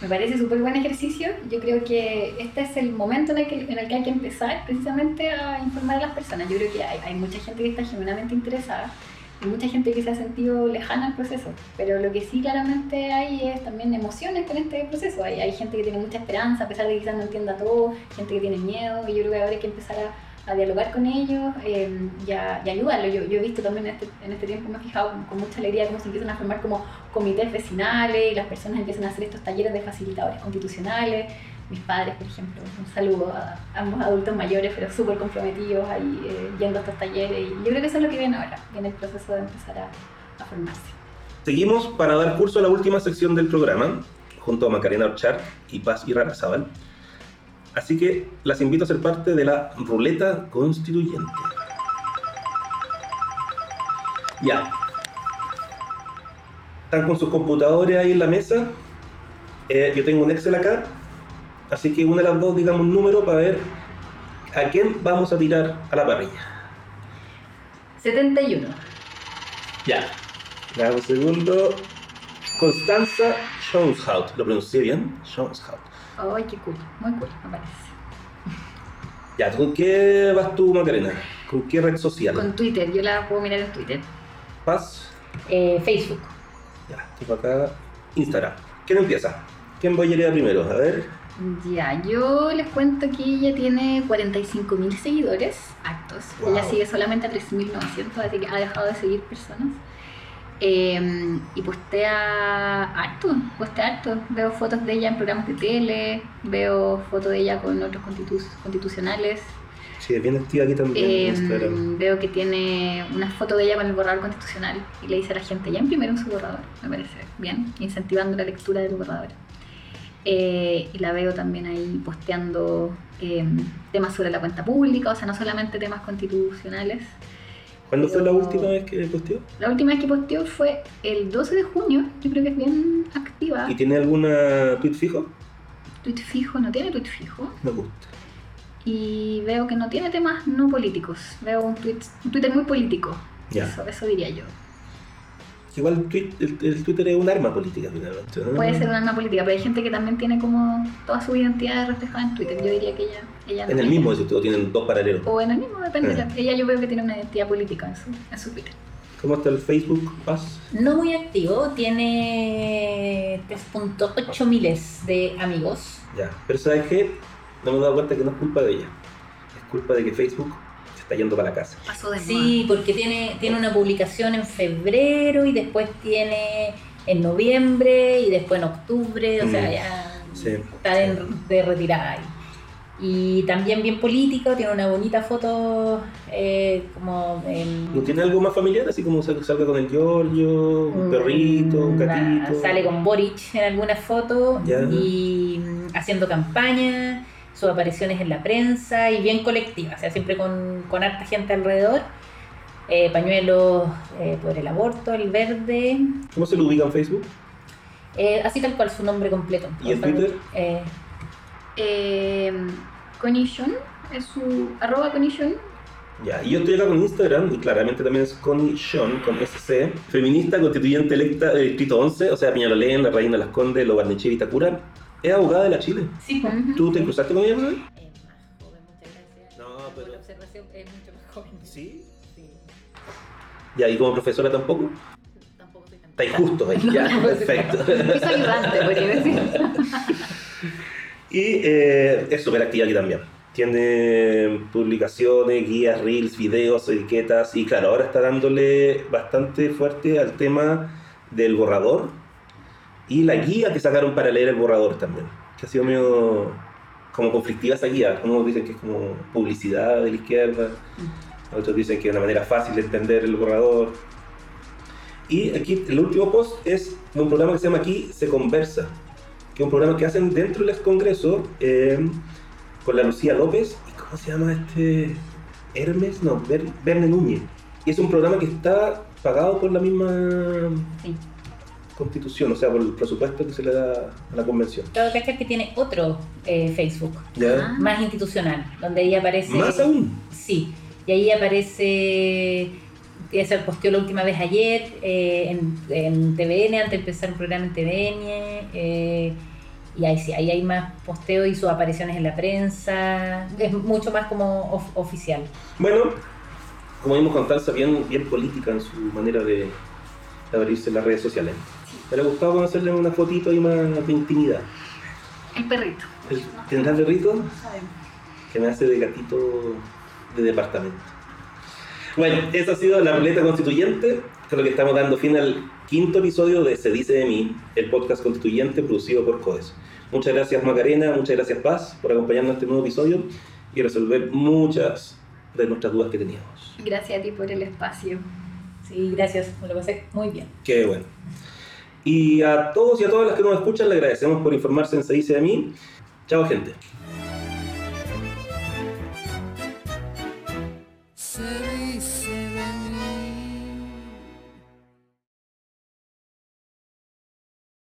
Me 0.00 0.08
parece 0.08 0.38
súper 0.38 0.58
buen 0.58 0.76
ejercicio. 0.76 1.26
Yo 1.50 1.58
creo 1.58 1.82
que 1.82 2.36
este 2.38 2.60
es 2.60 2.76
el 2.76 2.92
momento 2.92 3.32
en 3.32 3.38
el, 3.38 3.48
que, 3.48 3.60
en 3.62 3.76
el 3.76 3.88
que 3.88 3.94
hay 3.96 4.02
que 4.04 4.10
empezar 4.10 4.64
precisamente 4.66 5.32
a 5.32 5.58
informar 5.64 5.96
a 5.96 6.06
las 6.06 6.14
personas. 6.14 6.48
Yo 6.48 6.58
creo 6.58 6.72
que 6.72 6.84
hay, 6.84 7.00
hay 7.04 7.14
mucha 7.16 7.40
gente 7.40 7.60
que 7.64 7.70
está 7.70 7.84
genuinamente 7.84 8.34
interesada 8.34 8.92
y 9.42 9.46
mucha 9.46 9.66
gente 9.66 9.90
que 9.90 10.00
se 10.00 10.10
ha 10.10 10.14
sentido 10.14 10.68
lejana 10.68 11.08
al 11.08 11.16
proceso. 11.16 11.48
Pero 11.76 12.00
lo 12.00 12.12
que 12.12 12.20
sí 12.20 12.40
claramente 12.40 13.12
hay 13.12 13.48
es 13.48 13.64
también 13.64 13.92
emociones 13.92 14.46
con 14.46 14.56
este 14.58 14.84
proceso. 14.84 15.24
Hay, 15.24 15.40
hay 15.40 15.50
gente 15.50 15.76
que 15.76 15.82
tiene 15.82 15.98
mucha 15.98 16.18
esperanza, 16.18 16.64
a 16.64 16.68
pesar 16.68 16.86
de 16.86 16.94
que 16.94 17.00
quizás 17.00 17.16
no 17.16 17.22
entienda 17.22 17.56
todo, 17.56 17.94
gente 18.14 18.34
que 18.34 18.40
tiene 18.40 18.58
miedo 18.58 19.02
y 19.08 19.14
yo 19.14 19.22
creo 19.22 19.32
que 19.32 19.38
ahora 19.38 19.50
hay 19.50 19.58
que 19.58 19.66
empezar 19.66 19.96
a, 19.96 20.27
a 20.48 20.54
dialogar 20.54 20.92
con 20.92 21.06
ellos 21.06 21.54
eh, 21.64 22.08
y, 22.26 22.32
a, 22.32 22.62
y 22.64 22.70
ayudarlos. 22.70 23.14
Yo, 23.14 23.24
yo 23.24 23.38
he 23.38 23.42
visto 23.42 23.62
también 23.62 23.86
en 23.86 23.94
este, 23.94 24.08
en 24.24 24.32
este 24.32 24.46
tiempo, 24.46 24.70
me 24.70 24.78
he 24.78 24.80
fijado 24.80 25.10
con, 25.10 25.24
con 25.24 25.38
mucha 25.38 25.58
alegría 25.58 25.86
cómo 25.86 25.98
se 26.00 26.06
empiezan 26.06 26.30
a 26.30 26.36
formar 26.36 26.60
como 26.60 26.84
comités 27.12 27.52
vecinales 27.52 28.32
y 28.32 28.34
las 28.34 28.46
personas 28.46 28.80
empiezan 28.80 29.04
a 29.04 29.08
hacer 29.08 29.24
estos 29.24 29.42
talleres 29.42 29.72
de 29.72 29.80
facilitadores 29.80 30.40
constitucionales. 30.40 31.32
Mis 31.70 31.80
padres, 31.80 32.14
por 32.14 32.26
ejemplo, 32.26 32.62
un 32.78 32.94
saludo 32.94 33.30
a 33.30 33.58
ambos 33.78 34.00
adultos 34.00 34.34
mayores, 34.34 34.72
pero 34.74 34.90
súper 34.90 35.18
comprometidos 35.18 35.86
ahí 35.90 36.20
eh, 36.24 36.50
yendo 36.58 36.78
a 36.78 36.80
estos 36.80 36.98
talleres. 36.98 37.38
Y 37.40 37.50
yo 37.50 37.64
creo 37.64 37.80
que 37.82 37.86
eso 37.86 37.98
es 37.98 38.02
lo 38.04 38.08
que 38.08 38.18
viene 38.18 38.36
ahora, 38.36 38.58
viene 38.72 38.88
el 38.88 38.94
proceso 38.94 39.34
de 39.34 39.40
empezar 39.40 39.76
a, 39.78 40.42
a 40.42 40.46
formarse. 40.46 40.80
Seguimos 41.44 41.86
para 41.88 42.14
dar 42.16 42.36
curso 42.38 42.58
a 42.58 42.62
la 42.62 42.68
última 42.68 43.00
sección 43.00 43.34
del 43.34 43.48
programa, 43.48 44.02
junto 44.40 44.66
a 44.66 44.70
Macarena 44.70 45.04
Orchar 45.04 45.40
y 45.70 45.80
Paz 45.80 46.04
y 46.06 46.14
Rarazábal. 46.14 46.66
Así 47.78 47.96
que 47.96 48.28
las 48.42 48.60
invito 48.60 48.82
a 48.82 48.88
ser 48.88 49.00
parte 49.00 49.36
de 49.36 49.44
la 49.44 49.70
ruleta 49.76 50.48
constituyente. 50.50 51.32
Ya. 54.42 54.72
Están 56.86 57.06
con 57.06 57.16
sus 57.16 57.28
computadores 57.28 57.96
ahí 57.96 58.12
en 58.12 58.18
la 58.18 58.26
mesa. 58.26 58.66
Eh, 59.68 59.92
yo 59.94 60.04
tengo 60.04 60.24
un 60.24 60.30
Excel 60.32 60.56
acá. 60.56 60.86
Así 61.70 61.94
que 61.94 62.04
una 62.04 62.22
de 62.22 62.28
las 62.28 62.40
dos, 62.40 62.56
digamos 62.56 62.80
un 62.80 62.92
número 62.92 63.24
para 63.24 63.38
ver 63.38 63.58
a 64.56 64.68
quién 64.70 64.96
vamos 65.04 65.32
a 65.32 65.38
tirar 65.38 65.76
a 65.88 65.96
la 65.96 66.04
parrilla. 66.04 66.72
71. 68.02 68.66
Ya. 69.86 70.04
Dame 70.76 70.96
un 70.96 71.02
segundo. 71.02 71.76
Constanza 72.58 73.36
Schonshout. 73.60 74.36
¿Lo 74.36 74.44
pronuncié 74.44 74.80
bien? 74.80 75.16
Schonshout. 75.24 75.87
¡Ay, 76.18 76.44
qué 76.44 76.56
cool! 76.58 76.74
Muy 77.00 77.12
cool, 77.12 77.28
me 77.44 77.50
parece. 77.50 77.72
Ya, 79.38 79.50
¿con 79.52 79.72
qué 79.72 80.32
vas 80.34 80.54
tú, 80.56 80.74
Macarena? 80.74 81.12
¿Con 81.48 81.62
qué 81.68 81.80
red 81.80 81.96
social? 81.96 82.34
Con 82.34 82.56
Twitter, 82.56 82.92
yo 82.92 83.02
la 83.02 83.28
puedo 83.28 83.40
mirar 83.40 83.60
en 83.60 83.72
Twitter. 83.72 84.00
Paz. 84.64 85.10
Eh, 85.48 85.80
Facebook. 85.84 86.20
Ya, 86.88 87.06
tipo 87.18 87.34
acá. 87.34 87.70
Instagram. 88.16 88.52
¿Quién 88.84 88.98
empieza? 88.98 89.44
¿Quién 89.80 89.94
voy 89.94 90.12
a 90.12 90.16
ir 90.16 90.32
primero? 90.32 90.64
A 90.64 90.74
ver. 90.74 91.08
Ya, 91.72 92.02
yo 92.02 92.52
les 92.52 92.66
cuento 92.68 93.08
que 93.10 93.22
ella 93.22 93.54
tiene 93.54 94.02
45.000 94.08 94.96
seguidores 94.96 95.56
actos. 95.84 96.24
Wow. 96.40 96.52
Ella 96.52 96.64
sigue 96.64 96.86
solamente 96.86 97.28
a 97.28 97.30
13.900, 97.30 98.18
así 98.18 98.40
que 98.40 98.46
ha 98.48 98.56
dejado 98.56 98.86
de 98.88 98.94
seguir 98.96 99.20
personas. 99.20 99.68
Eh, 100.60 101.38
y 101.54 101.62
postea 101.62 102.84
harto, 102.84 103.36
postea 103.58 103.86
harto. 103.98 104.18
Veo 104.30 104.50
fotos 104.52 104.84
de 104.84 104.92
ella 104.92 105.08
en 105.08 105.16
programas 105.16 105.46
de 105.46 105.54
tele, 105.54 106.22
veo 106.42 107.02
fotos 107.10 107.30
de 107.30 107.38
ella 107.38 107.60
con 107.60 107.80
otros 107.82 108.02
constitu- 108.04 108.44
constitucionales. 108.62 109.40
Sí, 110.00 110.14
es 110.14 110.22
bien 110.22 110.36
activa 110.36 110.64
aquí 110.64 110.74
también 110.74 111.04
en 111.04 111.26
Instagram. 111.34 111.98
veo 111.98 112.18
que 112.18 112.28
tiene 112.28 113.04
una 113.14 113.28
foto 113.30 113.56
de 113.56 113.64
ella 113.64 113.76
con 113.76 113.86
el 113.86 113.92
borrador 113.92 114.20
constitucional 114.20 114.80
y 115.02 115.08
le 115.08 115.16
dice 115.16 115.32
a 115.32 115.36
la 115.36 115.42
gente, 115.42 115.70
ya 115.70 115.80
imprimieron 115.80 116.16
su 116.16 116.28
borrador, 116.30 116.60
me 116.82 116.88
parece 116.88 117.16
bien, 117.38 117.72
incentivando 117.78 118.36
la 118.36 118.44
lectura 118.44 118.80
del 118.80 118.94
borrador. 118.94 119.28
Eh, 120.24 120.88
y 120.92 120.98
la 120.98 121.12
veo 121.12 121.32
también 121.34 121.66
ahí 121.66 122.00
posteando 122.04 122.94
eh, 123.20 123.44
temas 123.92 124.14
sobre 124.14 124.30
la 124.30 124.40
cuenta 124.40 124.64
pública, 124.64 125.10
o 125.10 125.14
sea, 125.14 125.26
no 125.26 125.34
solamente 125.34 125.78
temas 125.78 126.00
constitucionales. 126.02 127.02
¿Cuándo 127.88 128.08
fue 128.08 128.22
la 128.22 128.32
última 128.32 128.68
vez 128.68 128.84
que 128.84 129.02
posteó? 129.06 129.38
La 129.58 129.70
última 129.70 129.92
vez 129.92 130.00
que 130.00 130.08
posteó 130.08 130.44
fue 130.44 130.82
el 131.02 131.30
12 131.30 131.54
de 131.54 131.62
junio, 131.62 132.04
yo 132.22 132.30
creo 132.30 132.42
que 132.42 132.50
es 132.50 132.56
bien 132.56 133.06
activa. 133.14 133.70
¿Y 133.70 133.74
tiene 133.74 133.96
alguna 133.96 134.78
tweet 134.80 134.92
fijo? 134.92 135.26
Tweet 136.02 136.16
fijo, 136.16 136.58
no 136.58 136.70
tiene 136.70 136.90
tweet 136.90 137.06
fijo. 137.06 137.50
Me 137.62 137.70
gusta. 137.70 138.08
Y 138.84 139.42
veo 139.46 139.66
que 139.66 139.76
no 139.76 139.88
tiene 139.88 140.10
temas 140.10 140.46
no 140.46 140.68
políticos. 140.68 141.18
Veo 141.40 141.62
un, 141.62 141.74
tweet, 141.74 141.98
un 142.24 142.30
Twitter 142.30 142.54
muy 142.54 142.64
político. 142.64 143.16
Ya. 143.50 143.64
Eso, 143.64 143.86
eso 143.86 144.06
diría 144.06 144.28
yo. 144.30 144.44
Igual 145.78 145.94
el, 145.94 146.08
tweet- 146.08 146.30
el- 146.40 146.58
el 146.60 146.84
Twitter 146.84 147.08
es 147.08 147.16
un 147.16 147.28
arma 147.30 147.54
política 147.54 147.88
finalmente. 147.92 148.40
¿no? 148.40 148.50
Puede 148.56 148.74
ser 148.78 148.88
un 148.88 148.94
arma 148.94 149.14
política, 149.14 149.44
pero 149.44 149.56
hay 149.56 149.62
gente 149.62 149.82
que 149.82 149.90
también 149.90 150.18
tiene 150.18 150.38
como 150.38 150.84
toda 151.06 151.20
su 151.20 151.34
identidad 151.36 151.88
reflejada 151.88 152.22
en 152.24 152.34
Twitter. 152.34 152.58
Yo 152.58 152.70
diría 152.72 152.94
que 152.96 153.02
ella, 153.04 153.20
ella 153.46 153.66
no 153.66 153.72
En 153.72 153.78
el 153.78 153.88
tiene. 153.88 154.04
mismo, 154.08 154.36
o 154.36 154.40
tienen 154.40 154.72
dos 154.72 154.86
paralelos. 154.86 155.22
O 155.26 155.40
en 155.40 155.50
el 155.52 155.58
mismo, 155.58 155.78
depende. 155.80 156.12
Eh. 156.20 156.26
Ella 156.36 156.52
yo 156.56 156.66
veo 156.66 156.78
que 156.80 156.86
tiene 156.86 157.02
una 157.02 157.16
identidad 157.16 157.48
política 157.48 157.88
en 157.88 157.96
su, 157.96 158.10
en 158.32 158.38
su 158.38 158.50
Twitter. 158.50 158.72
¿Cómo 159.22 159.34
está 159.34 159.48
el 159.48 159.58
Facebook, 159.58 160.12
Paz? 160.24 160.60
No 160.72 160.96
muy 160.96 161.12
activo, 161.12 161.70
tiene 161.74 163.40
3.8 163.48 164.46
miles 164.46 165.00
de 165.06 165.36
amigos. 165.40 165.98
Ya. 166.16 166.30
Pero 166.46 166.58
¿sabes 166.58 166.86
qué? 166.86 167.10
No 167.64 167.72
me 167.72 167.78
he 167.78 167.80
dado 167.80 167.94
cuenta 167.94 168.14
que 168.16 168.24
no 168.24 168.30
es 168.30 168.36
culpa 168.36 168.62
de 168.62 168.72
ella. 168.72 168.86
Es 169.56 169.70
culpa 169.70 169.94
de 169.94 170.04
que 170.04 170.12
Facebook 170.12 170.54
está 171.08 171.16
yendo 171.16 171.36
para 171.36 171.48
la 171.48 171.54
casa. 171.54 171.78
De 172.12 172.18
Sí, 172.20 172.64
porque 172.68 172.92
tiene, 172.92 173.36
tiene 173.40 173.56
una 173.56 173.72
publicación 173.72 174.34
en 174.34 174.44
febrero 174.44 175.46
y 175.46 175.52
después 175.52 175.88
tiene 176.02 176.74
en 177.06 177.22
noviembre 177.22 178.20
y 178.20 178.30
después 178.30 178.60
en 178.60 178.68
octubre, 178.68 179.40
o 179.42 179.48
sea, 179.48 179.62
Mm. 179.68 179.72
ya 179.72 180.22
Sí. 180.34 180.48
está 180.50 181.02
en- 181.02 181.48
de 181.48 181.62
retirada 181.62 182.12
ahí. 182.12 182.18
Y 183.00 183.44
también 183.44 183.80
bien 183.82 184.00
político, 184.00 184.54
tiene 184.56 184.72
una 184.72 184.88
bonita 184.88 185.22
foto 185.22 186.00
eh, 186.30 186.88
como 186.92 187.42
en... 187.46 187.94
¿No 187.94 188.02
tiene 188.02 188.22
algo 188.22 188.40
más 188.40 188.52
familiar? 188.54 188.86
Así 188.88 189.02
como 189.02 189.22
sal- 189.22 189.42
salga 189.44 189.64
con 189.64 189.76
el 189.78 189.88
Giorgio, 189.88 190.88
un 190.88 191.06
Mm, 191.08 191.10
perrito, 191.10 191.86
un 191.86 191.96
gatito. 191.96 192.60
Sale 192.60 192.84
con 192.84 193.02
Boric 193.04 193.54
en 193.54 193.64
algunas 193.64 193.98
fotos 194.00 194.60
Ya. 194.66 194.80
y 194.82 195.58
mm, 195.64 195.96
haciendo 195.96 196.28
campaña, 196.28 197.24
sus 197.58 197.68
apariciones 197.68 198.20
en 198.20 198.28
la 198.28 198.42
prensa 198.42 199.10
y 199.10 199.22
bien 199.22 199.42
colectiva, 199.42 199.94
o 199.96 199.98
sea, 199.98 200.10
siempre 200.10 200.36
con, 200.36 200.84
con 200.88 201.02
harta 201.02 201.24
gente 201.24 201.52
alrededor. 201.54 202.00
Eh, 202.90 203.10
pañuelos 203.12 203.86
eh, 204.18 204.38
por 204.40 204.56
el 204.56 204.66
aborto, 204.66 205.12
el 205.12 205.28
verde, 205.30 205.98
¿Cómo 206.32 206.46
se 206.46 206.56
lo 206.56 206.64
ubica 206.64 206.84
en 206.84 206.92
Facebook? 206.92 207.22
eh, 208.16 208.40
así 208.42 208.62
tal 208.62 208.74
cual 208.76 208.88
su 208.90 209.02
nombre 209.04 209.28
completo. 209.28 209.68
¿Y 209.82 209.92
en 209.92 210.00
Twitter? 210.00 210.34
Eh, 210.54 210.80
Eh, 211.76 212.52
Conishon 213.20 213.74
es 214.12 214.24
su 214.24 214.70
arroba 214.80 215.12
Conishon. 215.12 215.54
Ya, 216.24 216.42
y 216.42 216.50
yo 216.50 216.58
estoy 216.60 216.74
acá 216.74 216.88
con 216.88 216.98
Instagram, 216.98 217.54
y 217.54 217.58
claramente 217.58 218.02
también 218.02 218.24
es 218.24 218.32
Connie 218.34 218.76
Sean, 218.76 219.20
con 219.20 219.36
SC, 219.40 219.92
feminista, 220.08 220.58
constituyente 220.60 221.14
electa 221.14 221.52
del 221.54 221.68
Distrito 221.68 221.98
11, 222.00 222.30
o 222.32 222.36
sea, 222.36 222.52
Peñalolén, 222.52 223.04
la 223.04 223.10
Reina 223.10 223.38
Las 223.38 223.48
Condes, 223.50 223.86
Lo 223.86 223.94
Barnechea 223.96 224.30
y 224.32 224.34
Vitacura. 224.34 224.80
Es 225.22 225.32
abogada 225.32 225.64
de 225.64 225.70
la 225.70 225.78
Chile. 225.78 226.06
sí, 226.24 226.40
pues. 226.40 226.54
¿Tú 226.76 226.92
te 226.92 227.02
cruzaste 227.02 227.34
con 227.34 227.44
ella, 227.44 227.56
no? 227.56 227.68
Es 227.70 227.76
más 227.78 227.86
joven, 228.60 228.80
muchas 228.86 229.12
gracias. 229.14 229.58
No, 229.58 229.66
Por 229.76 229.92
pero- 229.94 230.08
la 230.12 230.18
observación 230.18 230.66
es 230.72 230.84
mucho 230.86 231.12
más 231.12 231.34
joven. 231.34 231.50
¿Sí? 231.64 232.04
Sí. 232.34 232.50
Y 233.84 233.96
como 233.96 234.12
profesora 234.14 234.50
tampoco. 234.50 234.90
Tampoco 235.56 235.86
soy 235.88 235.98
tan 235.98 236.10
Está 236.10 236.24
injusto 236.24 236.70
ahí, 236.70 236.90
ya, 236.92 237.20
perfecto. 237.22 237.92
Es 237.92 238.22
ayudante, 238.22 238.82
podría 238.82 239.06
decir. 239.06 239.40
Y 241.30 241.40
eh, 241.62 242.26
es 242.30 242.42
súper 242.42 242.62
activa 242.62 242.86
aquí 242.86 242.94
también. 242.94 243.20
Tiene 243.52 244.60
publicaciones, 244.72 245.68
guías, 245.68 246.00
reels, 246.00 246.38
videos, 246.38 246.88
etiquetas 246.88 247.54
y 247.54 247.66
claro, 247.66 247.88
ahora 247.90 248.06
está 248.06 248.22
dándole 248.22 249.04
bastante 249.10 249.68
fuerte 249.70 250.18
al 250.18 250.38
tema 250.38 250.90
del 251.30 251.54
borrador 251.54 252.08
y 253.08 253.22
la 253.24 253.36
guía 253.36 253.72
que 253.72 253.80
sacaron 253.80 254.14
para 254.14 254.30
leer 254.30 254.48
el 254.48 254.54
borrador 254.56 254.98
también, 254.98 255.26
que 255.58 255.66
ha 255.66 255.68
sido 255.68 255.84
medio 255.84 256.50
como 257.12 257.32
conflictiva 257.32 257.74
esa 257.74 257.86
guía. 257.86 258.20
Unos 258.24 258.46
dicen 258.46 258.64
que 258.64 258.72
es 258.72 258.76
como 258.78 259.14
publicidad 259.32 260.02
de 260.02 260.10
la 260.10 260.16
izquierda, 260.16 260.68
otros 261.56 261.74
dicen 261.74 261.98
que 262.00 262.08
es 262.08 262.12
una 262.14 262.20
manera 262.20 262.42
fácil 262.42 262.74
de 262.74 262.82
entender 262.82 263.24
el 263.24 263.34
borrador. 263.36 263.88
Y 265.28 265.50
aquí 265.56 265.84
el 265.88 265.98
último 266.00 266.30
post 266.32 266.66
es 266.66 266.96
un 267.14 267.28
programa 267.28 267.52
que 267.52 267.58
se 267.58 267.64
llama 267.64 267.78
Aquí 267.78 268.10
se 268.12 268.28
conversa, 268.28 268.88
que 269.54 269.62
es 269.62 269.64
un 269.64 269.70
programa 269.70 269.96
que 269.96 270.06
hacen 270.06 270.32
dentro 270.32 270.64
del 270.64 270.76
Congreso 270.80 271.42
eh, 271.60 271.98
con 272.84 272.96
la 272.96 273.02
Lucía 273.02 273.34
López 273.34 273.76
y 273.88 273.92
¿cómo 273.98 274.16
se 274.16 274.30
llama 274.30 274.52
este? 274.52 275.16
Hermes, 275.74 276.22
no, 276.22 276.40
Ber- 276.48 276.64
Verne 276.84 277.08
Núñez. 277.08 277.42
Y 277.84 277.90
es 277.90 277.98
un 277.98 278.10
programa 278.10 278.38
que 278.38 278.46
está 278.46 279.02
pagado 279.22 279.58
por 279.60 279.70
la 279.70 279.80
misma 279.80 280.08
Sí. 281.02 281.14
Constitución, 281.98 282.52
o 282.52 282.56
sea, 282.56 282.70
por 282.70 282.80
el 282.80 282.92
presupuesto 282.94 283.44
que 283.44 283.52
se 283.52 283.62
le 283.64 283.72
da 283.72 284.10
a 284.32 284.36
la 284.36 284.44
convención. 284.44 284.86
Claro, 284.92 285.12
que 285.12 285.36
que 285.36 285.44
tiene 285.44 285.72
otro 285.74 286.16
eh, 286.46 286.72
Facebook, 286.74 287.12
¿Ya? 287.34 287.74
más 287.78 288.00
institucional, 288.00 288.64
donde 288.80 289.00
ahí 289.00 289.14
aparece... 289.16 289.52
Más 289.52 289.78
aún. 289.80 290.16
Sí, 290.30 290.72
y 291.06 291.12
ahí 291.12 291.30
aparece, 291.32 292.70
ya 293.32 293.44
se 293.44 293.58
posteó 293.58 293.90
la 293.90 293.98
última 293.98 294.22
vez 294.22 294.38
ayer 294.38 294.92
eh, 295.02 295.48
en, 295.50 295.76
en 295.90 296.36
TVN, 296.36 296.74
antes 296.76 296.90
de 296.90 296.96
empezar 296.98 297.30
un 297.32 297.36
programa 297.36 297.64
en 297.64 297.72
TVN, 297.72 298.68
eh, 298.74 299.32
y 299.96 300.04
ahí 300.04 300.16
sí, 300.18 300.32
ahí 300.32 300.50
hay 300.52 300.62
más 300.62 300.92
posteo 301.04 301.44
y 301.44 301.56
sus 301.56 301.68
apariciones 301.68 302.16
en 302.16 302.22
la 302.22 302.36
prensa, 302.36 303.48
es 303.58 303.72
mucho 303.72 304.12
más 304.12 304.28
como 304.28 304.70
of- 304.72 304.96
oficial. 304.96 305.42
Bueno, 305.80 306.12
como 307.02 307.16
vimos 307.16 307.32
Constanza, 307.32 307.72
bien, 307.72 308.08
bien 308.08 308.24
política 308.30 308.70
en 308.70 308.80
su 308.80 308.94
manera 309.12 309.42
de, 309.42 309.66
de 310.52 310.56
abrirse 310.56 310.90
en 310.90 310.94
las 310.94 311.04
redes 311.04 311.22
sociales. 311.22 311.54
Me 312.10 312.14
hubiera 312.16 312.30
gustado 312.30 312.62
hacerle 312.62 312.92
una 312.92 313.10
fotito 313.10 313.52
y 313.52 313.60
más 313.60 314.06
de 314.06 314.12
intimidad. 314.12 314.60
El 315.56 315.64
perrito. 315.68 316.04
El- 316.30 316.42
¿Tendrá 316.68 316.94
perrito? 316.94 317.42
Que 318.52 318.60
me 318.60 318.68
hace 318.68 318.86
de 318.86 318.98
gatito 318.98 319.74
de 320.36 320.42
departamento. 320.42 320.96
Bueno, 322.16 322.48
esa 322.52 322.72
ha 322.72 322.76
sido 322.76 323.00
la 323.00 323.16
ruleta 323.16 323.42
constituyente, 323.42 324.20
con 324.48 324.58
lo 324.58 324.64
que 324.64 324.70
estamos 324.70 324.94
dando 324.94 325.16
fin 325.18 325.36
al 325.36 325.70
quinto 325.86 326.18
episodio 326.18 326.64
de 326.64 326.76
Se 326.76 326.90
dice 326.90 327.12
de 327.12 327.26
mí, 327.26 327.56
el 327.76 327.90
podcast 327.90 328.22
constituyente 328.22 328.82
producido 328.82 329.24
por 329.24 329.40
CODES. 329.40 329.74
Muchas 330.10 330.34
gracias 330.34 330.64
Macarena, 330.64 331.12
muchas 331.12 331.36
gracias 331.36 331.58
Paz 331.58 331.98
por 332.00 332.10
acompañarnos 332.10 332.50
en 332.52 332.56
este 332.56 332.66
nuevo 332.66 332.82
episodio 332.82 333.22
y 333.74 333.82
resolver 333.82 334.30
muchas 334.32 335.18
de 335.54 335.66
nuestras 335.66 335.92
dudas 335.92 336.10
que 336.10 336.18
teníamos. 336.18 336.76
Gracias 336.82 337.20
a 337.20 337.22
ti 337.22 337.30
por 337.30 337.50
el 337.50 337.62
espacio. 337.62 338.18
Sí, 338.88 339.12
gracias, 339.14 339.52
me 339.60 339.68
lo 339.68 339.74
pasé 339.74 340.04
muy 340.14 340.30
bien. 340.30 340.46
Qué 340.64 340.86
bueno. 340.86 341.04
Y 342.08 342.40
a 342.40 342.72
todos 342.72 342.98
y 343.02 343.04
a 343.04 343.10
todas 343.10 343.26
las 343.26 343.36
que 343.36 343.42
nos 343.42 343.52
escuchan, 343.52 343.86
le 343.90 343.96
agradecemos 343.96 344.42
por 344.42 344.54
informarse 344.54 344.96
en 344.96 345.04
Se 345.04 345.12
dice 345.12 345.34
de 345.34 345.42
mí. 345.42 345.74
Chao 346.26 346.46
gente. 346.48 346.72